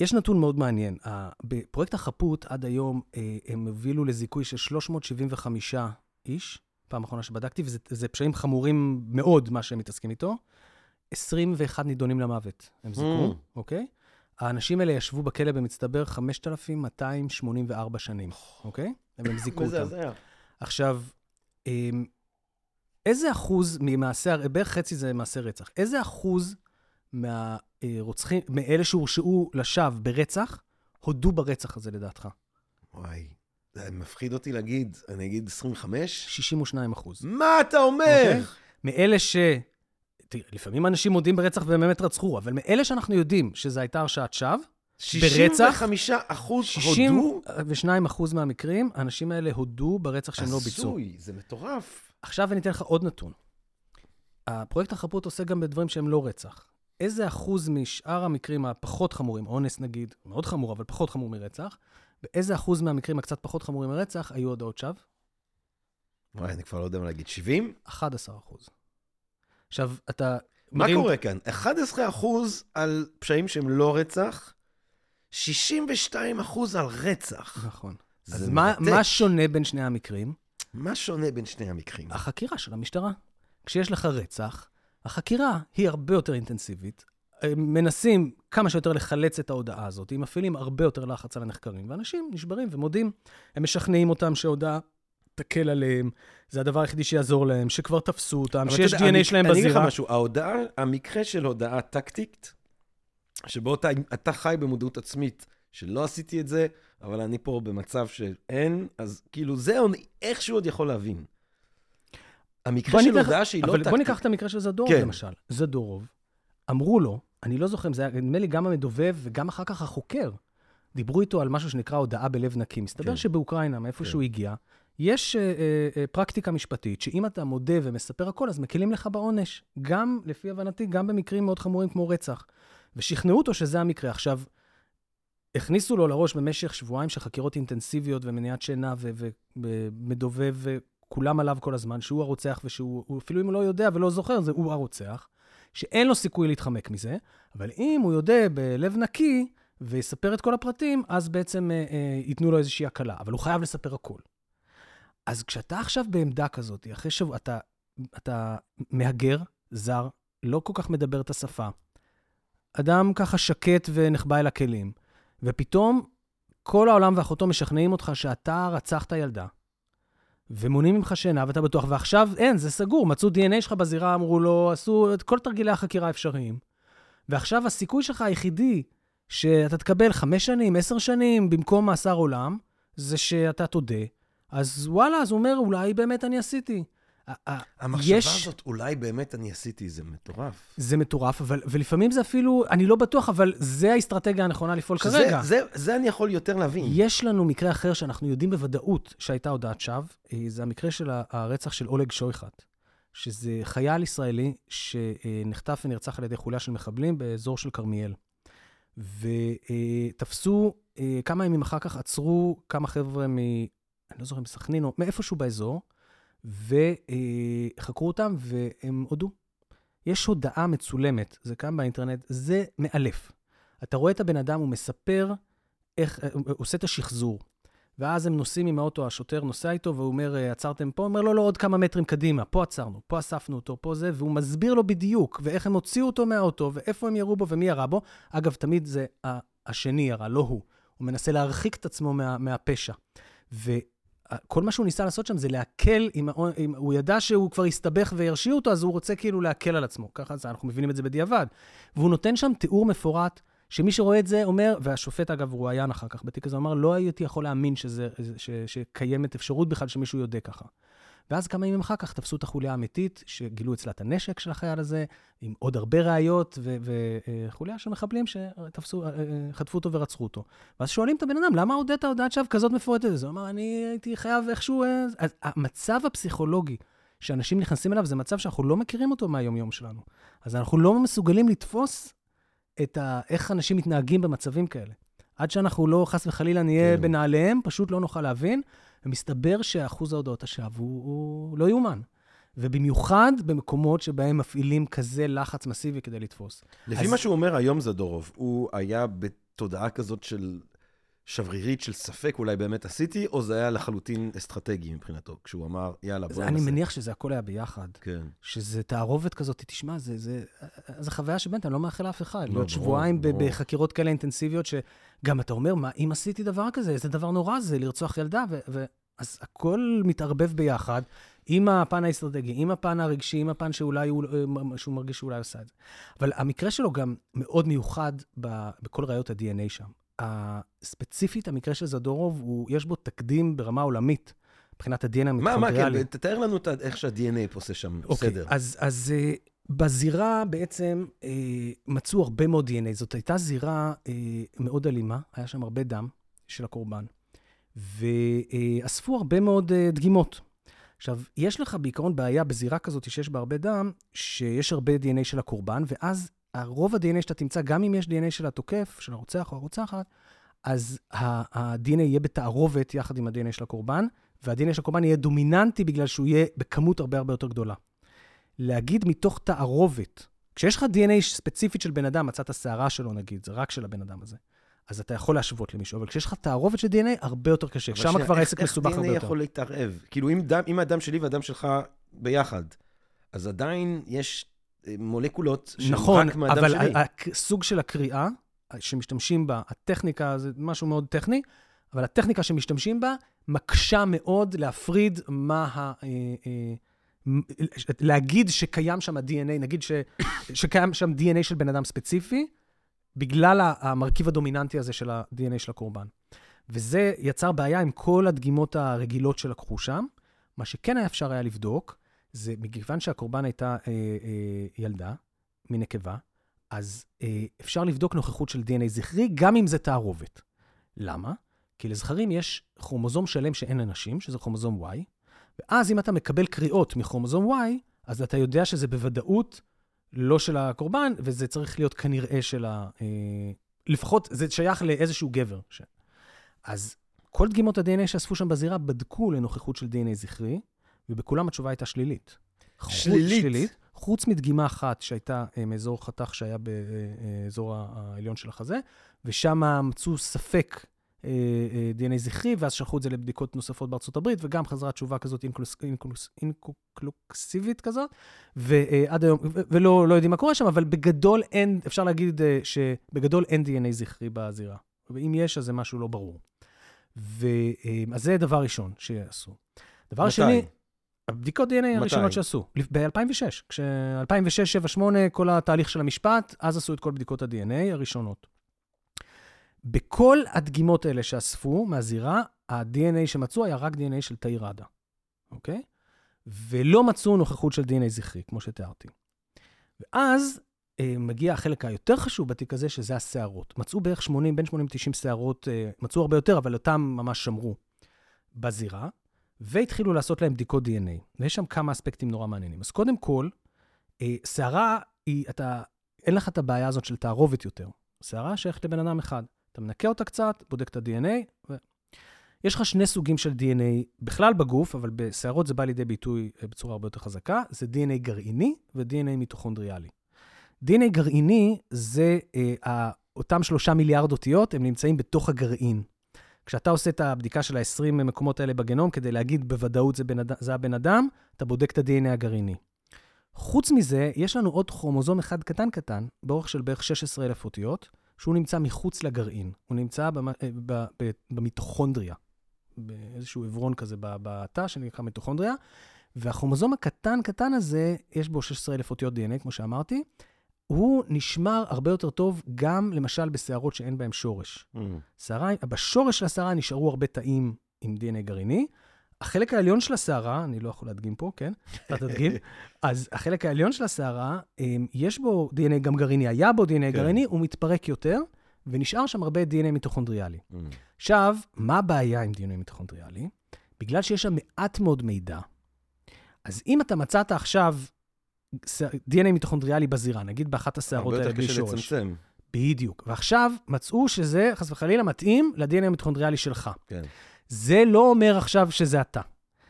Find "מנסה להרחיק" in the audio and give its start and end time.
241.06-241.76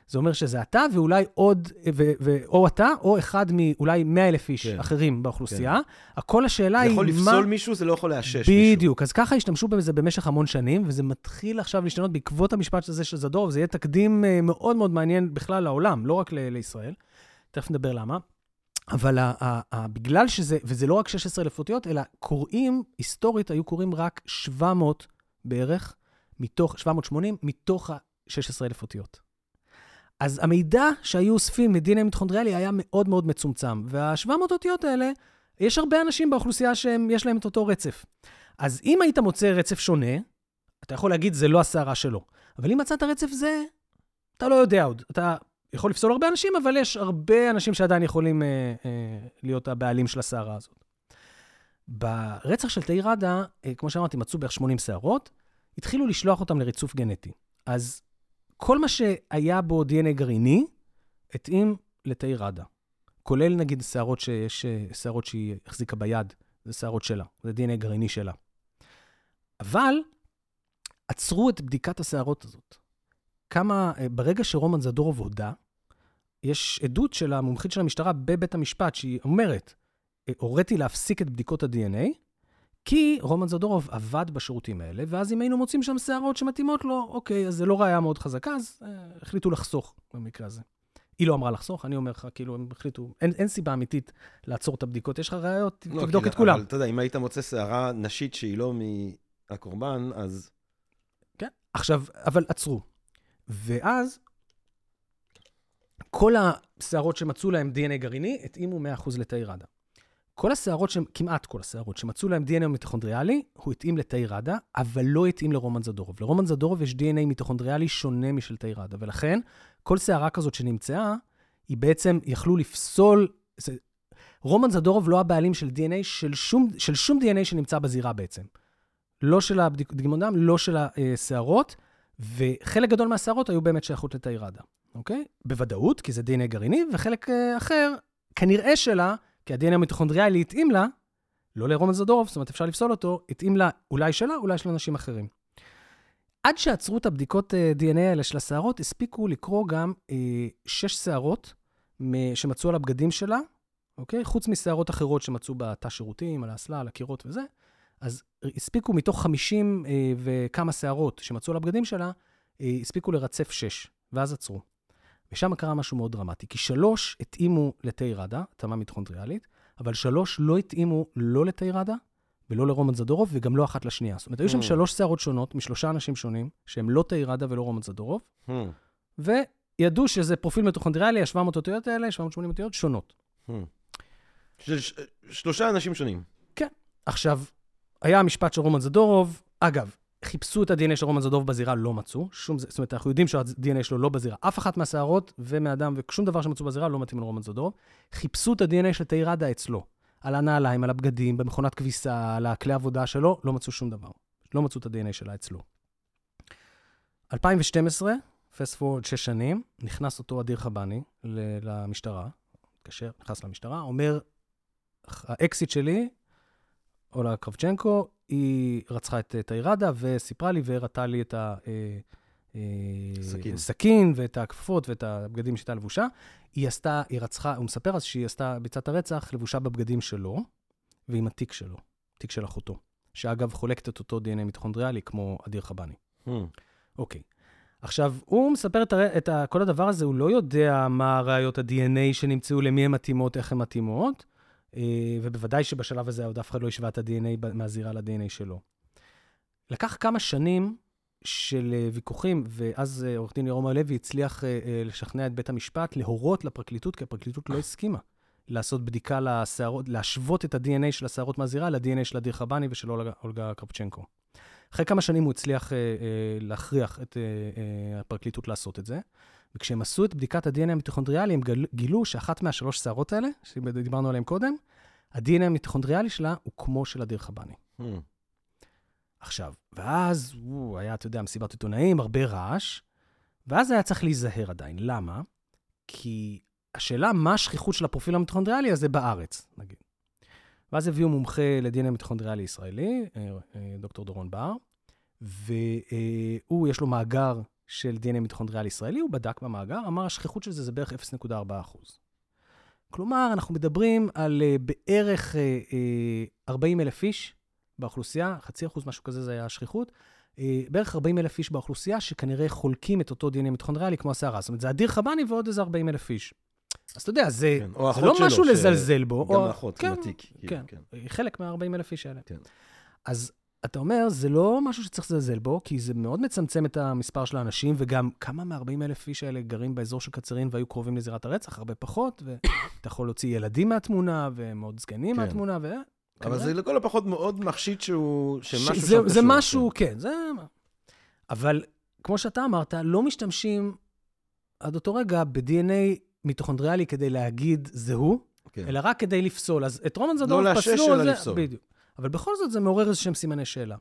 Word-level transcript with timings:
זה 0.08 0.18
אומר 0.18 0.32
שזה 0.32 0.62
אתה, 0.62 0.84
ואולי 0.94 1.24
עוד, 1.34 1.68
ו, 1.94 2.12
ו, 2.20 2.36
או 2.46 2.66
אתה, 2.66 2.88
או 3.00 3.18
אחד 3.18 3.46
מאולי 3.52 4.04
100 4.04 4.28
אלף 4.28 4.48
איש 4.48 4.66
כן. 4.66 4.80
אחרים 4.80 5.22
באוכלוסייה. 5.22 5.74
כן. 5.74 5.90
הכל 6.16 6.44
השאלה 6.44 6.80
היא 6.80 6.88
מה... 6.90 6.94
זה 6.94 7.02
יכול 7.02 7.08
לפסול 7.08 7.44
מישהו, 7.46 7.74
זה 7.74 7.84
לא 7.84 7.92
יכול 7.92 8.10
לאשש 8.10 8.36
בדיוק. 8.36 8.48
מישהו. 8.48 8.76
בדיוק, 8.76 9.02
אז 9.02 9.12
ככה 9.12 9.34
השתמשו 9.36 9.68
בזה 9.68 9.92
במשך 9.92 10.26
המון 10.26 10.46
שנים, 10.46 10.82
וזה 10.86 11.02
מתחיל 11.02 11.60
עכשיו 11.60 11.84
להשתנות 11.84 12.12
בעקבות 12.12 12.52
המשפט 12.52 12.88
הזה 12.88 13.04
של 13.04 13.16
זדורוב, 13.16 13.50
זה 13.50 13.58
יהיה 13.58 13.66
תקדים 13.66 14.24
אה, 14.24 14.40
מאוד 14.42 14.76
מאוד 14.76 14.90
מעניין 14.90 15.34
בכלל 15.34 15.62
לעולם, 15.62 16.06
לא 16.06 16.12
רק 16.14 16.32
ל- 16.32 16.48
לישראל. 16.48 16.92
תכף 17.50 17.70
נדבר 17.70 17.92
למה. 17.92 18.18
אבל 18.90 19.18
ה- 19.18 19.32
ה- 19.40 19.60
ה- 19.72 19.88
בגלל 19.88 20.28
שזה, 20.28 20.58
וזה 20.64 20.86
לא 20.86 20.94
רק 20.94 21.08
16 21.08 21.44
אלף 21.44 21.58
אותיות, 21.58 21.86
אלא 21.86 22.02
קוראים, 22.18 22.82
היסטורית 22.98 23.50
היו 23.50 23.64
קוראים 23.64 23.94
רק 23.94 24.20
700 24.26 25.06
בערך, 25.44 25.94
מתוך, 26.40 26.78
780, 26.78 27.36
מתוך 27.42 27.90
ה-16 27.90 28.64
אלף 28.64 28.82
אותיות. 28.82 29.20
אז 30.20 30.40
המידע 30.42 30.84
שהיו 31.02 31.34
אוספים 31.34 31.72
מ-DNA 31.72 32.02
מיטוכונדריאלי 32.02 32.54
היה 32.54 32.70
מאוד 32.72 33.08
מאוד 33.08 33.26
מצומצם, 33.26 33.82
וה-700 33.86 34.30
אותיות 34.50 34.84
האלה, 34.84 35.10
יש 35.60 35.78
הרבה 35.78 36.00
אנשים 36.00 36.30
באוכלוסייה 36.30 36.74
שיש 36.74 37.26
להם 37.26 37.36
את 37.36 37.44
אותו 37.44 37.66
רצף. 37.66 38.04
אז 38.58 38.80
אם 38.84 39.02
היית 39.02 39.18
מוצא 39.18 39.46
רצף 39.46 39.78
שונה, 39.80 40.16
אתה 40.84 40.94
יכול 40.94 41.10
להגיד, 41.10 41.34
זה 41.34 41.48
לא 41.48 41.60
השערה 41.60 41.94
שלו. 41.94 42.24
אבל 42.58 42.72
אם 42.72 42.78
מצאת 42.78 43.02
רצף 43.02 43.30
זה, 43.30 43.62
אתה 44.36 44.48
לא 44.48 44.54
יודע 44.54 44.84
עוד. 44.84 45.02
אתה 45.10 45.36
יכול 45.72 45.90
לפסול 45.90 46.12
הרבה 46.12 46.28
אנשים, 46.28 46.52
אבל 46.62 46.76
יש 46.76 46.96
הרבה 46.96 47.50
אנשים 47.50 47.74
שעדיין 47.74 48.02
יכולים 48.02 48.42
אה, 48.42 48.74
אה, 48.84 49.18
להיות 49.42 49.68
הבעלים 49.68 50.06
של 50.06 50.18
הסערה 50.18 50.56
הזאת. 50.56 50.84
ברצח 51.88 52.68
של 52.68 52.82
תאיר 52.82 53.08
ראדה, 53.08 53.44
אה, 53.64 53.74
כמו 53.74 53.90
שאמרתי, 53.90 54.16
מצאו 54.16 54.38
בערך 54.38 54.52
80 54.52 54.78
שערות, 54.78 55.30
התחילו 55.78 56.06
לשלוח 56.06 56.40
אותם 56.40 56.60
לריצוף 56.60 56.94
גנטי. 56.94 57.32
אז 57.66 58.02
כל 58.56 58.78
מה 58.78 58.88
שהיה 58.88 59.62
בו 59.62 59.82
DNA 59.82 60.12
גרעיני, 60.12 60.66
התאים 61.34 61.76
לתאיר 62.04 62.44
ראדה. 62.44 62.64
כולל 63.22 63.54
נגיד 63.54 63.82
שערות 63.82 64.20
שיש, 64.20 64.64
אה, 64.64 64.84
שערות 64.92 65.24
שהיא 65.26 65.56
החזיקה 65.66 65.96
ביד, 65.96 66.32
זה 66.64 66.72
שערות 66.72 67.02
שלה, 67.02 67.24
זה 67.42 67.50
DNA 67.50 67.76
גרעיני 67.76 68.08
שלה. 68.08 68.32
אבל 69.60 69.94
עצרו 71.08 71.50
את 71.50 71.60
בדיקת 71.60 72.00
השערות 72.00 72.44
הזאת. 72.44 72.76
כמה, 73.50 73.92
אה, 73.98 74.08
ברגע 74.08 74.44
שרומן 74.44 74.80
זדורוב 74.80 75.18
הודה, 75.18 75.52
יש 76.42 76.80
עדות 76.84 77.12
של 77.12 77.32
המומחית 77.32 77.72
של 77.72 77.80
המשטרה 77.80 78.12
בבית 78.12 78.54
המשפט, 78.54 78.94
שהיא 78.94 79.18
אומרת, 79.24 79.74
אה, 80.28 80.34
הוריתי 80.38 80.76
להפסיק 80.76 81.22
את 81.22 81.30
בדיקות 81.30 81.62
ה-DNA, 81.62 82.06
כי 82.84 83.18
רומן 83.22 83.48
זדורוב 83.48 83.88
עבד 83.90 84.30
בשירותים 84.30 84.80
האלה, 84.80 85.04
ואז 85.06 85.32
אם 85.32 85.40
היינו 85.40 85.56
מוצאים 85.56 85.82
שם 85.82 85.98
שערות 85.98 86.36
שמתאימות 86.36 86.84
לו, 86.84 87.08
אוקיי, 87.10 87.46
אז 87.48 87.54
זה 87.54 87.66
לא 87.66 87.80
ראייה 87.80 88.00
מאוד 88.00 88.18
חזקה, 88.18 88.50
אז 88.50 88.78
אה, 88.82 88.88
החליטו 89.22 89.50
לחסוך 89.50 89.94
במקרה 90.14 90.46
הזה. 90.46 90.60
היא 91.18 91.26
לא 91.26 91.34
אמרה 91.34 91.50
לחסוך, 91.50 91.84
אני 91.84 91.96
אומר 91.96 92.10
לך, 92.10 92.28
כאילו, 92.34 92.54
הם 92.54 92.68
החליטו, 92.70 93.12
אין, 93.20 93.32
אין 93.38 93.48
סיבה 93.48 93.74
אמיתית 93.74 94.12
לעצור 94.46 94.74
את 94.74 94.82
הבדיקות, 94.82 95.18
יש 95.18 95.28
לך 95.28 95.34
ראיות, 95.34 95.86
לא, 95.90 96.00
תבדוק 96.00 96.22
כי, 96.22 96.28
את 96.28 96.34
כולם. 96.34 96.54
אבל 96.54 96.62
אתה 96.62 96.76
יודע, 96.76 96.84
אם 96.84 96.98
היית 96.98 97.16
מוצא 97.16 97.42
שערה 97.42 97.92
נשית 97.92 98.34
שהיא 98.34 98.58
לא 98.58 98.74
מהקורבן, 99.50 100.10
אז... 100.14 100.50
כן, 101.38 101.48
עכשיו, 101.74 102.02
אבל 102.14 102.44
עצרו. 102.48 102.80
ואז 103.48 104.18
כל 106.10 106.34
השערות 106.36 107.16
שמצאו 107.16 107.50
להם 107.50 107.72
DNA 107.74 107.96
גרעיני 107.96 108.40
התאימו 108.44 108.80
100% 108.96 109.18
לתאי 109.18 109.44
ראדה. 109.44 109.64
כל 110.34 110.52
השערות, 110.52 110.90
ש... 110.90 110.98
כמעט 111.14 111.46
כל 111.46 111.60
השערות 111.60 111.96
שמצאו 111.96 112.28
להם 112.28 112.44
DNA 112.44 112.66
מיטוכונדריאלי, 112.66 113.42
הוא 113.52 113.72
התאים 113.72 113.98
לתאי 113.98 114.26
ראדה, 114.26 114.56
אבל 114.76 115.04
לא 115.04 115.26
התאים 115.26 115.52
לרומן 115.52 115.82
זדורוב. 115.82 116.16
לרומן 116.20 116.46
זדורוב 116.46 116.82
יש 116.82 116.92
DNA 116.92 117.26
מיטוכונדריאלי 117.26 117.88
שונה 117.88 118.32
משל 118.32 118.56
תאי 118.56 118.72
ראדה, 118.72 118.96
ולכן 119.00 119.40
כל 119.82 119.98
שערה 119.98 120.30
כזאת 120.30 120.54
שנמצאה, 120.54 121.14
היא 121.68 121.76
בעצם 121.76 122.18
יכלו 122.24 122.56
לפסול... 122.56 123.28
זה... 123.56 123.74
רומן 124.42 124.70
זדורוב 124.70 125.10
לא 125.10 125.20
הבעלים 125.20 125.54
של 125.54 125.68
DNA, 125.68 126.02
של 126.02 126.34
שום, 126.34 126.70
של 126.78 126.94
שום 126.94 127.18
DNA 127.22 127.44
שנמצא 127.44 127.78
בזירה 127.78 128.12
בעצם. 128.12 128.42
לא 129.22 129.40
של 129.40 129.60
הדגימות 129.60 130.20
דם, 130.20 130.36
לא 130.36 130.58
של 130.58 130.76
השערות, 130.76 131.76
וחלק 132.18 132.90
גדול 132.90 133.08
מהשערות 133.08 133.48
היו 133.48 133.60
באמת 133.60 133.84
שייכות 133.84 134.14
לתאי 134.14 134.36
ראדה. 134.36 134.60
אוקיי? 134.94 135.24
בוודאות, 135.44 136.00
כי 136.00 136.12
זה 136.12 136.22
DNA 136.22 136.46
גרעיני, 136.46 136.84
וחלק 136.92 137.28
uh, 137.28 137.32
אחר, 137.56 137.94
כנראה 138.36 138.76
שלה, 138.76 139.14
כי 139.46 139.54
ה-DNA 139.54 139.74
המיטוכונדריאלי 139.74 140.40
התאים 140.40 140.70
לה, 140.70 140.86
לא 141.56 141.68
לרומן 141.68 141.92
זדורוב, 141.92 142.26
זאת 142.28 142.36
אומרת, 142.36 142.50
אפשר 142.50 142.66
לפסול 142.66 142.90
אותו, 142.90 143.20
התאים 143.28 143.56
לה 143.56 143.70
אולי 143.90 144.12
שלה, 144.12 144.34
אולי 144.34 144.58
של 144.58 144.68
אנשים 144.68 144.94
אחרים. 144.94 145.28
עד 146.42 146.58
שעצרו 146.58 146.98
את 146.98 147.06
הבדיקות 147.06 147.54
אה, 147.54 147.72
DNA 147.78 147.98
האלה 147.98 148.22
של 148.22 148.36
השערות, 148.36 148.80
הספיקו 148.80 149.28
לקרוא 149.28 149.68
גם 149.68 149.92
uh, 150.10 150.14
שש 150.66 150.94
שערות 150.94 151.54
שמצאו 152.34 152.70
על 152.70 152.76
הבגדים 152.76 153.10
שלה, 153.10 153.38
אוקיי? 153.98 154.24
חוץ 154.24 154.48
משערות 154.48 154.90
אחרות 154.90 155.22
שמצאו 155.22 155.54
בתא 155.54 155.88
שירותים, 155.88 156.44
על 156.44 156.50
האסלה, 156.50 156.80
על 156.80 156.88
הקירות 156.88 157.26
וזה. 157.26 157.42
אז 158.00 158.22
הספיקו 158.56 158.92
מתוך 158.92 159.22
50 159.22 159.84
uh, 159.84 159.88
וכמה 160.18 160.72
שערות 160.72 161.20
שמצאו 161.24 161.52
על 161.52 161.56
הבגדים 161.56 161.84
שלה, 161.84 162.10
uh, 162.10 162.64
הספיקו 162.80 163.12
לרצף 163.12 163.50
שש, 163.50 163.90
ואז 164.12 164.32
עצרו. 164.32 164.60
ושם 165.32 165.54
קרה 165.54 165.74
משהו 165.74 165.96
מאוד 165.96 166.12
דרמטי, 166.12 166.46
כי 166.46 166.58
שלוש 166.58 167.16
התאימו 167.20 167.72
לתה 167.84 168.04
ראדה, 168.04 168.42
התאמה 168.52 168.76
מיטוכונדריאלית, 168.76 169.46
אבל 169.80 169.94
שלוש 169.94 170.36
לא 170.40 170.56
התאימו 170.56 171.06
לא 171.16 171.46
לתה 171.46 171.64
ראדה 171.64 171.94
ולא 172.50 172.66
לרומן 172.66 172.94
זדורוב, 172.94 173.28
וגם 173.32 173.56
לא 173.56 173.64
אחת 173.64 173.84
לשנייה. 173.84 174.18
זאת 174.18 174.26
אומרת, 174.26 174.40
היו 174.40 174.48
שם 174.48 174.58
hmm. 174.58 174.62
שלוש 174.62 174.92
שערות 174.92 175.20
שונות 175.20 175.54
משלושה 175.54 175.90
אנשים 175.90 176.16
שונים, 176.16 176.50
שהם 176.66 176.90
לא 176.90 177.04
תה 177.08 177.16
ראדה 177.16 177.46
ולא 177.48 177.62
רומן 177.62 177.82
זדורוב, 177.82 178.20
hmm. 178.48 178.52
וידעו 179.18 180.08
שזה 180.08 180.36
פרופיל 180.36 180.64
מיטוכונדריאלי, 180.64 181.20
ה-700 181.20 181.56
אותיות 181.56 181.88
האלה, 181.88 182.10
780 182.10 182.50
אותיות 182.50 182.74
שונות. 182.74 183.14
Hmm. 183.48 183.52
של 184.58 184.78
שלושה 185.30 185.70
אנשים 185.70 185.94
שונים. 185.94 186.22
כן. 186.56 186.68
עכשיו, 187.06 187.40
היה 188.02 188.20
המשפט 188.20 188.52
של 188.52 188.60
רומן 188.60 188.80
זדורוב, 188.80 189.42
אגב, 189.60 189.94
חיפשו 190.24 190.62
את 190.62 190.70
ה-DNA 190.70 190.96
של 190.96 191.06
רומן 191.06 191.20
זדוב 191.20 191.46
בזירה, 191.46 191.74
לא 191.74 191.94
מצאו. 191.94 192.28
שום, 192.32 192.58
זאת 192.58 192.78
אומרת, 192.78 192.94
אנחנו 192.94 193.10
יודעים 193.10 193.28
שה-DNA 193.28 193.82
שלו 193.82 193.98
לא 193.98 194.08
בזירה. 194.08 194.36
אף 194.40 194.58
אחת 194.58 194.76
מהשערות 194.76 195.32
ומאדם 195.38 195.94
ושום 195.96 196.24
דבר 196.24 196.42
שמצאו 196.42 196.66
בזירה 196.66 196.88
לא 196.88 196.98
מתאים 196.98 197.20
לרומן 197.20 197.42
זדוב. 197.42 197.72
חיפשו 198.12 198.52
את 198.52 198.60
ה-DNA 198.60 198.92
של 198.92 199.04
תאירדה 199.04 199.50
אצלו. 199.50 199.84
על 200.20 200.34
הנעליים, 200.34 200.84
על 200.84 200.90
הבגדים, 200.90 201.36
במכונת 201.36 201.74
כביסה, 201.74 202.36
על 202.36 202.46
הכלי 202.46 202.72
עבודה 202.72 203.06
שלו, 203.06 203.40
לא 203.44 203.52
מצאו 203.52 203.72
שום 203.72 203.90
דבר. 203.90 204.10
לא 204.54 204.62
מצאו 204.62 204.80
את 204.80 204.86
ה-DNA 204.86 205.12
שלה 205.12 205.34
אצלו. 205.34 205.62
2012, 207.32 208.12
פסט 208.56 208.74
פורד 208.74 209.04
שש 209.04 209.24
שנים, 209.24 209.62
נכנס 209.82 210.18
אותו 210.18 210.40
אדיר 210.40 210.56
חבני 210.56 211.02
למשטרה, 211.62 212.28
מתקשר, 212.78 213.10
נכנס 213.22 213.44
למשטרה, 213.44 213.80
אומר, 213.80 214.18
האקסיט 215.06 215.70
שלי, 215.70 216.08
אולה 217.16 217.36
קרבצ'נקו, 217.36 218.08
היא 218.28 218.82
רצחה 218.90 219.18
את 219.18 219.34
תאירדה 219.46 219.90
וסיפרה 219.96 220.52
לי 220.52 220.60
והראתה 220.64 221.06
לי 221.06 221.20
את 221.20 221.34
ה... 221.34 221.54
אה, 221.66 221.98
אה, 222.54 223.22
סכין. 223.22 223.56
סכין 223.56 224.12
ואת 224.16 224.36
הכפפות 224.36 224.88
ואת 224.88 225.02
הבגדים 225.02 225.56
שהייתה 225.56 225.74
לבושה. 225.74 226.06
היא 226.54 226.68
עשתה, 226.68 227.02
היא 227.08 227.20
רצחה, 227.20 227.56
הוא 227.56 227.64
מספר 227.64 227.96
אז 227.96 228.02
שהיא 228.02 228.26
עשתה, 228.26 228.58
ביצעה 228.58 228.80
את 228.80 228.88
הרצח 228.88 229.34
לבושה 229.34 229.58
בבגדים 229.58 230.00
שלו 230.00 230.38
ועם 231.08 231.26
התיק 231.26 231.52
שלו, 231.52 231.76
תיק 232.18 232.30
של 232.30 232.44
אחותו, 232.44 232.78
שאגב 233.14 233.52
חולקת 233.52 233.88
את 233.88 233.98
אותו 233.98 234.20
דנ"א 234.20 234.44
מיטוכונדריאלי 234.44 235.02
כמו 235.02 235.38
אדיר 235.48 235.60
חבני. 235.60 235.94
Hmm. 236.28 236.30
אוקיי. 236.98 237.22
עכשיו, 237.82 238.14
הוא 238.24 238.52
מספר 238.52 238.82
את, 238.82 238.92
הר... 238.92 239.16
את 239.16 239.28
ה... 239.28 239.46
כל 239.46 239.62
הדבר 239.62 239.88
הזה, 239.88 240.04
הוא 240.04 240.14
לא 240.14 240.30
יודע 240.30 240.86
מה 240.90 241.20
ראיות 241.20 241.58
ה-DNA 241.58 242.12
שנמצאו, 242.12 242.60
למי 242.60 242.84
הן 242.84 242.90
מתאימות, 242.90 243.36
איך 243.36 243.52
הן 243.52 243.58
מתאימות, 243.58 244.24
ובוודאי 245.22 245.64
שבשלב 245.64 246.08
הזה 246.08 246.24
עוד 246.26 246.38
אף 246.38 246.50
אחד 246.50 246.62
לא 246.62 246.68
השווה 246.68 246.88
את 246.88 246.98
ה-DNA 246.98 247.54
מהזירה 247.54 247.92
ל-DNA 247.92 248.28
שלו. 248.28 248.60
לקח 249.70 249.96
כמה 250.00 250.18
שנים 250.18 250.76
של 251.24 251.74
אה, 251.74 251.88
ויכוחים, 251.92 252.44
ואז 252.46 253.06
אה, 253.08 253.16
עורך 253.16 253.32
דין 253.34 253.46
ירום 253.46 253.66
הלוי 253.66 253.94
הצליח 253.94 254.44
אה, 254.44 254.58
אה, 254.64 254.82
לשכנע 254.84 255.26
את 255.26 255.32
בית 255.32 255.48
המשפט 255.48 255.96
להורות 255.96 256.44
לפרקליטות, 256.44 256.96
כי 256.96 257.04
הפרקליטות 257.04 257.50
לא 257.50 257.58
הסכימה 257.58 257.98
לעשות 258.48 258.84
בדיקה 258.84 259.20
לשערות, 259.20 259.88
להשוות 259.88 260.44
את 260.44 260.54
ה-DNA 260.54 260.92
של 260.92 261.06
השערות 261.06 261.38
מהזירה 261.38 261.70
ל-DNA 261.70 262.04
של 262.04 262.16
אדיר 262.16 262.32
חבני 262.32 262.68
ושל 262.70 262.90
אולגה, 262.90 263.54
קרפצ'נקו. 263.54 264.04
אחרי 264.74 264.84
כמה 264.84 265.00
שנים 265.00 265.24
הוא 265.24 265.30
הצליח 265.30 265.72
אה, 265.72 265.78
אה, 265.78 266.38
להכריח 266.40 266.98
את 267.02 267.16
אה, 267.16 267.22
אה, 267.22 268.00
הפרקליטות 268.00 268.48
לעשות 268.48 268.78
את 268.78 268.86
זה, 268.86 269.00
וכשהם 269.56 269.82
עשו 269.82 270.04
את 270.04 270.14
בדיקת 270.14 270.46
ה-DNA 270.46 270.72
המיטוכונדריאלי, 270.72 271.34
הם 271.34 271.40
גילו 271.74 272.04
שאחת 272.04 272.42
מהשלוש 272.42 272.78
שערות 272.78 273.12
האלה, 273.12 273.28
שדיברנו 273.42 274.08
עליהן 274.08 274.24
קודם, 274.24 274.54
ה-DNA 275.12 275.42
המיטוכונדריאלי 275.42 276.10
שלה 276.10 276.34
הוא 276.42 276.52
כמו 276.56 276.84
של 276.84 277.02
אדיר 277.02 277.18
חבני. 277.18 277.52
Hmm. 277.80 277.84
עכשיו, 279.20 279.54
ואז, 279.72 280.32
הוא 280.42 280.78
היה, 280.78 280.94
אתה 280.94 281.06
יודע, 281.06 281.22
מסיבת 281.22 281.52
עיתונאים, 281.52 282.00
הרבה 282.00 282.24
רעש, 282.24 282.80
ואז 283.46 283.70
היה 283.70 283.82
צריך 283.82 284.04
להיזהר 284.04 284.50
עדיין. 284.50 284.76
למה? 284.80 285.20
כי 285.86 286.40
השאלה 286.74 287.12
מה 287.12 287.34
השכיחות 287.34 287.74
של 287.74 287.84
הפרופיל 287.84 288.14
המיטוכונדריאלי 288.14 288.72
הזה 288.72 288.88
בארץ, 288.88 289.48
נגיד. 289.58 289.76
ואז 290.72 290.88
הביאו 290.88 291.08
מומחה 291.08 291.60
לדנ"א 291.62 291.90
מיטוכונדריאלי 291.90 292.42
ישראלי, 292.42 293.06
אה, 293.16 293.30
אה, 293.56 293.76
דוקטור 293.78 294.04
דורון 294.04 294.30
בר, 294.30 294.52
והוא, 295.20 296.68
יש 296.68 296.80
לו 296.80 296.86
מאגר 296.86 297.40
של 297.66 297.96
דנ"א 297.96 298.20
מיטוכונדריאלי 298.20 298.66
ישראלי, 298.68 299.00
הוא 299.00 299.10
בדק 299.10 299.42
במאגר, 299.42 299.78
אמר 299.86 300.04
השכיחות 300.06 300.42
של 300.42 300.50
זה 300.50 300.62
זה 300.62 300.72
בערך 300.72 300.92
0.4 300.92 301.28
כלומר, 302.90 303.30
אנחנו 303.32 303.54
מדברים 303.54 304.08
על 304.14 304.42
אה, 304.44 304.56
בערך 304.60 305.36
אה, 305.36 305.40
אה, 305.72 306.24
40 306.48 306.80
אלף 306.80 307.02
איש 307.02 307.34
באוכלוסייה, 307.78 308.36
חצי 308.42 308.66
אחוז, 308.66 308.86
משהו 308.86 309.04
כזה, 309.04 309.22
זה 309.22 309.32
היה 309.32 309.44
השכיחות. 309.44 309.92
אה, 310.38 310.62
בערך 310.70 310.94
40 310.94 311.18
אלף 311.18 311.38
איש 311.38 311.52
באוכלוסייה 311.52 312.00
שכנראה 312.00 312.48
חולקים 312.48 313.00
את 313.00 313.10
אותו 313.10 313.30
דנ"א 313.30 313.50
מיטוכונדריאלי 313.50 313.96
כמו 313.96 314.10
הסערה. 314.10 314.40
זאת 314.40 314.48
אומרת, 314.48 314.60
זה 314.60 314.70
אדיר 314.70 314.88
חבני 314.88 315.24
ועוד 315.28 315.46
איזה 315.46 315.60
40 315.60 315.88
אלף 315.88 316.10
איש. 316.10 316.34
אז 316.96 317.02
אתה 317.02 317.10
יודע, 317.10 317.30
זה, 317.30 317.58
כן, 317.60 317.70
זה 317.94 318.06
לא 318.06 318.14
משהו 318.20 318.44
ש- 318.44 318.48
לזלזל 318.48 319.04
בו. 319.04 319.26
גם 319.26 319.34
או- 319.34 319.46
האחות, 319.46 319.78
כן, 319.78 319.86
עם 319.86 319.92
התיק. 319.92 320.20
כאילו, 320.20 320.48
כן, 320.48 320.64
כן. 320.66 321.08
חלק 321.08 321.40
מה-40 321.40 321.74
אלף 321.74 321.92
איש 321.92 322.06
האלה. 322.06 322.20
כן. 322.26 322.36
אז 323.04 323.32
אתה 323.66 323.78
אומר, 323.78 324.08
זה 324.08 324.28
לא 324.28 324.60
משהו 324.62 324.84
שצריך 324.84 325.10
לזלזל 325.10 325.38
בו, 325.38 325.60
כי 325.64 325.78
זה 325.78 325.94
מאוד 325.94 326.20
מצמצם 326.20 326.66
את 326.66 326.76
המספר 326.76 327.24
של 327.24 327.36
האנשים, 327.36 327.74
וגם 327.78 328.10
כמה 328.20 328.44
מ-40 328.44 328.84
אלף 328.84 329.08
איש 329.08 329.22
האלה 329.22 329.40
גרים 329.40 329.74
באזור 329.74 330.00
של 330.00 330.10
קצרין 330.10 330.48
והיו 330.50 330.66
קרובים 330.66 330.96
לזירת 330.96 331.24
הרצח? 331.24 331.58
הרבה 331.58 331.74
פחות, 331.74 332.22
ואתה 332.26 332.86
יכול 332.86 333.06
להוציא 333.06 333.36
ילדים 333.36 333.68
מהתמונה, 333.68 334.30
ומאוד 334.34 334.80
זקנים 334.80 335.16
כן. 335.16 335.22
מהתמונה, 335.22 335.58
ו... 335.62 335.72
אבל 336.24 336.38
זה 336.38 336.54
לכל 336.54 336.76
הפחות 336.76 337.06
מאוד 337.06 337.44
מחשיד 337.44 337.80
שהוא... 337.80 338.42
שמשהו 338.42 338.74
ש- 338.74 338.78
זה, 338.78 338.96
זה 339.06 339.20
משהו, 339.22 339.70
כן, 339.74 339.98
זה... 339.98 340.12
אבל 341.30 341.62
כמו 342.04 342.18
שאתה 342.18 342.44
אמרת, 342.44 342.74
לא 342.84 343.02
משתמשים 343.02 343.74
עד 344.60 344.74
אותו 344.74 344.94
רגע 344.94 345.24
ב-DNA 345.24 345.98
מיטוכונדריאלי 346.24 346.86
כדי 346.86 347.10
להגיד 347.10 347.68
זה 347.72 347.94
הוא, 347.94 348.18
כן. 348.52 348.68
אלא 348.68 348.80
רק 348.82 348.98
כדי 348.98 349.22
לפסול. 349.22 349.64
אז 349.64 349.82
את 349.86 349.96
רומן 349.96 350.16
זדורוב 350.16 350.44
לא 350.44 350.54
לאשש, 350.54 350.68
פסלו 350.68 350.84
על 350.84 350.92
אלא 350.92 351.04
זה, 351.04 351.10
לפסול. 351.10 351.34
בדיוק. 351.36 351.62
אבל 351.98 352.08
בכל 352.08 352.32
זאת 352.36 352.50
זה 352.50 352.60
מעורר 352.60 352.88
איזה 352.88 353.00
שהם 353.00 353.14
סימני 353.14 353.44
שאלה. 353.44 353.76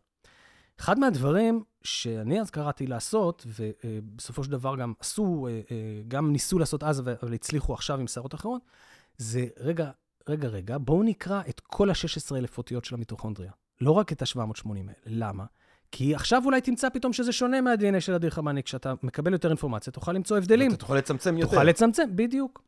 אחד 0.80 1.00
מהדברים 1.00 1.64
שאני 1.84 2.42
אז 2.42 2.50
קראתי 2.50 2.88
לעשות, 2.88 3.46
ובסופו 3.48 4.44
של 4.44 4.52
דבר 4.52 4.76
גם 4.76 4.94
עשו, 5.00 5.48
אה, 5.48 5.62
אה, 5.72 6.02
גם 6.08 6.32
ניסו 6.32 6.60
לעשות 6.60 6.84
אז, 6.84 7.00
אבל 7.00 7.34
הצליחו 7.34 7.74
עכשיו 7.74 8.00
עם 8.00 8.08
שערות 8.08 8.36
אחרות, 8.36 8.62
זה 9.18 9.48
רגע, 9.60 9.92
רגע, 10.30 10.48
רגע, 10.48 10.78
בואו 10.78 11.04
נקרא 11.04 11.42
את 11.50 11.60
כל 11.60 11.90
ה-16,000 11.90 12.58
אותיות 12.58 12.86
של 12.86 12.96
המיטוכונדריה. 12.96 13.52
לא 13.82 13.92
רק 13.92 14.12
את 14.12 14.22
ה-780 14.22 14.70
האלה. 14.70 14.92
למה? 15.06 15.46
כי 15.92 16.16
עכשיו 16.16 16.42
אולי 16.46 16.62
תמצא 16.62 16.90
פתאום 16.90 17.14
שזה 17.14 17.32
שונה 17.32 17.62
מה-DNA 17.62 18.00
של 18.00 18.14
אדיר 18.14 18.30
חמאני. 18.30 18.64
כשאתה 18.64 18.94
מקבל 19.04 19.34
יותר 19.34 19.50
אינפורמציה, 19.50 19.94
תוכל 19.94 20.12
למצוא 20.14 20.38
הבדלים. 20.38 20.72
אתה 20.72 20.78
תוכל 20.78 20.96
לצמצם 20.96 21.38
יותר. 21.38 21.52
תוכל 21.52 21.64
לצמצם, 21.64 22.04
בדיוק. 22.16 22.62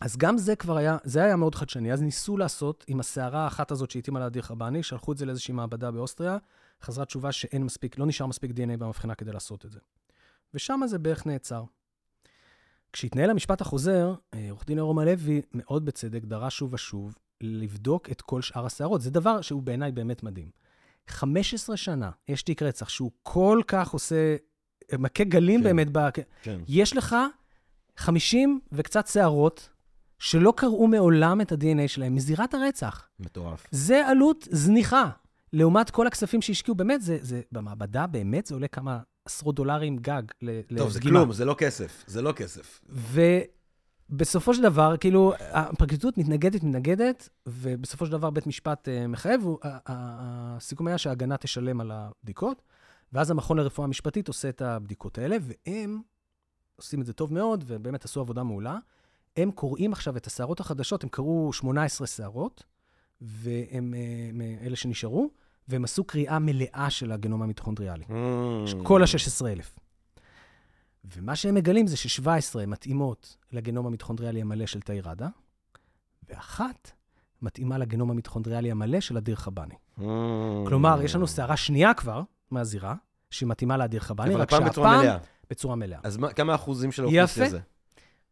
אז 0.00 0.16
גם 0.16 0.38
זה 0.38 0.56
כבר 0.56 0.76
היה, 0.76 0.96
זה 1.04 1.24
היה 1.24 1.36
מאוד 1.36 1.54
חדשני. 1.54 1.92
אז 1.92 2.02
ניסו 2.02 2.36
לעשות 2.36 2.84
עם 2.88 3.00
הסערה 3.00 3.44
האחת 3.44 3.70
הזאת 3.70 3.90
שהתאימה 3.90 4.20
לאדיר 4.20 4.42
חבני, 4.42 4.82
שלחו 4.82 5.12
את 5.12 5.18
זה 5.18 5.26
לאיזושהי 5.26 5.54
מעבדה 5.54 5.90
באוסטריה, 5.90 6.38
חזרה 6.82 7.04
תשובה 7.04 7.32
שאין 7.32 7.64
מספיק, 7.64 7.98
לא 7.98 8.06
נשאר 8.06 8.26
מספיק 8.26 8.50
DNA 8.50 8.76
במבחנה 8.78 9.14
כדי 9.14 9.32
לעשות 9.32 9.64
את 9.64 9.70
זה. 9.70 9.78
ושם 10.54 10.80
זה 10.86 10.98
בערך 10.98 11.26
נעצר. 11.26 11.64
כשהתנהל 12.92 13.30
המשפט 13.30 13.60
החוזר, 13.60 14.14
אה, 14.34 14.46
עורך 14.50 14.66
דין 14.66 14.78
ירום 14.78 14.98
הלוי, 14.98 15.42
מאוד 15.54 15.84
בצדק, 15.84 16.24
דרש 16.24 16.58
שוב 16.58 16.74
ושוב 16.74 17.14
לבדוק 17.40 18.10
את 18.10 18.20
כל 18.20 18.42
שאר 18.42 18.66
הסערות. 18.66 19.02
זה 19.02 19.10
דבר 19.10 19.40
שהוא 19.40 19.62
בעיניי 19.62 19.92
באמת 19.92 20.22
מדהים. 20.22 20.50
15 21.08 21.76
שנה 21.76 22.10
יש 22.28 22.42
תיק 22.42 22.62
רצח 22.62 22.88
שהוא 22.88 23.10
כל 23.22 23.60
כך 23.66 23.90
עושה, 23.90 24.36
מכה 24.98 25.24
גלים 25.24 25.60
כן. 25.60 25.64
באמת, 25.64 25.88
ב... 25.92 25.98
כן. 26.42 26.60
יש 26.68 26.96
לך 26.96 27.16
50 27.96 28.60
וקצת 28.72 29.06
שערות 29.06 29.68
שלא 30.18 30.52
קראו 30.56 30.86
מעולם 30.86 31.40
את 31.40 31.52
ה-DNA 31.52 31.88
שלהם 31.88 32.14
מזירת 32.14 32.54
הרצח. 32.54 33.08
מטורף. 33.20 33.66
זה 33.70 34.08
עלות 34.08 34.48
זניחה. 34.50 35.10
לעומת 35.52 35.90
כל 35.90 36.06
הכספים 36.06 36.42
שהשקיעו, 36.42 36.74
באמת, 36.74 37.02
זה, 37.02 37.18
זה 37.20 37.40
במעבדה, 37.52 38.06
באמת, 38.06 38.46
זה 38.46 38.54
עולה 38.54 38.68
כמה 38.68 38.98
עשרות 39.24 39.54
דולרים 39.54 39.96
גג 39.96 40.22
ל- 40.42 40.60
טוב, 40.76 40.90
זה. 40.90 41.00
כלום, 41.00 41.32
זה 41.32 41.44
לא 41.44 41.54
כסף. 41.58 42.04
זה 42.06 42.22
לא 42.22 42.32
כסף. 42.32 42.80
ובסופו 44.10 44.54
של 44.54 44.62
דבר, 44.62 44.96
כאילו, 44.96 45.32
הפרקליטות 45.40 46.18
מתנגדת, 46.18 46.62
מתנגדת, 46.62 47.28
ובסופו 47.46 48.06
של 48.06 48.12
דבר 48.12 48.30
בית 48.30 48.46
משפט 48.46 48.88
uh, 48.88 49.08
מחייב, 49.08 49.44
הסיכום 49.64 50.86
היה 50.86 50.98
שההגנה 50.98 51.36
תשלם 51.36 51.80
על 51.80 51.90
הבדיקות, 51.90 52.62
ואז 53.12 53.30
המכון 53.30 53.56
לרפואה 53.58 53.86
משפטית 53.88 54.28
עושה 54.28 54.48
את 54.48 54.62
הבדיקות 54.62 55.18
האלה, 55.18 55.36
והם 55.40 56.00
עושים 56.76 57.00
את 57.00 57.06
זה 57.06 57.12
טוב 57.12 57.32
מאוד, 57.32 57.64
ובאמת 57.66 58.04
עשו 58.04 58.20
עבודה 58.20 58.42
מעולה. 58.42 58.78
הם 59.36 59.50
קוראים 59.50 59.92
עכשיו 59.92 60.16
את 60.16 60.26
הסערות 60.26 60.60
החדשות, 60.60 61.02
הם 61.02 61.08
קראו 61.08 61.52
18 61.52 62.06
סערות, 62.06 62.62
והם 63.20 63.94
אה, 64.40 64.66
אלה 64.66 64.76
שנשארו, 64.76 65.30
והם 65.68 65.84
עשו 65.84 66.04
קריאה 66.04 66.38
מלאה 66.38 66.86
של 66.90 67.12
הגנום 67.12 67.42
המיטוכונדריאלי. 67.42 68.04
Mm. 68.04 68.82
כל 68.82 69.02
ה-16,000. 69.02 69.78
ומה 71.16 71.36
שהם 71.36 71.54
מגלים 71.54 71.86
זה 71.86 71.96
ש-17 71.96 72.26
מתאימות 72.66 73.36
לגנום 73.52 73.86
המיטוכונדריאלי 73.86 74.40
המלא 74.40 74.66
של 74.66 74.80
תאירדה, 74.80 75.28
ואחת 76.28 76.90
מתאימה 77.42 77.78
לגנום 77.78 78.10
המיטוכונדריאלי 78.10 78.70
המלא 78.70 79.00
של 79.00 79.16
אדיר 79.16 79.36
חבני. 79.36 79.74
Mm. 79.98 80.02
כלומר, 80.66 81.02
יש 81.02 81.14
לנו 81.14 81.28
שערה 81.28 81.56
שנייה 81.56 81.94
כבר 81.94 82.22
מהזירה, 82.50 82.94
שמתאימה 83.30 83.76
לאדיר 83.76 84.00
חבני, 84.00 84.32
אבל 84.34 84.40
רק 84.40 84.52
הפעם 84.52 84.64
בצורה 84.68 84.88
שהפעם 84.90 85.04
מלאה. 85.06 85.18
בצורה 85.50 85.76
מלאה. 85.76 86.00
אז 86.02 86.16
מה- 86.16 86.32
כמה 86.32 86.54
אחוזים 86.54 86.92
של. 86.92 87.02
האוכלוסייה 87.02 87.50
זה? 87.50 87.60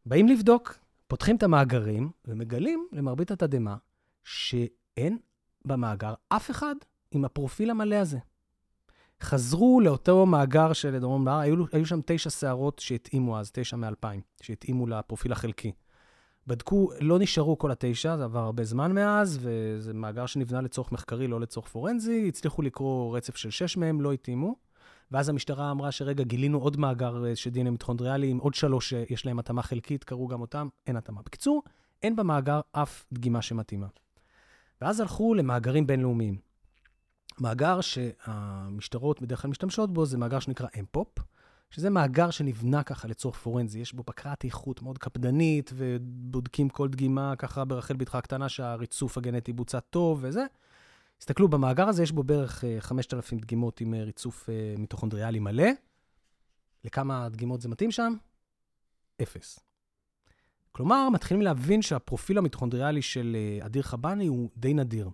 באים 0.06 0.28
לבדוק, 0.28 0.78
פותחים 1.12 1.36
את 1.36 1.42
המאגרים, 1.42 2.10
ומגלים, 2.24 2.86
למרבית 2.92 3.30
התדהמה, 3.30 3.76
שאין 4.24 5.18
במאגר 5.64 6.14
אף 6.28 6.50
אחד 6.50 6.74
עם 7.10 7.24
הפרופיל 7.24 7.70
המלא 7.70 7.94
הזה. 7.94 8.18
חזרו 9.20 9.80
לאותו 9.80 10.26
מאגר 10.26 10.72
של 10.72 10.98
דרום 10.98 11.24
בהר, 11.24 11.38
היו, 11.38 11.64
היו 11.72 11.86
שם 11.86 12.00
תשע 12.06 12.30
שערות 12.30 12.78
שהתאימו 12.78 13.38
אז, 13.38 13.50
תשע 13.52 13.76
מאלפיים, 13.76 14.20
שהתאימו 14.42 14.86
לפרופיל 14.86 15.32
החלקי. 15.32 15.72
בדקו, 16.46 16.90
לא 17.00 17.18
נשארו 17.18 17.58
כל 17.58 17.70
התשע, 17.70 18.16
זה 18.16 18.24
עבר 18.24 18.40
הרבה 18.40 18.64
זמן 18.64 18.92
מאז, 18.92 19.38
וזה 19.42 19.94
מאגר 19.94 20.26
שנבנה 20.26 20.60
לצורך 20.60 20.92
מחקרי, 20.92 21.26
לא 21.26 21.40
לצורך 21.40 21.68
פורנזי. 21.68 22.28
הצליחו 22.28 22.62
לקרוא 22.62 23.16
רצף 23.16 23.36
של 23.36 23.50
שש 23.50 23.76
מהם, 23.76 24.00
לא 24.00 24.12
התאימו. 24.12 24.56
ואז 25.12 25.28
המשטרה 25.28 25.70
אמרה 25.70 25.92
שרגע, 25.92 26.24
גילינו 26.24 26.58
עוד 26.58 26.76
מאגר 26.76 27.26
אה, 27.26 27.36
של 27.36 27.50
דנ"א 27.50 27.70
מיטוכונדריאלי, 27.70 28.28
עם 28.28 28.38
עוד 28.38 28.54
שלוש 28.54 28.90
שיש 28.90 29.26
להם 29.26 29.38
התאמה 29.38 29.62
חלקית, 29.62 30.04
קראו 30.04 30.28
גם 30.28 30.40
אותם, 30.40 30.68
אין 30.86 30.96
התאמה. 30.96 31.20
בקיצור, 31.22 31.62
אין 32.02 32.16
במאגר 32.16 32.60
אף 32.72 33.04
דגימה 33.12 33.42
שמתאימה. 33.42 33.86
ואז 34.80 35.00
הלכו 35.00 35.34
למאגרים 35.34 35.86
בינלאומיים. 35.86 36.36
מאגר 37.40 37.80
שהמשטרות 37.80 39.22
בדרך 39.22 39.42
כלל 39.42 39.50
משתמשות 39.50 39.92
בו 39.92 40.06
זה 40.06 40.18
מאגר 40.18 40.38
שנקרא 40.38 40.66
אמפופ, 40.78 41.18
שזה 41.70 41.90
מאגר 41.90 42.30
שנבנה 42.30 42.82
ככה 42.82 43.08
לצורך 43.08 43.36
פורנזי. 43.36 43.78
יש 43.78 43.94
בו 43.94 44.02
בקרת 44.02 44.44
איכות 44.44 44.82
מאוד 44.82 44.98
קפדנית, 44.98 45.72
ובודקים 45.74 46.68
כל 46.68 46.88
דגימה 46.88 47.36
ככה 47.36 47.64
ברחל 47.64 47.96
בתך 47.96 48.14
הקטנה 48.14 48.48
שהריצוף 48.48 49.18
הגנטי 49.18 49.52
בוצע 49.52 49.80
טוב 49.80 50.18
וזה. 50.22 50.44
תסתכלו, 51.22 51.48
במאגר 51.48 51.88
הזה 51.88 52.02
יש 52.02 52.12
בו 52.12 52.22
בערך 52.22 52.64
אה, 52.64 52.76
5,000 52.80 53.38
דגימות 53.38 53.80
עם 53.80 53.94
אה, 53.94 54.04
ריצוף 54.04 54.48
אה, 54.50 54.74
מיטוכונדריאלי 54.78 55.38
מלא. 55.38 55.68
לכמה 56.84 57.28
דגימות 57.28 57.60
זה 57.60 57.68
מתאים 57.68 57.90
שם? 57.90 58.14
אפס. 59.22 59.60
כלומר, 60.72 61.08
מתחילים 61.08 61.42
להבין 61.42 61.82
שהפרופיל 61.82 62.38
המיטוכונדריאלי 62.38 63.02
של 63.02 63.36
אה, 63.38 63.66
אדיר 63.66 63.82
חבני 63.82 64.26
הוא 64.26 64.50
די 64.56 64.74
נדיר. 64.74 65.10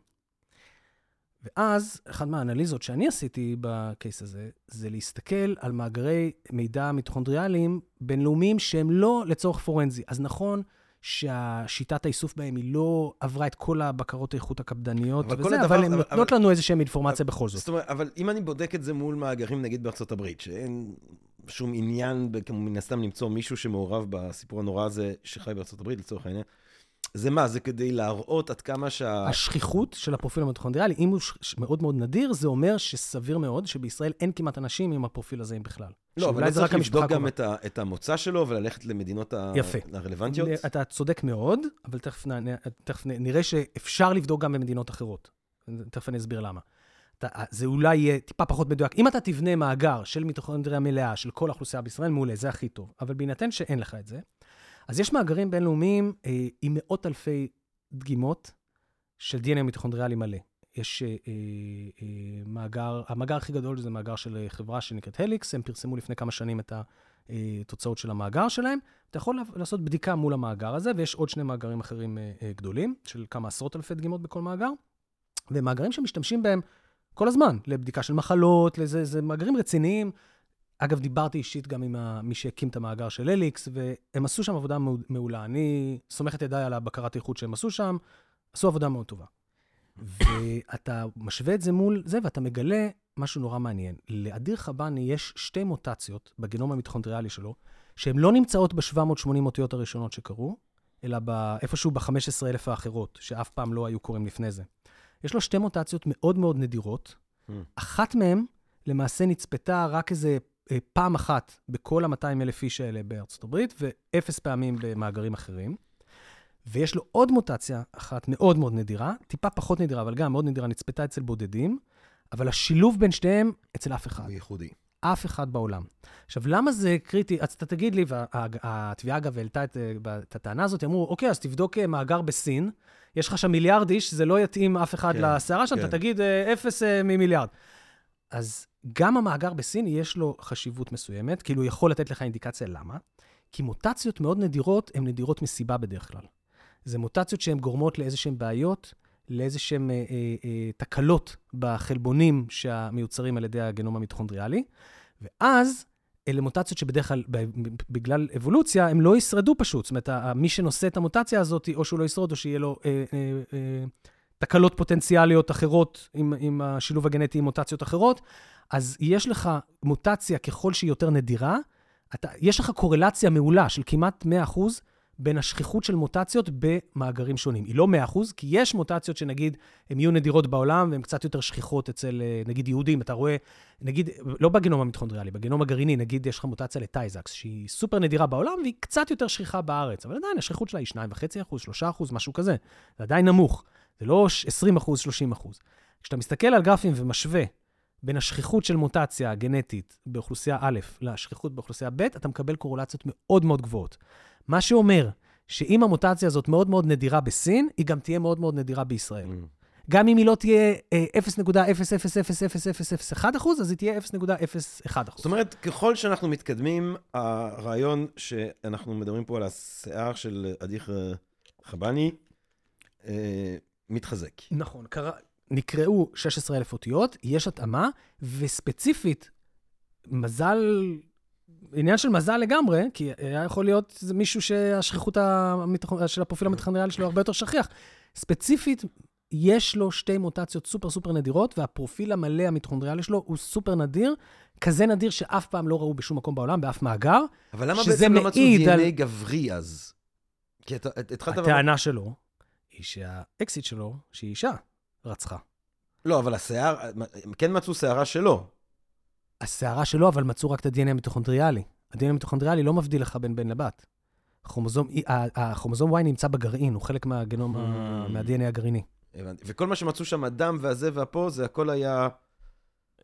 ואז, 1.42 2.00
אחת 2.10 2.26
מהאנליזות 2.26 2.82
שאני 2.82 3.08
עשיתי 3.08 3.56
בקייס 3.60 4.22
הזה, 4.22 4.50
זה 4.68 4.90
להסתכל 4.90 5.54
על 5.58 5.72
מאגרי 5.72 6.32
מידע 6.52 6.92
מיטוכונדריאליים 6.92 7.80
בינלאומיים 8.00 8.58
שהם 8.58 8.90
לא 8.90 9.24
לצורך 9.26 9.58
פורנזי. 9.58 10.02
אז 10.06 10.20
נכון 10.20 10.62
שהשיטת 11.08 12.04
האיסוף 12.04 12.34
בהם 12.36 12.56
היא 12.56 12.74
לא 12.74 13.12
עברה 13.20 13.46
את 13.46 13.54
כל 13.54 13.80
הבקרות 13.82 14.34
האיכות 14.34 14.60
הקפדניות 14.60 15.32
אבל 15.32 15.46
וזה, 15.46 15.60
הדבר- 15.60 15.74
אבל 15.76 15.84
הן 15.84 15.92
אבל- 15.92 15.96
נותנות 16.02 16.32
לנו 16.32 16.50
איזושהי 16.50 16.74
אינפורמציה 16.74 17.24
בכל 17.24 17.48
זאת. 17.48 17.58
זאת 17.58 17.68
אומרת, 17.68 17.84
אבל 17.88 18.10
אם 18.16 18.30
אני 18.30 18.40
בודק 18.40 18.74
את 18.74 18.82
זה 18.82 18.92
מול 18.92 19.14
מאגרים, 19.14 19.62
נגיד 19.62 19.82
בארצות 19.82 20.12
הברית, 20.12 20.40
שאין 20.40 20.94
שום 21.46 21.72
עניין, 21.74 22.32
מן 22.52 22.76
הסתם 22.76 23.02
למצוא 23.02 23.28
מישהו 23.28 23.56
שמעורב 23.56 24.06
בסיפור 24.10 24.60
הנורא 24.60 24.84
הזה, 24.84 25.14
שחי 25.24 25.54
בארצות 25.54 25.80
הברית, 25.80 25.98
לצורך 25.98 26.26
העניין, 26.26 26.44
זה 27.14 27.30
מה? 27.30 27.48
זה 27.48 27.60
כדי 27.60 27.92
להראות 27.92 28.50
עד 28.50 28.60
כמה 28.60 28.90
שה... 28.90 29.24
השכיחות 29.28 29.92
של 29.98 30.14
הפרופיל 30.14 30.42
המיטוכונדריאלי, 30.42 30.94
אם 30.98 31.08
הוא 31.08 31.20
ש- 31.20 31.58
מאוד 31.58 31.82
מאוד 31.82 31.94
נדיר, 31.94 32.32
זה 32.32 32.48
אומר 32.48 32.76
שסביר 32.76 33.38
מאוד 33.38 33.66
שבישראל 33.66 34.12
אין 34.20 34.32
כמעט 34.32 34.58
אנשים 34.58 34.92
עם 34.92 35.04
הפרופיל 35.04 35.40
הזה 35.40 35.56
אם 35.56 35.62
בכלל. 35.62 35.92
לא, 36.16 36.28
אבל 36.28 36.44
לא 36.44 36.50
זה 36.50 36.60
רק 36.64 36.70
צריך 36.70 36.86
לבדוק 36.86 37.10
גם. 37.10 37.26
את, 37.26 37.40
ה, 37.40 37.54
את 37.66 37.78
המוצא 37.78 38.16
שלו 38.16 38.48
וללכת 38.48 38.84
למדינות 38.84 39.32
ה... 39.34 39.52
יפה. 39.56 39.78
הרלוונטיות. 39.92 40.48
אתה 40.66 40.84
צודק 40.84 41.24
מאוד, 41.24 41.60
אבל 41.84 41.98
תכף, 41.98 42.26
נ, 42.26 42.32
נ- 42.48 42.54
תכף 42.84 43.06
נ- 43.06 43.22
נראה 43.22 43.42
שאפשר 43.42 44.12
לבדוק 44.12 44.40
גם 44.40 44.52
במדינות 44.52 44.90
אחרות. 44.90 45.30
תכף 45.90 46.08
אני 46.08 46.18
אסביר 46.18 46.40
למה. 46.40 46.60
אתה, 47.18 47.28
זה 47.50 47.66
אולי 47.66 47.96
יהיה 47.96 48.20
טיפה 48.20 48.44
פחות 48.44 48.68
מדויק. 48.68 48.98
אם 48.98 49.08
אתה 49.08 49.20
תבנה 49.20 49.56
מאגר 49.56 50.04
של 50.04 50.24
מיטוכונדריה 50.24 50.80
מלאה 50.80 51.16
של 51.16 51.30
כל 51.30 51.50
האוכלוסייה 51.50 51.82
בישראל, 51.82 52.10
מעולה, 52.10 52.34
זה 52.36 52.48
הכי 52.48 52.68
טוב. 52.68 52.92
אבל 53.00 53.14
בהינתן 53.14 53.50
שאין 53.50 53.78
לך 53.78 53.94
את 53.94 54.06
זה, 54.06 54.18
אז 54.88 55.00
יש 55.00 55.12
מאגרים 55.12 55.50
בינלאומיים 55.50 56.12
אה, 56.26 56.48
עם 56.62 56.74
מאות 56.74 57.06
אלפי 57.06 57.48
דגימות 57.92 58.52
של 59.18 59.38
DNA 59.38 59.62
מיטוכונדריאלי 59.62 60.14
מלא. 60.14 60.38
יש 60.76 61.02
אה, 61.02 61.08
אה, 61.08 61.14
אה, 62.02 62.42
מאגר, 62.46 63.02
המאגר 63.08 63.36
הכי 63.36 63.52
גדול 63.52 63.80
זה 63.80 63.90
מאגר 63.90 64.16
של 64.16 64.36
אה, 64.36 64.48
חברה 64.48 64.80
שנקראת 64.80 65.20
הליקס, 65.20 65.54
הם 65.54 65.62
פרסמו 65.62 65.96
לפני 65.96 66.16
כמה 66.16 66.30
שנים 66.30 66.60
את 66.60 66.72
התוצאות 67.62 67.98
של 67.98 68.10
המאגר 68.10 68.48
שלהם. 68.48 68.78
אתה 69.10 69.18
יכול 69.18 69.40
לעשות 69.56 69.84
בדיקה 69.84 70.14
מול 70.14 70.32
המאגר 70.32 70.74
הזה, 70.74 70.90
ויש 70.96 71.14
עוד 71.14 71.28
שני 71.28 71.42
מאגרים 71.42 71.80
אחרים 71.80 72.18
אה, 72.18 72.32
אה, 72.42 72.52
גדולים, 72.56 72.94
של 73.04 73.26
כמה 73.30 73.48
עשרות 73.48 73.76
אלפי 73.76 73.94
דגימות 73.94 74.22
בכל 74.22 74.42
מאגר, 74.42 74.70
ומאגרים 75.50 75.92
שמשתמשים 75.92 76.42
בהם 76.42 76.60
כל 77.14 77.28
הזמן, 77.28 77.58
לבדיקה 77.66 78.02
של 78.02 78.12
מחלות, 78.12 78.78
לזה, 78.78 79.04
זה 79.04 79.22
מאגרים 79.22 79.56
רציניים. 79.56 80.10
אגב, 80.78 81.00
דיברתי 81.00 81.38
אישית 81.38 81.66
גם 81.66 81.82
עם 81.82 81.96
מי 82.22 82.34
שהקים 82.34 82.68
את 82.68 82.76
המאגר 82.76 83.08
של 83.08 83.30
אליקס, 83.30 83.68
והם 83.72 84.24
עשו 84.24 84.44
שם 84.44 84.54
עבודה 84.54 84.78
מעו- 84.78 84.96
מעולה. 85.08 85.44
אני 85.44 85.98
סומך 86.10 86.34
את 86.34 86.42
ידיי 86.42 86.64
על 86.64 86.72
הבקרת 86.72 87.16
איכות 87.16 87.36
שהם 87.36 87.52
עשו 87.52 87.70
שם, 87.70 87.96
עשו 88.52 88.68
עבודה 88.68 88.88
מאוד 88.88 89.06
טובה. 89.06 89.24
ואתה 89.96 91.04
משווה 91.16 91.54
את 91.54 91.62
זה 91.62 91.72
מול 91.72 92.02
זה, 92.06 92.18
ואתה 92.24 92.40
מגלה 92.40 92.88
משהו 93.16 93.40
נורא 93.40 93.58
מעניין. 93.58 93.94
לאדיר 94.08 94.56
חבני 94.56 95.00
יש 95.00 95.32
שתי 95.36 95.64
מוטציות 95.64 96.32
בגנום 96.38 96.72
המיטוכונדריאלי 96.72 97.30
שלו, 97.30 97.54
שהן 97.96 98.18
לא 98.18 98.32
נמצאות 98.32 98.74
ב-780 98.74 99.28
אותיות 99.36 99.72
הראשונות 99.72 100.12
שקרו, 100.12 100.56
אלא 101.04 101.18
איפשהו 101.62 101.90
ב-15,000 101.90 102.70
האחרות, 102.70 103.18
שאף 103.20 103.50
פעם 103.50 103.72
לא 103.72 103.86
היו 103.86 104.00
קורים 104.00 104.26
לפני 104.26 104.50
זה. 104.50 104.62
יש 105.24 105.34
לו 105.34 105.40
שתי 105.40 105.58
מוטציות 105.58 106.02
מאוד 106.06 106.38
מאוד 106.38 106.56
נדירות. 106.56 107.14
Mm. 107.48 107.52
אחת 107.76 108.14
מהן 108.14 108.44
למעשה 108.86 109.26
נצפתה 109.26 109.86
רק 109.86 110.10
איזה 110.10 110.38
פעם 110.92 111.14
אחת 111.14 111.52
בכל 111.68 112.04
ה-200 112.04 112.42
אלף 112.42 112.62
איש 112.62 112.80
האלה 112.80 113.02
בארצות 113.02 113.44
הברית, 113.44 113.74
ואפס 113.80 114.38
פעמים 114.38 114.76
במאגרים 114.80 115.34
אחרים. 115.34 115.76
ויש 116.66 116.94
לו 116.94 117.02
עוד 117.12 117.32
מוטציה 117.32 117.82
אחת 117.92 118.28
מאוד 118.28 118.58
מאוד 118.58 118.74
נדירה, 118.74 119.12
טיפה 119.26 119.50
פחות 119.50 119.80
נדירה, 119.80 120.02
אבל 120.02 120.14
גם 120.14 120.32
מאוד 120.32 120.44
נדירה, 120.44 120.66
נצפתה 120.66 121.04
אצל 121.04 121.22
בודדים, 121.22 121.78
אבל 122.32 122.48
השילוב 122.48 123.00
בין 123.00 123.10
שניהם 123.10 123.52
אצל 123.76 123.94
אף 123.94 124.06
אחד. 124.06 124.24
הוא 124.24 124.32
ייחודי. 124.32 124.68
אף 125.00 125.26
אחד 125.26 125.52
בעולם. 125.52 125.82
עכשיו, 126.26 126.42
למה 126.46 126.72
זה 126.72 126.96
קריטי? 127.02 127.40
אז 127.40 127.52
אתה 127.52 127.66
תגיד 127.66 127.94
לי, 127.94 128.04
והתביעה 128.08 129.16
אגב 129.16 129.38
העלתה 129.38 129.64
את, 129.64 129.76
אה, 129.76 130.18
את 130.18 130.36
הטענה 130.36 130.64
הזאת, 130.64 130.84
אמרו, 130.84 131.06
אוקיי, 131.06 131.30
אז 131.30 131.38
תבדוק 131.38 131.78
אה, 131.78 131.86
מאגר 131.86 132.22
בסין, 132.22 132.70
יש 133.16 133.28
לך 133.28 133.38
שם 133.38 133.52
מיליארד 133.52 133.90
איש, 133.90 134.14
זה 134.14 134.24
לא 134.24 134.40
יתאים 134.40 134.76
אף 134.76 134.94
אחד 134.94 135.12
כן, 135.12 135.22
לסערה 135.22 135.66
שם, 135.66 135.76
כן. 135.76 135.80
אתה 135.80 135.98
תגיד 135.98 136.20
אה, 136.20 136.52
אפס 136.52 136.82
אה, 136.82 137.02
ממיליארד. 137.02 137.48
אז 138.30 138.66
גם 138.92 139.16
המאגר 139.16 139.52
בסין, 139.52 139.86
יש 139.86 140.16
לו 140.16 140.36
חשיבות 140.40 140.92
מסוימת, 140.92 141.42
כאילו 141.42 141.62
הוא 141.62 141.68
יכול 141.68 141.90
לתת 141.90 142.10
לך 142.10 142.22
אינדיקציה 142.22 142.66
למה, 142.66 142.96
כי 143.52 143.62
מוטציות 143.62 144.20
מאוד 144.20 144.38
נדירות 144.38 144.90
הן 144.94 145.06
נדירות 145.06 145.42
מסיבה 145.42 145.76
בדרך 145.76 146.12
כלל. 146.12 146.22
זה 146.84 146.98
מוטציות 146.98 147.40
שהן 147.40 147.58
גורמות 147.58 147.98
לאיזשהן 147.98 148.38
בעיות, 148.38 148.94
לאיזשהן 149.28 149.90
אה, 149.90 149.94
אה, 149.94 150.04
אה, 150.44 150.70
תקלות 150.76 151.36
בחלבונים 151.54 152.46
שמיוצרים 152.48 153.36
על 153.36 153.44
ידי 153.44 153.60
הגנום 153.60 153.96
המיטוכונדריאלי, 153.96 154.64
ואז 155.22 155.84
אלה 156.28 156.40
מוטציות 156.40 156.78
שבדרך 156.78 157.08
כלל, 157.08 157.22
בגלל 157.90 158.28
אבולוציה, 158.36 158.88
הם 158.88 159.00
לא 159.00 159.16
ישרדו 159.16 159.54
פשוט. 159.58 159.84
זאת 159.84 159.90
אומרת, 159.90 160.08
מי 160.34 160.48
שנושא 160.48 160.86
את 160.86 160.96
המוטציה 160.96 161.40
הזאת, 161.40 161.68
או 161.74 161.84
שהוא 161.84 161.98
לא 161.98 162.04
ישרוד, 162.04 162.30
או 162.30 162.36
שיהיה 162.36 162.58
לו 162.58 162.76
אה, 162.84 163.04
אה, 163.12 163.18
אה, 163.52 163.84
תקלות 164.38 164.74
פוטנציאליות 164.76 165.50
אחרות 165.50 166.08
עם, 166.14 166.34
עם 166.38 166.60
השילוב 166.60 167.06
הגנטי 167.06 167.38
עם 167.38 167.44
מוטציות 167.44 167.82
אחרות. 167.82 168.20
אז 168.70 168.96
יש 169.00 169.28
לך 169.28 169.50
מוטציה 169.82 170.38
ככל 170.38 170.72
שהיא 170.72 170.88
יותר 170.88 171.10
נדירה, 171.10 171.56
אתה, 172.14 172.28
יש 172.40 172.60
לך 172.60 172.70
קורלציה 172.70 173.30
מעולה 173.30 173.68
של 173.68 173.82
כמעט 173.86 174.24
100% 174.54 174.60
בין 175.18 175.38
השכיחות 175.38 175.84
של 175.84 175.94
מוטציות 175.94 176.50
במאגרים 176.58 177.36
שונים. 177.36 177.64
היא 177.64 177.74
לא 177.74 177.86
100%, 178.14 178.18
כי 178.36 178.46
יש 178.50 178.74
מוטציות 178.74 179.16
שנגיד, 179.16 179.56
הן 179.90 180.00
יהיו 180.00 180.10
נדירות 180.10 180.46
בעולם 180.46 180.90
והן 180.90 181.02
קצת 181.02 181.24
יותר 181.24 181.40
שכיחות 181.40 181.88
אצל, 181.88 182.22
אה, 182.22 182.42
נגיד, 182.46 182.68
יהודים. 182.68 183.00
אתה 183.00 183.12
רואה, 183.12 183.36
נגיד, 183.82 184.10
לא 184.40 184.48
בגנום 184.48 184.80
המיטוכונדריאלי, 184.80 185.30
בגנום 185.30 185.62
הגרעיני, 185.62 185.96
נגיד, 185.96 186.26
יש 186.26 186.38
לך 186.38 186.44
מוטציה 186.44 186.80
לטייזקס, 186.80 187.32
שהיא 187.32 187.68
סופר 187.68 187.98
נדירה 187.98 188.26
בעולם 188.26 188.58
והיא 188.62 188.74
קצת 188.80 189.10
יותר 189.10 189.26
שכיחה 189.26 189.60
בארץ, 189.60 190.06
אבל 190.06 190.16
עדיין 190.16 190.38
השכיחות 190.38 190.68
שלה 190.68 190.80
היא 190.80 190.86
2.5%, 190.86 191.82
3%, 191.82 192.12
משהו 192.12 192.32
כזה. 192.32 192.56
זה 192.98 193.04
עדיין 193.04 193.28
נמוך. 193.28 193.64
זה 194.00 194.06
לא 194.06 194.28
ש- 194.28 194.46
20%, 194.46 194.96
30%. 194.96 195.58
כשאתה 196.02 196.16
מסתכל 196.16 196.46
על 196.46 196.62
גרפים 196.62 196.92
ומשווה 196.96 197.42
בין 198.02 198.16
השכיחות 198.16 198.64
של 198.64 198.76
מוטציה 198.76 199.34
גנטית 199.34 199.98
באוכלוסייה 200.06 200.58
א' 200.60 200.78
לשכיחות 201.00 201.54
באוכלוסייה 201.54 201.90
ב', 201.90 202.02
אתה 202.02 202.28
מקבל 202.28 202.56
קורולציות 202.56 203.02
מאוד 203.06 203.44
מאוד 203.44 203.62
גבוהות. 203.62 203.96
מה 204.48 204.60
שאומר 204.60 205.08
שאם 205.48 205.82
המוטציה 205.82 206.26
הזאת 206.26 206.48
מאוד 206.48 206.70
מאוד 206.70 206.86
נדירה 206.86 207.20
בסין, 207.20 207.68
היא 207.76 207.86
גם 207.86 208.00
תהיה 208.00 208.18
מאוד 208.18 208.40
מאוד 208.40 208.54
נדירה 208.54 208.84
בישראל. 208.84 209.26
Mm. 209.26 209.58
גם 209.90 210.08
אם 210.08 210.16
היא 210.16 210.26
לא 210.26 210.34
תהיה 210.34 210.74
אה, 210.92 211.04
0.0000001 211.18 213.36
אחוז, 213.36 213.60
אז 213.60 213.70
היא 213.70 213.78
תהיה 213.78 213.98
0.01 213.98 214.02
אחוז. 214.86 215.16
זאת 215.16 215.24
אומרת, 215.24 215.54
ככל 215.54 215.96
שאנחנו 215.96 216.28
מתקדמים, 216.28 216.96
הרעיון 217.14 218.06
שאנחנו 218.16 218.94
מדברים 218.94 219.24
פה 219.24 219.36
על 219.36 219.42
השיער 219.42 220.14
של 220.14 220.54
אדיר 220.60 220.84
חבני, 221.64 222.12
אה, 223.06 223.56
מתחזק. 223.90 224.32
נכון, 224.50 224.86
קרא, 224.90 225.10
נקראו 225.50 226.10
16,000 226.14 226.72
אותיות, 226.72 227.16
יש 227.22 227.48
התאמה, 227.48 227.88
וספציפית, 228.22 229.30
מזל, 230.06 230.58
עניין 231.72 231.96
של 231.98 232.08
מזל 232.08 232.36
לגמרי, 232.36 232.82
כי 232.94 233.10
היה 233.18 233.44
יכול 233.44 233.64
להיות 233.64 234.04
מישהו 234.14 234.42
שהשכיחות 234.42 235.16
המיטוכ- 235.16 236.06
של 236.06 236.22
הפרופיל 236.22 236.48
המטכנריאלי 236.48 236.90
שלו 236.92 237.06
הרבה 237.06 237.20
יותר 237.20 237.32
שכיח. 237.32 237.68
ספציפית, 238.16 238.84
יש 239.32 239.76
לו 239.76 239.90
שתי 239.92 240.18
מוטציות 240.18 240.66
סופר 240.66 240.90
סופר 240.90 241.12
נדירות, 241.12 241.58
והפרופיל 241.58 242.12
המלא 242.12 242.42
המיטוכונדריאלי 242.42 243.02
שלו 243.02 243.22
הוא 243.26 243.36
סופר 243.36 243.74
נדיר, 243.74 244.14
כזה 244.60 244.86
נדיר 244.86 245.10
שאף 245.10 245.46
פעם 245.46 245.68
לא 245.68 245.78
ראו 245.80 245.94
בשום 245.94 246.16
מקום 246.18 246.34
בעולם, 246.34 246.60
באף 246.60 246.82
מאגר. 246.82 247.20
אבל 247.54 247.70
למה 247.70 247.82
בעצם 247.86 248.12
לא 248.12 248.24
מצאו 248.24 248.40
מעיד 248.42 248.68
על- 248.68 248.90
גברי 248.90 249.52
אז? 249.52 249.92
כי 250.66 250.76
אתה 250.76 250.88
התחלת... 251.14 251.38
הטענה 251.38 251.78
שלו 251.78 252.14
היא 252.78 252.84
שהאקסיט 252.84 253.64
שלו, 253.64 253.96
שהיא 254.12 254.30
אישה, 254.30 254.50
רצחה. 255.04 255.36
לא, 256.04 256.18
אבל 256.18 256.34
השיער, 256.34 256.76
הם 257.24 257.32
כן 257.38 257.56
מצאו 257.56 257.74
שערה 257.74 258.04
שלו. 258.04 258.46
השערה 259.40 259.84
שלו, 259.84 260.08
אבל 260.08 260.22
מצאו 260.24 260.50
רק 260.50 260.60
את 260.60 260.66
ה-DNA 260.66 260.90
המיטוכונדריאלי. 260.90 261.62
ה-DNA 261.94 262.04
המיטוכונדריאלי 262.04 262.62
לא 262.62 262.72
מבדיל 262.74 263.02
לך 263.02 263.16
בין 263.16 263.36
בן 263.36 263.48
לבת. 263.48 263.86
כרומוזום, 264.44 264.88
ה- 265.08 265.50
החרומוזום 265.50 265.96
Y 265.96 266.02
נמצא 266.02 266.28
בגרעין, 266.28 266.74
הוא 266.74 266.82
חלק 266.82 267.06
מהגנום, 267.06 267.56
ה- 267.56 267.60
Mm. 268.08 268.12
מה-DNA 268.12 268.42
הגרעיני. 268.48 268.82
הבנתי. 269.14 269.44
וכל 269.46 269.66
מה 269.66 269.76
שמצאו 269.76 270.04
שם, 270.04 270.24
הדם 270.24 270.58
והזה 270.60 270.90
והפה, 270.94 271.30
זה 271.30 271.44
הכל 271.44 271.70
היה 271.70 272.08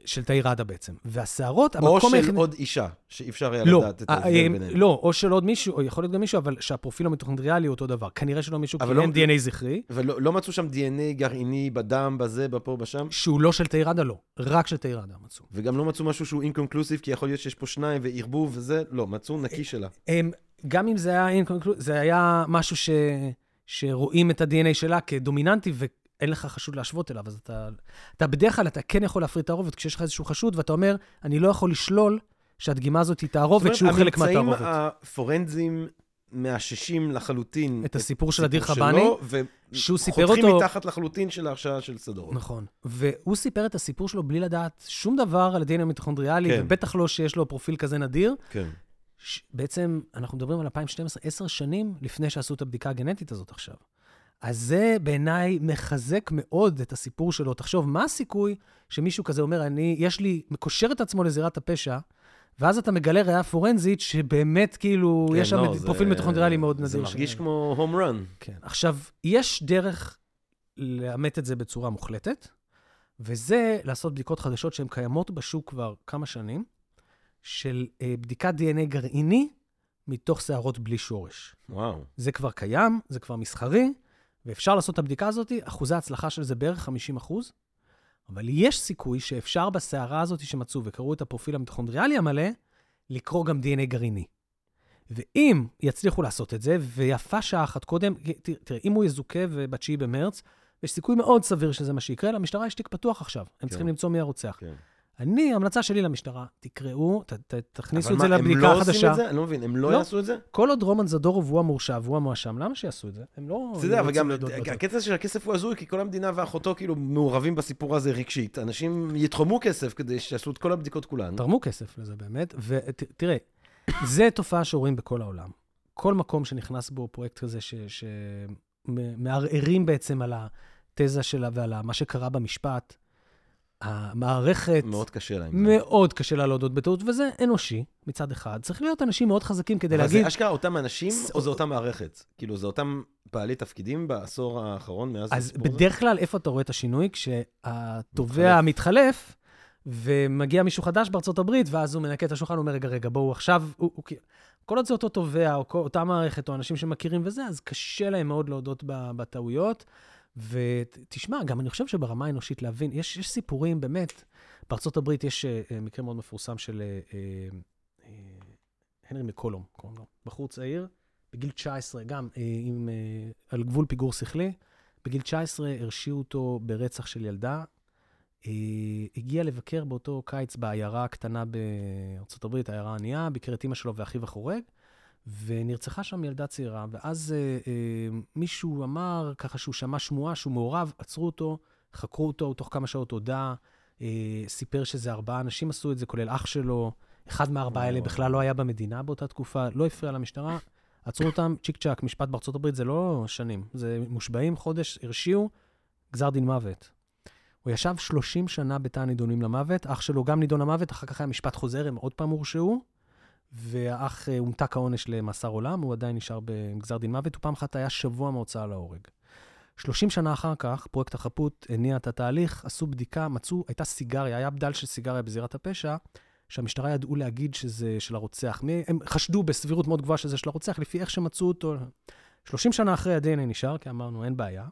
של 0.04 0.24
תאי 0.24 0.40
ראדה 0.40 0.64
בעצם. 0.64 0.92
והשערות, 1.04 1.76
או 1.76 1.94
המקום 1.94 2.10
של 2.10 2.16
היחיד... 2.16 2.36
עוד 2.36 2.54
אישה, 2.58 2.86
שאי 3.08 3.30
אפשר 3.30 3.52
היה 3.52 3.64
לא, 3.64 3.78
לדעת 3.78 4.02
את 4.02 4.10
אה, 4.10 4.14
ההבדל 4.14 4.36
אה, 4.36 4.48
ביניהם. 4.48 4.76
לא, 4.76 5.00
או 5.02 5.12
של 5.12 5.30
עוד 5.30 5.44
מישהו, 5.44 5.74
או 5.74 5.82
יכול 5.82 6.04
להיות 6.04 6.12
גם 6.12 6.20
מישהו, 6.20 6.38
אבל 6.38 6.56
שהפרופיל 6.60 7.06
המיטוכונדריאלי 7.06 7.66
הוא 7.66 7.74
אותו 7.74 7.86
דבר. 7.86 8.08
כנראה 8.14 8.42
שלא 8.42 8.58
מישהו, 8.58 8.78
כי 8.78 8.94
לא- 8.94 9.02
אין 9.02 9.10
DNA 9.12 9.38
זכרי, 9.38 9.82
ולא 9.90 10.20
לא 10.20 10.32
מצאו 10.32 10.52
שם 10.52 10.66
DNA 10.72 11.12
גרעיני 11.12 11.70
בדם, 11.70 12.16
בזה, 12.20 12.48
בפה, 12.48 12.76
בשם? 12.76 13.06
שהוא 13.10 13.40
לא 13.40 13.52
של 13.52 13.66
תאי 13.66 13.82
ראדה, 13.82 14.02
לא. 14.02 14.18
רק 14.38 14.66
של 14.66 14.76
תאי 14.76 14.94
ראדה 14.94 15.14
מצאו. 15.24 15.44
וגם 15.52 15.76
לא 15.78 15.84
מצאו 15.84 16.04
משהו 16.04 16.26
שהוא 16.26 16.42
אינקונקלוסיב, 16.42 17.00
כי 17.00 17.10
יכול 17.10 17.28
להיות 17.28 17.40
שיש 17.40 17.54
פה 17.54 17.66
שניים 17.66 18.02
וערבוב 18.04 18.56
וזה, 18.56 18.82
לא, 18.90 19.06
מצאו 19.06 19.40
נקי 19.40 19.64
שלה. 19.64 19.88
הם, 20.08 20.30
גם 20.68 20.88
אם 20.88 20.96
זה 20.96 21.10
היה 21.10 21.42
inconclu- 21.44 21.74
זה 21.76 22.00
היה 22.00 22.44
משהו 22.48 22.76
ש, 22.76 22.90
שרואים 23.66 24.30
את 24.30 24.40
ה-DNA 24.40 24.74
שלה 24.74 25.00
כדומיננטי, 25.00 25.72
ואין 26.20 26.30
לך 26.30 26.46
חשוד 26.46 26.76
להשוות 26.76 27.10
אליו, 27.10 27.24
אז 27.26 27.34
אתה, 27.34 27.68
אתה 28.16 28.26
בדרך 28.26 28.56
כלל, 28.56 28.66
אתה 28.66 28.82
כן 28.82 29.02
יכול 29.02 29.22
להפריד 29.22 29.44
תערובת 29.44 29.74
כשיש 29.74 29.94
לך 29.94 30.02
איזשהו 30.02 30.24
חשוד, 30.24 30.56
ואתה 30.56 30.72
אומר, 30.72 30.96
אני 31.24 31.38
לא 31.38 31.48
יכול 31.48 31.70
לשלול 31.70 32.18
שהדגימה 32.58 33.00
הזאת 33.00 33.20
היא 33.20 33.30
תערובת 33.30 33.74
שהוא 33.74 33.92
חלק 33.92 34.18
מהתערובת. 34.18 34.60
הממצאים 34.60 34.88
הפורנזיים 35.02 35.88
מאששים 36.32 37.10
לחלוטין 37.12 37.82
את 37.84 37.96
הסיפור 37.96 38.32
של 38.32 38.44
אדיר 38.44 38.60
חבני, 38.60 39.04
ו- 39.22 39.40
שהוא 39.72 39.98
סיפר 39.98 40.26
אותו- 40.26 40.56
מתחת 40.56 40.84
לחלוטין 40.84 41.30
של 41.30 41.46
ההרשעה 41.46 41.80
של 41.80 41.98
סדור. 41.98 42.34
נכון. 42.34 42.66
והוא 42.84 43.36
סיפר 43.36 43.66
את 43.66 43.74
הסיפור 43.74 44.08
שלו 44.08 44.22
בלי 44.22 44.40
לדעת 44.40 44.84
שום 44.88 45.16
דבר 45.16 45.52
על 45.54 45.62
ה-DNA 45.62 45.82
המיטוכונדריאלי, 45.82 46.50
כן. 46.50 46.62
ובטח 46.64 46.94
לא 46.94 47.08
שיש 47.08 47.36
לו 47.36 47.48
פרופיל 47.48 47.76
כזה 47.76 47.98
נדיר. 47.98 48.34
כן. 48.50 48.68
ש... 49.18 49.42
בעצם, 49.52 50.00
אנחנו 50.14 50.36
מדברים 50.36 50.60
על 50.60 50.66
2012, 50.66 51.20
עשר 51.24 51.46
שנים 51.46 51.94
לפני 52.02 52.30
שעשו 52.30 52.54
את 52.54 52.62
הבדיקה 52.62 52.90
הגנטית 52.90 53.32
הזאת 53.32 53.50
עכשיו. 53.50 53.74
אז 54.44 54.58
זה 54.58 54.96
בעיניי 55.02 55.58
מחזק 55.62 56.30
מאוד 56.32 56.80
את 56.80 56.92
הסיפור 56.92 57.32
שלו. 57.32 57.54
תחשוב, 57.54 57.88
מה 57.88 58.04
הסיכוי 58.04 58.54
שמישהו 58.88 59.24
כזה 59.24 59.42
אומר, 59.42 59.66
אני, 59.66 59.96
יש 59.98 60.20
לי, 60.20 60.42
מקושר 60.50 60.88
את 60.92 61.00
עצמו 61.00 61.24
לזירת 61.24 61.56
הפשע, 61.56 61.98
ואז 62.58 62.78
אתה 62.78 62.92
מגלה 62.92 63.22
ראייה 63.22 63.42
פורנזית 63.42 64.00
שבאמת, 64.00 64.76
כאילו, 64.76 65.26
כן, 65.30 65.36
יש 65.36 65.50
שם 65.50 65.56
לא, 65.56 65.74
פרופיל 65.84 66.08
מיטוכונדריאלי 66.08 66.56
מאוד 66.56 66.76
נדיר. 66.76 66.88
זה 66.88 66.98
מרגיש 66.98 67.32
ש- 67.32 67.34
כמו 67.34 67.74
הום 67.78 67.96
רן. 67.96 68.24
כן. 68.40 68.56
עכשיו, 68.62 68.96
יש 69.24 69.62
דרך 69.62 70.18
לאמת 70.76 71.38
את 71.38 71.44
זה 71.44 71.56
בצורה 71.56 71.90
מוחלטת, 71.90 72.48
וזה 73.20 73.80
לעשות 73.84 74.12
בדיקות 74.12 74.40
חדשות 74.40 74.74
שהן 74.74 74.86
קיימות 74.90 75.30
בשוק 75.30 75.70
כבר 75.70 75.94
כמה 76.06 76.26
שנים, 76.26 76.64
של 77.42 77.86
אה, 78.02 78.14
בדיקת 78.20 78.54
DNA 78.58 78.84
גרעיני 78.84 79.48
מתוך 80.08 80.40
שערות 80.40 80.78
בלי 80.78 80.98
שורש. 80.98 81.56
וואו. 81.68 82.04
זה 82.16 82.32
כבר 82.32 82.50
קיים, 82.50 83.00
זה 83.08 83.20
כבר 83.20 83.36
מסחרי, 83.36 83.92
ואפשר 84.46 84.74
לעשות 84.74 84.92
את 84.94 84.98
הבדיקה 84.98 85.28
הזאת, 85.28 85.52
אחוזי 85.62 85.94
ההצלחה 85.94 86.30
של 86.30 86.42
זה 86.42 86.54
בערך 86.54 86.78
50 86.78 87.16
אחוז, 87.16 87.52
אבל 88.28 88.46
יש 88.48 88.80
סיכוי 88.80 89.20
שאפשר 89.20 89.70
בשערה 89.70 90.20
הזאת 90.20 90.40
שמצאו 90.40 90.84
וקראו 90.84 91.14
את 91.14 91.20
הפרופיל 91.20 91.54
המיטוכונדריאלי 91.54 92.18
המלא, 92.18 92.48
לקרוא 93.10 93.44
גם 93.44 93.60
DNA 93.60 93.84
גרעיני. 93.84 94.24
ואם 95.10 95.66
יצליחו 95.80 96.22
לעשות 96.22 96.54
את 96.54 96.62
זה, 96.62 96.76
ויפה 96.80 97.42
שעה 97.42 97.64
אחת 97.64 97.84
קודם, 97.84 98.14
תראה, 98.64 98.80
אם 98.84 98.92
הוא 98.92 99.04
יזוכה 99.04 99.46
ב-9 99.46 99.96
במרץ, 99.98 100.42
יש 100.82 100.92
סיכוי 100.92 101.16
מאוד 101.16 101.44
סביר 101.44 101.72
שזה 101.72 101.92
מה 101.92 102.00
שיקרה, 102.00 102.32
למשטרה 102.32 102.66
יש 102.66 102.74
תיק 102.74 102.88
פתוח 102.88 103.20
עכשיו. 103.20 103.46
הם 103.60 103.68
צריכים 103.68 103.88
למצוא 103.88 104.08
מי 104.10 104.20
הרוצח. 104.20 104.56
כן. 104.60 104.74
אני, 105.20 105.54
המלצה 105.54 105.82
שלי 105.82 106.02
למשטרה, 106.02 106.46
תקראו, 106.60 107.22
ת, 107.26 107.32
ת, 107.32 107.54
תכניסו 107.72 108.08
אבל 108.08 108.16
את 108.16 108.20
זה 108.20 108.28
מה, 108.28 108.36
לבדיקה 108.38 108.58
הם 108.58 108.62
לא 108.62 108.68
עושים 108.68 108.82
החדשה. 108.82 109.10
את 109.10 109.16
זה? 109.16 109.28
אני 109.28 109.36
לא 109.36 109.42
מבין, 109.42 109.62
הם 109.62 109.76
לא 109.76 109.92
לא. 109.92 109.96
יעשו 109.96 110.18
את 110.18 110.24
זה? 110.24 110.36
כל 110.50 110.68
עוד 110.68 110.82
רומן 110.82 111.06
זדורוב 111.06 111.50
הוא 111.50 111.58
המורשע 111.58 111.98
והוא 112.02 112.16
המואשם, 112.16 112.58
למה 112.58 112.74
שיעשו 112.74 113.08
את 113.08 113.14
זה? 113.14 113.24
הם 113.36 113.48
לא... 113.48 113.72
אתה 113.78 113.86
יודע, 113.86 114.00
אבל 114.00 114.08
רוצים 114.42 114.62
גם. 114.64 114.74
הקטע 114.74 115.00
של 115.00 115.12
הכסף 115.12 115.46
הוא 115.46 115.54
הזוי, 115.54 115.76
כי 115.76 115.86
כל 115.86 116.00
המדינה 116.00 116.30
ואחותו 116.34 116.74
כאילו 116.74 116.96
מעורבים 116.96 117.54
בסיפור 117.54 117.96
הזה 117.96 118.10
רגשית. 118.10 118.58
אנשים 118.58 119.16
יתרמו 119.16 119.58
כסף 119.60 119.94
כדי 119.94 120.20
שיעשו 120.20 120.50
את 120.50 120.58
כל 120.58 120.72
הבדיקות 120.72 121.06
כולן. 121.06 121.36
תרמו 121.36 121.60
כסף 121.60 121.98
לזה 121.98 122.16
באמת, 122.16 122.54
ותראה, 122.58 123.36
זה 124.14 124.28
תופעה 124.34 124.64
שרואים 124.64 124.96
בכל 124.96 125.22
העולם. 125.22 125.50
כל 125.94 126.14
מקום 126.14 126.44
שנכנס 126.44 126.90
בו 126.90 127.08
פרויקט 127.08 127.38
כזה 127.38 127.58
שמערערים 128.88 129.86
בעצם 129.86 130.22
על 130.22 130.32
התזה 130.36 131.22
שלה 131.22 131.48
ועל 131.52 131.82
מה 131.82 131.92
שקרה 131.94 132.28
במשפט, 132.28 132.96
המערכת 133.84 134.82
מאוד 134.84 135.10
קשה 135.10 135.38
להם. 135.38 135.62
מאוד 135.62 136.12
קשה 136.12 136.36
לה 136.36 136.46
להודות 136.46 136.74
בטעות, 136.74 137.02
וזה 137.08 137.30
אנושי 137.44 137.84
מצד 138.06 138.32
אחד. 138.32 138.62
צריך 138.62 138.82
להיות 138.82 139.02
אנשים 139.02 139.28
מאוד 139.28 139.42
חזקים 139.42 139.78
כדי 139.78 139.94
אבל 139.94 140.04
להגיד, 140.04 140.22
זה 140.22 140.28
אשכרה 140.28 140.48
אותם 140.48 140.76
אנשים, 140.76 141.10
ס- 141.10 141.30
או 141.30 141.40
זה 141.40 141.48
אותה 141.50 141.64
מערכת? 141.64 142.22
כאילו, 142.38 142.56
זה 142.56 142.66
אותם 142.66 143.02
בעלי 143.32 143.54
תפקידים 143.54 144.08
בעשור 144.08 144.60
האחרון 144.60 145.12
מאז 145.12 145.30
אז? 145.32 145.52
בדרך 145.52 146.00
כלל, 146.00 146.18
איפה 146.18 146.38
אתה 146.38 146.50
רואה 146.50 146.62
את 146.62 146.70
השינוי? 146.70 147.08
כשהתובע 147.12 148.60
מתחלף, 148.60 149.36
ומגיע 149.86 150.62
מישהו 150.62 150.82
חדש 150.82 151.08
בארצות 151.10 151.38
הברית, 151.38 151.66
ואז 151.70 151.94
הוא 151.94 152.02
מנקה 152.02 152.26
את 152.26 152.32
השולחן, 152.32 152.58
אומר, 152.58 152.72
רגע, 152.72 152.88
רגע, 152.88 153.08
בואו 153.08 153.32
עכשיו, 153.32 153.62
הוא, 153.76 153.90
הוא, 153.94 154.04
כל 154.64 154.76
עוד 154.76 154.86
זה 154.86 154.94
אותו 154.94 155.08
תובע, 155.08 155.54
או 155.54 155.64
אותה 155.74 156.04
מערכת, 156.04 156.48
או 156.48 156.54
אנשים 156.54 156.76
שמכירים 156.76 157.20
וזה, 157.24 157.44
אז 157.44 157.60
קשה 157.60 158.10
להם 158.10 158.28
מאוד 158.28 158.48
להודות 158.48 158.82
בטעויות. 158.86 159.84
ותשמע, 160.36 161.44
גם 161.44 161.60
אני 161.60 161.70
חושב 161.70 161.86
שברמה 161.86 162.26
האנושית 162.26 162.62
להבין, 162.62 162.90
יש, 162.92 163.16
יש 163.16 163.30
סיפורים, 163.30 163.80
באמת, 163.80 164.24
בארצות 164.70 164.96
הברית 164.96 165.24
יש 165.24 165.44
uh, 165.44 165.74
מקרה 165.80 166.04
מאוד 166.04 166.16
מפורסם 166.16 166.58
של 166.58 166.82
uh, 166.82 167.10
uh, 167.10 168.06
הנרי 169.10 169.22
מקולום, 169.22 169.64
קוראים 169.72 169.98
לו, 169.98 170.06
בחור 170.26 170.48
צעיר, 170.48 170.86
בגיל 171.32 171.50
19, 171.50 172.04
גם 172.04 172.28
uh, 172.32 172.38
עם, 172.38 172.88
uh, 172.88 173.54
על 173.54 173.62
גבול 173.62 173.86
פיגור 173.86 174.12
שכלי. 174.12 174.52
בגיל 175.04 175.22
19 175.22 175.74
הרשיעו 175.80 176.18
אותו 176.18 176.60
ברצח 176.62 177.06
של 177.06 177.24
ילדה. 177.24 177.64
Uh, 178.42 178.46
הגיע 179.16 179.44
לבקר 179.44 179.84
באותו 179.84 180.22
קיץ 180.26 180.56
בעיירה 180.56 181.04
הקטנה 181.04 181.44
בארצות 181.44 182.44
הברית, 182.44 182.68
העיירה 182.68 182.92
הענייה, 182.92 183.30
ביקר 183.30 183.54
את 183.54 183.62
אימא 183.62 183.74
שלו 183.74 183.96
ואחיו 183.96 184.24
החורג, 184.24 184.62
ונרצחה 185.44 186.02
שם 186.02 186.24
ילדה 186.24 186.46
צעירה. 186.46 186.86
ואז 186.90 187.34
uh, 187.34 187.64
uh, 187.64 188.26
מישהו 188.36 188.84
אמר, 188.84 189.32
ככה 189.38 189.58
שהוא 189.58 189.72
שמע 189.72 189.98
שמועה 189.98 190.34
שהוא 190.34 190.52
מעורב, 190.52 190.92
עצרו 190.98 191.26
אותו, 191.26 191.58
חקרו 191.94 192.26
אותו, 192.26 192.54
תוך 192.54 192.68
כמה 192.72 192.86
שעות 192.86 193.10
הודה, 193.10 193.54
uh, 193.98 194.02
סיפר 194.48 194.84
שזה 194.84 195.12
ארבעה 195.12 195.40
אנשים 195.40 195.70
עשו 195.70 195.92
את 195.92 195.98
זה, 195.98 196.06
כולל 196.06 196.28
אח 196.28 196.46
שלו. 196.46 196.92
אחד 197.28 197.52
מהארבעה 197.52 197.84
האלה. 197.84 198.00
בכלל 198.00 198.30
לא 198.30 198.40
היה 198.40 198.54
במדינה 198.54 199.02
באותה 199.02 199.26
תקופה, 199.26 199.66
לא 199.74 199.86
הפריע 199.86 200.12
למשטרה. 200.12 200.58
עצרו 201.04 201.26
אותם, 201.26 201.54
צ'יק 201.64 201.76
צ'אק, 201.76 202.02
משפט 202.02 202.28
בארצות 202.28 202.54
הברית 202.54 202.74
זה 202.74 202.84
לא 202.84 203.24
שנים, 203.26 203.64
זה 203.74 203.98
מושבעים, 204.08 204.56
חודש, 204.56 204.98
הרשיעו, 205.02 205.50
גזר 206.12 206.30
דין 206.30 206.44
מוות. 206.44 206.90
הוא 207.62 207.72
ישב 207.72 207.94
30 207.98 208.48
שנה 208.48 208.78
בתא 208.78 209.00
הנידונים 209.00 209.42
למוות, 209.42 209.86
אח 209.86 210.00
שלו 210.00 210.24
גם 210.24 210.40
נידון 210.40 210.60
למוות, 210.60 210.92
אחר 210.92 211.06
כך 211.06 211.20
היה 211.20 211.26
משפט 211.26 211.56
חוזר, 211.56 211.88
הם 211.88 211.96
עוד 211.96 212.14
פעם 212.14 212.30
הורשעו, 212.30 212.84
והאח 213.54 214.28
אה, 214.28 214.38
הומתק 214.38 214.76
העונש 214.76 215.08
למאסר 215.08 215.48
עולם, 215.48 215.80
הוא 215.80 215.92
עדיין 215.92 216.16
נשאר 216.16 216.38
בגזר 216.44 216.98
דין 216.98 217.12
מוות, 217.12 217.34
הוא 217.34 217.42
פעם 217.42 217.54
אחת 217.54 217.76
היה 217.76 217.90
שבוע 217.90 218.30
מהוצאה 218.30 218.66
להורג. 218.66 219.00
30 219.76 220.10
שנה 220.10 220.32
אחר 220.32 220.54
כך, 220.58 220.86
פרויקט 220.90 221.14
החפות 221.14 221.66
הניע 221.68 221.96
את 221.96 222.06
התהליך, 222.06 222.64
עשו 222.64 222.86
בדיקה, 222.86 223.28
מצאו, 223.28 223.64
הייתה 223.68 223.84
סיגריה, 223.84 224.36
היה 224.36 224.50
בדל 224.50 224.72
של 224.72 224.86
סיגריה 224.86 225.22
בזירת 225.22 225.54
הפשע, 225.54 225.96
שהמשטרה 226.48 226.90
ידעו 226.90 227.16
להגיד 227.16 227.54
שזה 227.54 227.96
של 228.00 228.14
הרוצח. 228.14 228.62
הם 228.86 228.98
חשדו 229.06 229.42
בסבירות 229.42 229.86
מאוד 229.86 230.02
גבוהה 230.02 230.18
שזה 230.18 230.36
של 230.36 230.48
הרוצח, 230.48 230.78
לפי 230.78 231.00
איך 231.00 231.10
שמצאו 231.10 231.48
אותו. 231.48 231.76
30 232.44 232.72
שנה 232.72 232.94
אחרי 232.94 233.14
ה-DNA 233.14 233.46
נשאר, 233.46 233.78
כי 233.78 233.90
אמרנו, 233.90 234.24
אין 234.24 234.36
בעיה. 234.36 234.66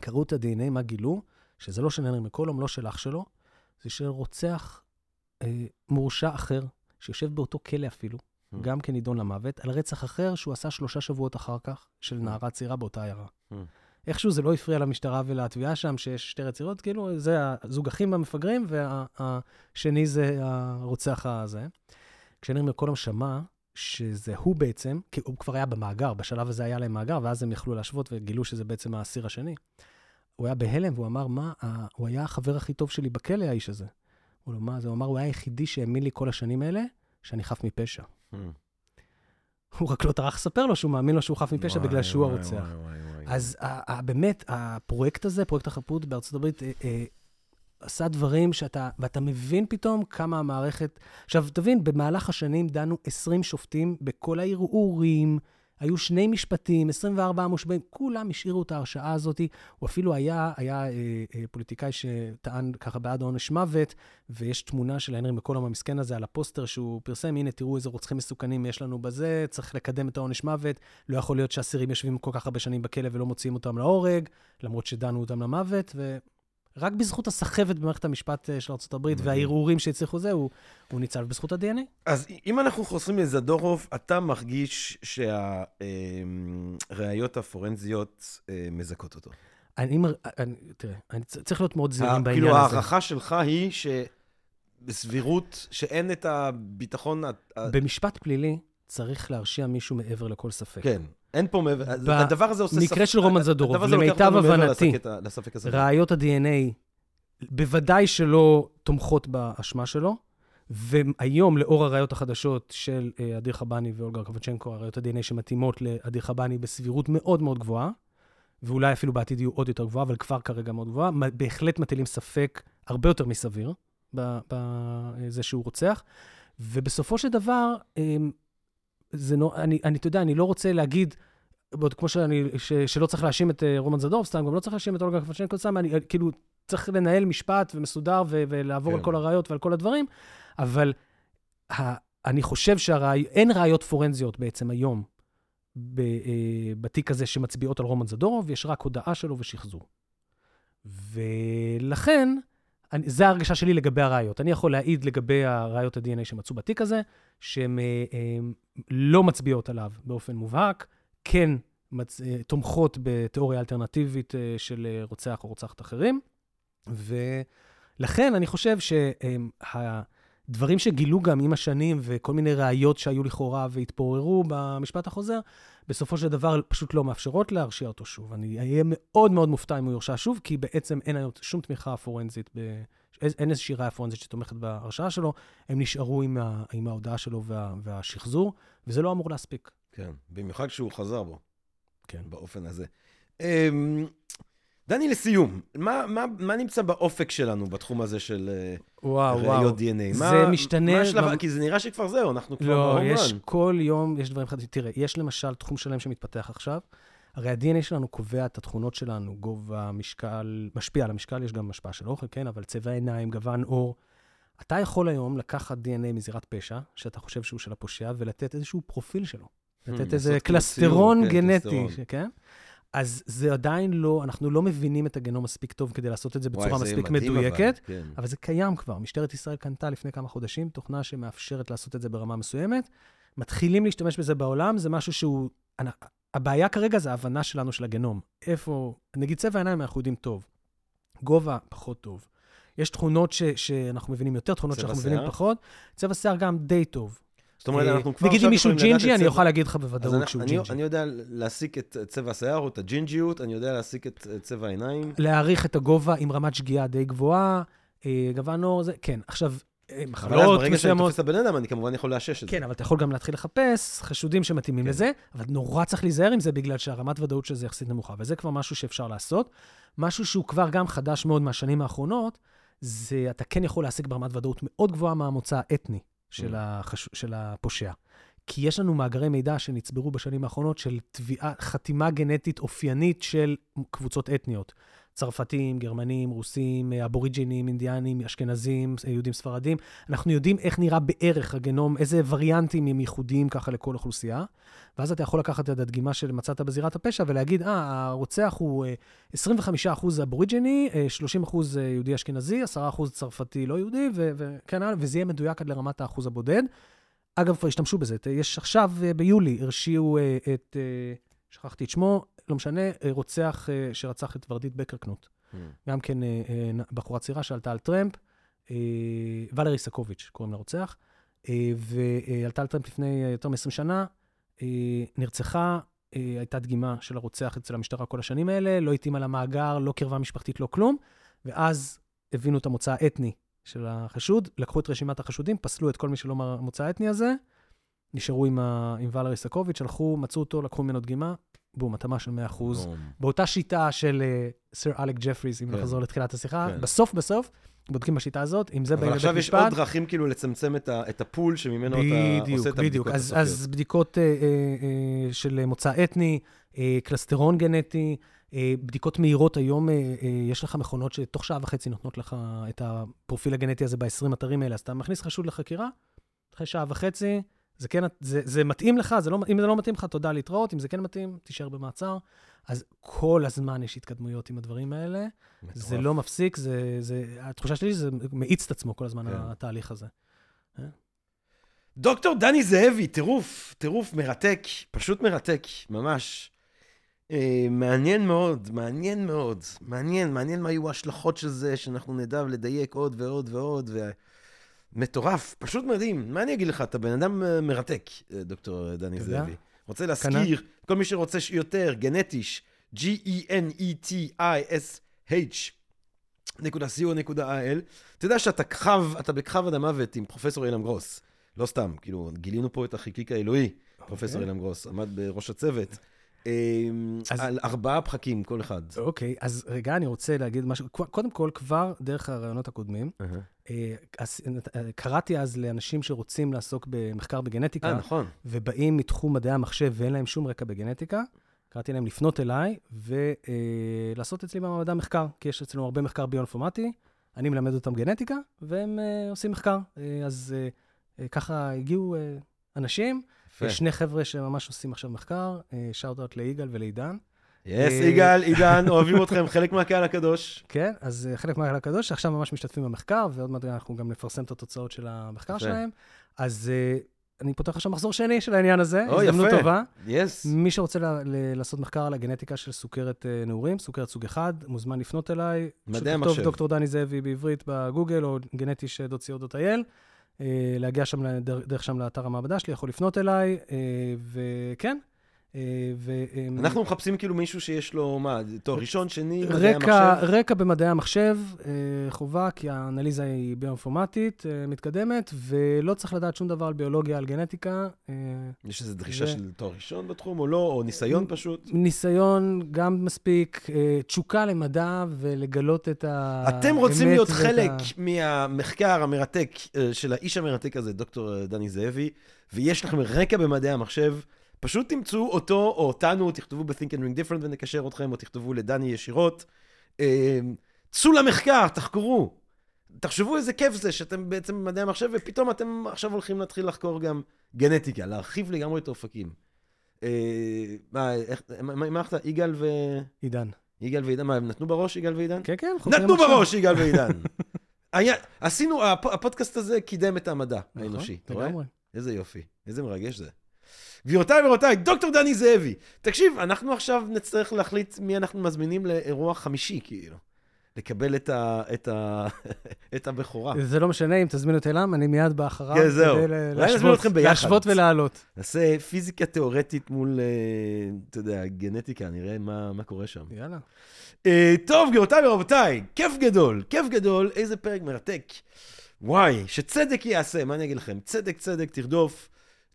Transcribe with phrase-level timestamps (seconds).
[0.00, 1.22] קראו את ה-DNA, מה גילו?
[1.58, 3.24] שזה לא של הנרי מקולום, לא של אח שלו,
[3.82, 4.82] זה של רוצח
[5.42, 6.60] אה, מורשע אחר,
[7.02, 8.18] שיושב באותו כלא אפילו,
[8.52, 8.56] Hmm.
[8.60, 12.50] גם כן נידון למוות, על רצח אחר שהוא עשה שלושה שבועות אחר כך, של נערה
[12.50, 13.26] צעירה באותה עיירה.
[13.52, 13.56] Hmm.
[14.06, 18.66] איכשהו זה לא הפריע למשטרה ולתביעה שם, שיש שתי רציחות, כאילו, זה הזוג אחים המפגרים,
[18.68, 21.66] והשני זה הרוצח הזה.
[22.42, 23.40] כשניר מקולום שמע
[23.74, 27.52] שזה הוא בעצם, כי הוא כבר היה במאגר, בשלב הזה היה להם מאגר, ואז הם
[27.52, 29.54] יכלו להשוות וגילו שזה בעצם האסיר השני.
[30.36, 31.52] הוא היה בהלם, והוא אמר, מה,
[31.96, 33.86] הוא היה החבר הכי טוב שלי בכלא, האיש הזה.
[34.44, 34.88] הוא אמר, מה זה?
[34.88, 36.82] הוא אמר, הוא היה היחידי שהאמין לי כל השנים האלה,
[37.22, 38.02] שאני חף מפשע.
[38.34, 38.36] Hmm.
[39.78, 42.64] הוא רק לא טרח לספר לו שהוא מאמין לו שהוא חף מפשע בגלל שהוא הרוצח.
[43.26, 43.56] אז
[44.04, 47.04] באמת, הפרויקט הזה, פרויקט החפות בארצות הברית, אה, אה,
[47.80, 50.98] עשה דברים שאתה, ואתה מבין פתאום כמה המערכת...
[51.24, 55.38] עכשיו, תבין, במהלך השנים דנו 20 שופטים בכל הערעורים,
[55.82, 59.40] היו שני משפטים, 24 מושבעים, כולם השאירו את ההרשעה הזאת.
[59.78, 60.90] הוא אפילו היה, היה אה,
[61.34, 63.94] אה, פוליטיקאי שטען ככה בעד עונש מוות,
[64.30, 68.16] ויש תמונה של הנרי מקולום המסכן הזה על הפוסטר שהוא פרסם, הנה, תראו איזה רוצחים
[68.16, 72.30] מסוכנים יש לנו בזה, צריך לקדם את העונש מוות, לא יכול להיות שאסירים יושבים כל
[72.34, 74.28] כך הרבה שנים בכלא ולא מוציאים אותם להורג,
[74.62, 76.18] למרות שדנו אותם למוות, ו...
[76.76, 79.12] רק בזכות הסחבת במערכת המשפט אה, של ארה"ב.
[79.18, 80.50] והערעורים שהצליחו זה, הוא,
[80.92, 81.80] הוא ניצל בזכות ה-DNA.
[82.06, 84.98] אז אם אנחנו חוזרים לזדורוב, אתה מרגיש
[86.92, 89.30] שהראיות הפורנזיות אה, מזכות אותו.
[89.78, 89.98] אני,
[90.38, 92.58] אני, תראה, אני צריך להיות מאוד זהירים בעניין כאילו הזה.
[92.58, 93.70] ההערכה שלך היא
[94.82, 97.22] שבסבירות שאין את הביטחון...
[97.56, 100.82] במשפט פלילי צריך להרשיע מישהו מעבר לכל ספק.
[100.82, 101.02] כן,
[101.34, 101.84] אין פה מעבר...
[102.12, 102.80] הדבר הזה עושה...
[102.80, 104.92] במקרה של רומן זדורוב, למיטב הבנתי.
[105.64, 106.72] ראיות ה-DNA
[107.50, 110.16] בוודאי שלא תומכות באשמה שלו,
[110.70, 116.58] והיום, לאור הראיות החדשות של אה, אדיר חבני ואולגה קבצ'נקו, הראיות ה-DNA שמתאימות לאדיר חבני
[116.58, 117.90] בסבירות מאוד מאוד גבוהה,
[118.62, 122.62] ואולי אפילו בעתיד יהיו עוד יותר גבוהה, אבל כבר כרגע מאוד גבוהה, בהחלט מטילים ספק
[122.86, 123.72] הרבה יותר מסביר
[124.14, 126.02] בזה שהוא רוצח.
[126.60, 128.30] ובסופו של דבר, אמ,
[129.12, 131.14] זה נו, אני, אני, אתה יודע, אני לא רוצה להגיד,
[131.80, 134.72] עוד כמו שאני, ש, שלא צריך להאשים את אה, רומן זדורוב, סתם, גם לא צריך
[134.72, 136.30] להאשים את אולגה קפצ'נקו, סתם, אני, אה, כאילו,
[136.66, 138.98] צריך לנהל משפט ומסודר ו, ולעבור כן.
[138.98, 140.06] על כל הראיות ועל כל הדברים,
[140.58, 140.92] אבל
[141.72, 141.94] ה,
[142.26, 145.02] אני חושב שאין ראיות פורנזיות בעצם היום
[145.76, 149.86] ב, אה, בתיק הזה שמצביעות על רומן זדורוב, יש רק הודאה שלו ושחזור.
[150.84, 152.38] ולכן,
[152.92, 154.40] אני, זו ההרגשה שלי לגבי הראיות.
[154.40, 157.00] אני יכול להעיד לגבי הראיות ה-DNA שמצאו בתיק הזה,
[157.40, 158.38] שהן אה, אה,
[158.90, 160.86] לא מצביעות עליו באופן מובהק,
[161.24, 161.50] כן
[161.92, 162.20] מצ...
[162.20, 166.20] אה, תומכות בתיאוריה אלטרנטיבית אה, של אה, רוצח או רוצחת אחרים,
[166.86, 175.06] ולכן אני חושב שהדברים שגילו גם עם השנים וכל מיני ראיות שהיו לכאורה והתפוררו במשפט
[175.06, 175.40] החוזר,
[175.88, 178.32] בסופו של דבר פשוט לא מאפשרות להרשיע אותו שוב.
[178.32, 181.96] אני אהיה מאוד מאוד מופתע אם הוא יורשע שוב, כי בעצם אין היום שום תמיכה
[181.96, 182.82] פורנזית, ב...
[183.38, 185.32] אין איזושהי ראיה פורנזית שתומכת בהרשעה שלו,
[185.68, 186.62] הם נשארו עם, ה...
[186.72, 187.74] עם ההודעה שלו וה...
[187.82, 188.52] והשחזור,
[188.86, 189.70] וזה לא אמור להספיק.
[189.92, 191.38] כן, במיוחד כשהוא חזר בו.
[192.08, 192.22] כן.
[192.28, 192.84] באופן הזה.
[193.40, 194.06] אמ,
[194.88, 198.76] דני, לסיום, מה, מה, מה נמצא באופק שלנו בתחום הזה של אה,
[199.10, 200.12] וואו, ראיות DNA?
[200.12, 203.06] זה מה, משתנה מה השלב, ממ- כי זה נראה שכבר זהו, אנחנו כבר לא, בהום
[203.06, 203.38] יש רן.
[203.44, 204.68] כל יום, יש דברים חדשים.
[204.70, 206.78] תראה, יש למשל תחום שלם שמתפתח עכשיו.
[207.34, 211.92] הרי ה-DNA שלנו קובע את התכונות שלנו, גובה, משקל, משפיע על המשקל, יש גם השפעה
[211.92, 213.96] של אוכל, כן, אבל צבע עיניים, גוון עור.
[214.60, 219.24] אתה יכול היום לקחת DNA מזירת פשע, שאתה חושב שהוא של הפושע, ולתת איזשהו פרופיל
[219.24, 219.48] שלו.
[219.86, 222.28] לתת לעשות איזה קלסטרון כן, גנטי, כן?
[222.92, 226.50] אז זה עדיין לא, אנחנו לא מבינים את הגנום מספיק טוב כדי לעשות את זה
[226.50, 227.80] בצורה וואי, מספיק מדויקת.
[227.86, 228.02] אבל, כן.
[228.18, 228.98] אבל זה קיים כבר.
[228.98, 232.88] משטרת ישראל קנתה לפני כמה חודשים תוכנה שמאפשרת לעשות את זה ברמה מסוימת.
[233.36, 235.50] מתחילים להשתמש בזה בעולם, זה משהו שהוא...
[236.34, 238.20] הבעיה כרגע זה ההבנה שלנו של הגנום.
[238.46, 238.94] איפה...
[239.16, 240.46] נגיד צבע העיניים אנחנו יודעים טוב.
[241.22, 242.26] גובה, פחות טוב.
[242.78, 245.30] יש תכונות ש, שאנחנו מבינים יותר, תכונות שאנחנו מבינים שיער?
[245.30, 245.58] פחות.
[245.96, 247.18] צבע שיער גם די טוב.
[247.58, 250.28] זאת אומרת, אה, אנחנו כבר נגיד אם עכשיו מישהו ג'ינג'י, אני אוכל להגיד לך בוודאות
[250.28, 250.72] שהוא ג'ינג'י.
[250.72, 255.12] אני יודע להסיק את צבע השיער או את הג'ינג'יות, אני יודע להסיק את צבע העיניים.
[255.18, 257.62] להעריך את הגובה עם רמת שגיאה די גבוהה,
[258.06, 259.20] אה, גוון עור, זה, כן.
[259.28, 259.54] עכשיו,
[260.08, 261.02] מחלות ברגע שאני מסוימות...
[261.06, 262.56] תופס את הבן אדם, אני כמובן יכול לאשש את זה.
[262.56, 264.90] כן, אבל אתה יכול גם להתחיל לחפש חשודים שמתאימים כן.
[264.90, 268.36] לזה, אבל נורא צריך להיזהר עם זה בגלל שהרמת ודאות של זה יחסית נמוכה, וזה
[268.36, 269.50] כבר משהו שאפשר לעשות.
[269.98, 272.38] משהו שהוא כבר גם חדש מאוד מהשנים האחרונות,
[272.80, 276.00] זה אתה כן יכול להשיג ברמת ודאות מאוד גבוהה מהמוצא האתני
[276.30, 276.58] של, Mm.
[276.58, 277.08] החש...
[277.12, 277.92] של הפושע.
[278.46, 283.56] כי יש לנו מאגרי מידע שנצברו בשנים האחרונות של תביעה, חתימה גנטית אופיינית של
[283.90, 284.72] קבוצות אתניות.
[285.14, 289.76] צרפתים, גרמנים, רוסים, אבוריג'ינים, אינדיאנים, אשכנזים, יהודים ספרדים.
[290.10, 294.44] אנחנו יודעים איך נראה בערך הגנום, איזה וריאנטים הם ייחודיים ככה לכל אוכלוסייה.
[294.98, 298.94] ואז אתה יכול לקחת את הדגימה שמצאת בזירת הפשע ולהגיד, אה, הרוצח הוא אה,
[299.34, 305.60] 25% אבוריג'יני, אה, 30% יהודי אשכנזי, 10% צרפתי לא יהודי, וכן הלאה, וזה יהיה מדויק
[305.60, 306.62] עד לרמת האחוז הבודד.
[307.36, 308.16] אגב, כבר השתמשו בזה.
[308.30, 311.14] יש עכשיו, אה, ביולי, הרשיעו אה, את, אה,
[311.52, 315.26] שכחתי את שמו, לא משנה, אה, רוצח אה, שרצח את ורדית בקרקנוט.
[315.26, 315.56] Mm.
[315.88, 316.28] גם כן אה,
[316.92, 318.12] בחורה צעירה שעלתה על טרמפ,
[319.52, 320.96] ולרי סקוביץ', קוראים לרוצח,
[321.76, 324.04] ועלתה על טרמפ לפני יותר מ-20 שנה,
[325.18, 325.78] נרצחה,
[326.12, 330.60] הייתה דגימה של הרוצח אצל המשטרה כל השנים האלה, לא התאימה למאגר, לא קרבה משפחתית,
[330.60, 330.96] לא כלום,
[331.44, 331.98] ואז
[332.32, 333.32] הבינו את המוצא האתני
[333.64, 337.34] של החשוד, לקחו את רשימת החשודים, פסלו את כל מי שלא מהמוצא האתני הזה,
[338.14, 338.96] נשארו עם, ה...
[339.00, 341.34] עם ולרי סקוביץ', הלכו, מצאו אותו, לקחו ממנו דגימה,
[341.76, 342.58] בום, התאמה של 100%.
[342.58, 342.74] בום.
[343.20, 345.76] באותה שיטה של אה, סר אלק ג'פריז, אם כן.
[345.78, 346.80] נחזור לתחילת השיחה, כן.
[346.80, 347.50] בסוף בסוף,
[347.90, 349.62] בודקים בשיטה הזאת, עם זה אבל באים עכשיו לבית יש משפט.
[349.62, 352.02] עוד דרכים כאילו לצמצם את ה- את הפול שממנו אתה
[352.42, 353.06] בדיוק, עושה את בדיוק.
[353.06, 353.40] הבדיקות אז, הסופיות.
[353.42, 356.38] אז בדיקות אה, אה, אה, של מוצא אתני,
[356.78, 358.16] אה, קלסטרון גנטי,
[358.54, 362.36] אה, בדיקות מהירות היום, אה, אה, יש לך מכונות שתוך שעה וחצי נותנות לך
[362.68, 365.88] את הפרופיל הגנטי הזה ב-20 אתרים האלה, אז אתה מכניס חשוד לחקירה,
[366.54, 367.42] אחרי שעה וחצי,
[367.82, 370.74] זה כן, זה, זה מתאים לך, זה לא, אם זה לא מתאים לך, תודה להתראות,
[370.74, 372.18] אם זה כן מתאים, תישאר במעצר.
[372.68, 375.26] אז כל הזמן יש התקדמויות עם הדברים האלה,
[375.74, 376.04] זה מטורף.
[376.04, 379.36] לא מפסיק, זה, זה, התחושה שלי שזה מאיץ את עצמו כל הזמן, כן.
[379.36, 380.06] התהליך הזה.
[381.96, 386.50] דוקטור דני זאבי, טירוף, טירוף מרתק, פשוט מרתק, ממש.
[387.30, 392.94] אה, מעניין מאוד, מעניין מאוד, מעניין, מעניין מה יהיו ההשלכות של זה, שאנחנו נדע לדייק
[392.94, 394.10] עוד ועוד ועוד, ו...
[394.96, 396.34] מטורף, פשוט מדהים.
[396.34, 399.38] מה אני אגיד לך, אתה בן אדם אה, מרתק, אה, דוקטור דני אתה יודע.
[399.40, 399.52] זאבי.
[399.86, 402.62] רוצה להזכיר, כל מי שרוצה יותר, גנטיש,
[402.96, 405.32] G-E-N-E-T-I-S-H.
[406.60, 407.78] נקודה co נקודה il.
[408.18, 411.20] אתה יודע שאתה כחב, אתה בכחב עד המוות עם פרופסור אילם גרוס.
[411.56, 413.70] לא סתם, כאילו, גילינו פה את החלקיק האלוהי,
[414.06, 415.98] פרופסור אילם גרוס, עמד בראש הצוות.
[416.46, 418.82] אמ, אז- על ארבעה פחקים כל אחד.
[418.96, 420.88] אוקיי, אז רגע, אני רוצה להגיד משהו.
[420.90, 423.28] קו- קודם כל, כבר דרך הרעיונות הקודמים, אהה.
[423.70, 424.40] אה, אז,
[424.76, 428.26] אה, קראתי אז לאנשים שרוצים לעסוק במחקר בגנטיקה, אה, נכון.
[428.44, 431.22] ובאים מתחום מדעי המחשב ואין להם שום רקע בגנטיקה,
[431.68, 436.92] קראתי להם לפנות אליי ולעשות אצלי במעבדה מחקר, כי יש אצלנו הרבה מחקר ביואינפורמטי,
[437.36, 439.78] אני מלמד אותם גנטיקה, והם אה, עושים מחקר.
[439.98, 440.68] אה, אז אה,
[441.20, 442.36] אה, ככה הגיעו אה,
[442.76, 443.66] אנשים, יפה.
[443.66, 445.60] יש שני חבר'ה שממש עושים עכשיו מחקר,
[445.92, 447.16] shout-out ליגאל ולעידן.
[447.66, 450.64] yes, אה, יגאל, עידן, אוהבים אתכם, חלק מהקהל הקדוש.
[450.68, 454.44] כן, אז אה, חלק מהקהל הקדוש, שעכשיו ממש משתתפים במחקר, ועוד מעט אנחנו גם נפרסם
[454.44, 455.58] את התוצאות של המחקר.
[455.58, 455.90] שלהם.
[456.38, 456.98] אז אה,
[457.40, 459.50] אני פותח עכשיו מחזור שני של העניין הזה, הזדמנות.
[459.50, 459.82] טובה.
[460.06, 460.46] yes.
[460.46, 464.98] מי שרוצה ל- ל- לעשות מחקר על הגנטיקה של סוכרת נעורים, סוכרת סוג 1, מוזמן
[465.00, 465.70] לפנות אליי.
[465.86, 466.42] מדעי פשוט המחשב.
[466.42, 469.58] דוקטור דני זאבי בעברית בגוגל, או גנטיש.co.il.
[470.40, 470.46] אה,
[470.78, 473.58] להגיע שם, דרך שם לאתר המעבדה שלי, יכול לפנות אליי,
[474.32, 474.98] וכן.
[475.56, 475.60] אה,
[475.96, 476.12] ו...
[476.58, 480.26] אנחנו מחפשים כאילו מישהו שיש לו, מה, תואר ראשון, שני, מדעי רקע, המחשב?
[480.34, 481.70] רקע במדעי המחשב, אה,
[482.10, 487.24] חובה, כי האנליזה היא ביואינפורמטית, אה, מתקדמת, ולא צריך לדעת שום דבר על ביולוגיה, על
[487.26, 487.88] גנטיקה.
[488.64, 491.70] יש איזו דרישה זה- של תואר ראשון בתחום, או לא, או ניסיון פשוט?
[491.72, 493.66] ניסיון גם מספיק,
[494.06, 496.54] תשוקה למדע ולגלות את האמת.
[496.54, 499.58] אתם רוצים להיות חלק ה- מהמחקר המרתק
[499.92, 502.10] של האיש המרתק הזה, דוקטור דני זאבי,
[502.52, 504.14] ויש לכם רקע במדעי המחשב,
[504.62, 508.92] פשוט תמצאו אותו או אותנו, תכתבו ב-Think and Ring Different ונקשר אתכם, או תכתבו לדני
[508.92, 509.44] ישירות.
[510.00, 510.40] אה,
[510.90, 512.34] צאו למחקר, תחקרו.
[513.00, 517.22] תחשבו איזה כיף זה שאתם בעצם במדעי המחשב, ופתאום אתם עכשיו הולכים להתחיל לחקור גם
[517.56, 519.32] גנטיקה, להרחיב לגמרי את האופקים.
[520.02, 522.14] אה, מה, איך, מה, אמרת?
[522.24, 522.66] יגאל ו...
[523.20, 523.48] עידן.
[523.80, 525.40] יגאל ועידן, מה, הם נתנו בראש, יגאל ועידן?
[525.44, 526.28] כן, כן, חוקרים נתנו עכשיו.
[526.28, 527.10] בראש, יגאל ועידן.
[527.92, 531.64] היה, עשינו, הפ, הפודקאסט הזה קידם את המדע נכון, האנושי, אתה רואה?
[531.94, 533.30] איזה יופי, איזה מרגש זה.
[534.06, 535.74] גבירותיי ורבותיי, דוקטור דני זאבי.
[536.00, 540.16] תקשיב, אנחנו עכשיו נצטרך להחליט מי אנחנו מזמינים לאירוע חמישי, כאילו.
[540.76, 542.26] לקבל את, ה, את, ה,
[542.96, 543.54] את הבכורה.
[543.62, 545.76] זה לא משנה אם תזמין אותי אליו, אני מיד בא אחריו.
[545.76, 546.16] כן, זהו.
[546.16, 547.06] כדי להשוות-.
[547.14, 548.24] להשוות ולהעלות.
[548.36, 550.24] נעשה פיזיקה תיאורטית מול, אה,
[551.10, 553.24] אתה יודע, גנטיקה, נראה מה, מה קורה שם.
[553.30, 553.58] יאללה.
[554.26, 558.32] אה, טוב, גבירותיי ורבותיי, כיף גדול, כיף גדול, איזה פרק מרתק.
[559.02, 560.98] וואי, שצדק יעשה, מה אני אגיד לכם?
[561.04, 562.28] צדק, צדק, תרדוף.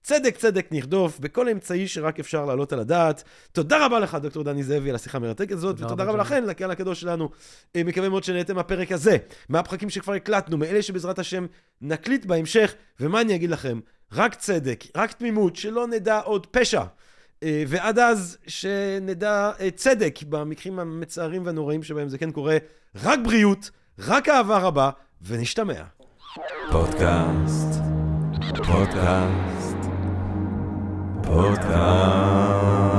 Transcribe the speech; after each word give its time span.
צדק, 0.08 0.38
צדק, 0.38 0.68
נרדוף, 0.72 1.20
בכל 1.20 1.50
אמצעי 1.50 1.88
שרק 1.88 2.20
אפשר 2.20 2.46
להעלות 2.46 2.74
על 2.74 2.80
הדעת. 2.80 3.24
תודה 3.52 3.86
רבה 3.86 4.00
לך, 4.00 4.18
דוקטור 4.22 4.44
דני 4.44 4.64
זאבי, 4.64 4.90
על 4.90 4.96
השיחה 4.96 5.18
המרתקת 5.18 5.52
הזאת, 5.52 5.76
תודה 5.76 5.88
ותודה 5.88 6.04
רבה. 6.04 6.18
לכן, 6.18 6.44
לקהל 6.44 6.72
הקדוש 6.72 7.02
שלנו. 7.02 7.30
אה, 7.76 7.84
מקווה 7.84 8.10
מאוד 8.10 8.24
שנהנתם 8.24 8.56
מהפרק 8.56 8.92
הזה, 8.92 9.18
מהפרקים 9.50 9.90
שכבר 9.90 10.14
הקלטנו, 10.14 10.58
מאלה 10.58 10.82
שבעזרת 10.82 11.20
השם 11.20 11.46
נקליט 11.82 12.26
בהמשך, 12.26 12.74
ומה 13.00 13.22
אני 13.22 13.36
אגיד 13.36 13.50
לכם? 13.50 13.80
רק 14.14 14.36
צדק, 14.36 14.84
רק 14.96 15.12
תמימות, 15.12 15.56
שלא 15.56 15.88
נדע 15.88 16.20
עוד 16.20 16.48
פשע. 16.48 16.84
אה, 17.44 17.64
ועד 17.68 18.00
אז, 18.00 18.38
שנדע 18.48 19.52
אה, 19.60 19.72
צדק 19.72 20.20
במקרים 20.30 20.80
המצערים 20.80 21.46
והנוראים 21.46 21.84
שבהם 21.84 22.10
זה 22.10 22.18
כן 22.18 22.32
קורה. 22.32 22.58
רק 23.04 23.20
בריאות, 23.24 23.70
רק 24.00 24.30
אהבה 24.30 24.58
רבה, 24.58 24.90
ונשתמע. 25.22 25.84
פודקאסט, 26.72 27.82
פודקאסט, 28.68 29.77
Podcast. 31.28 32.97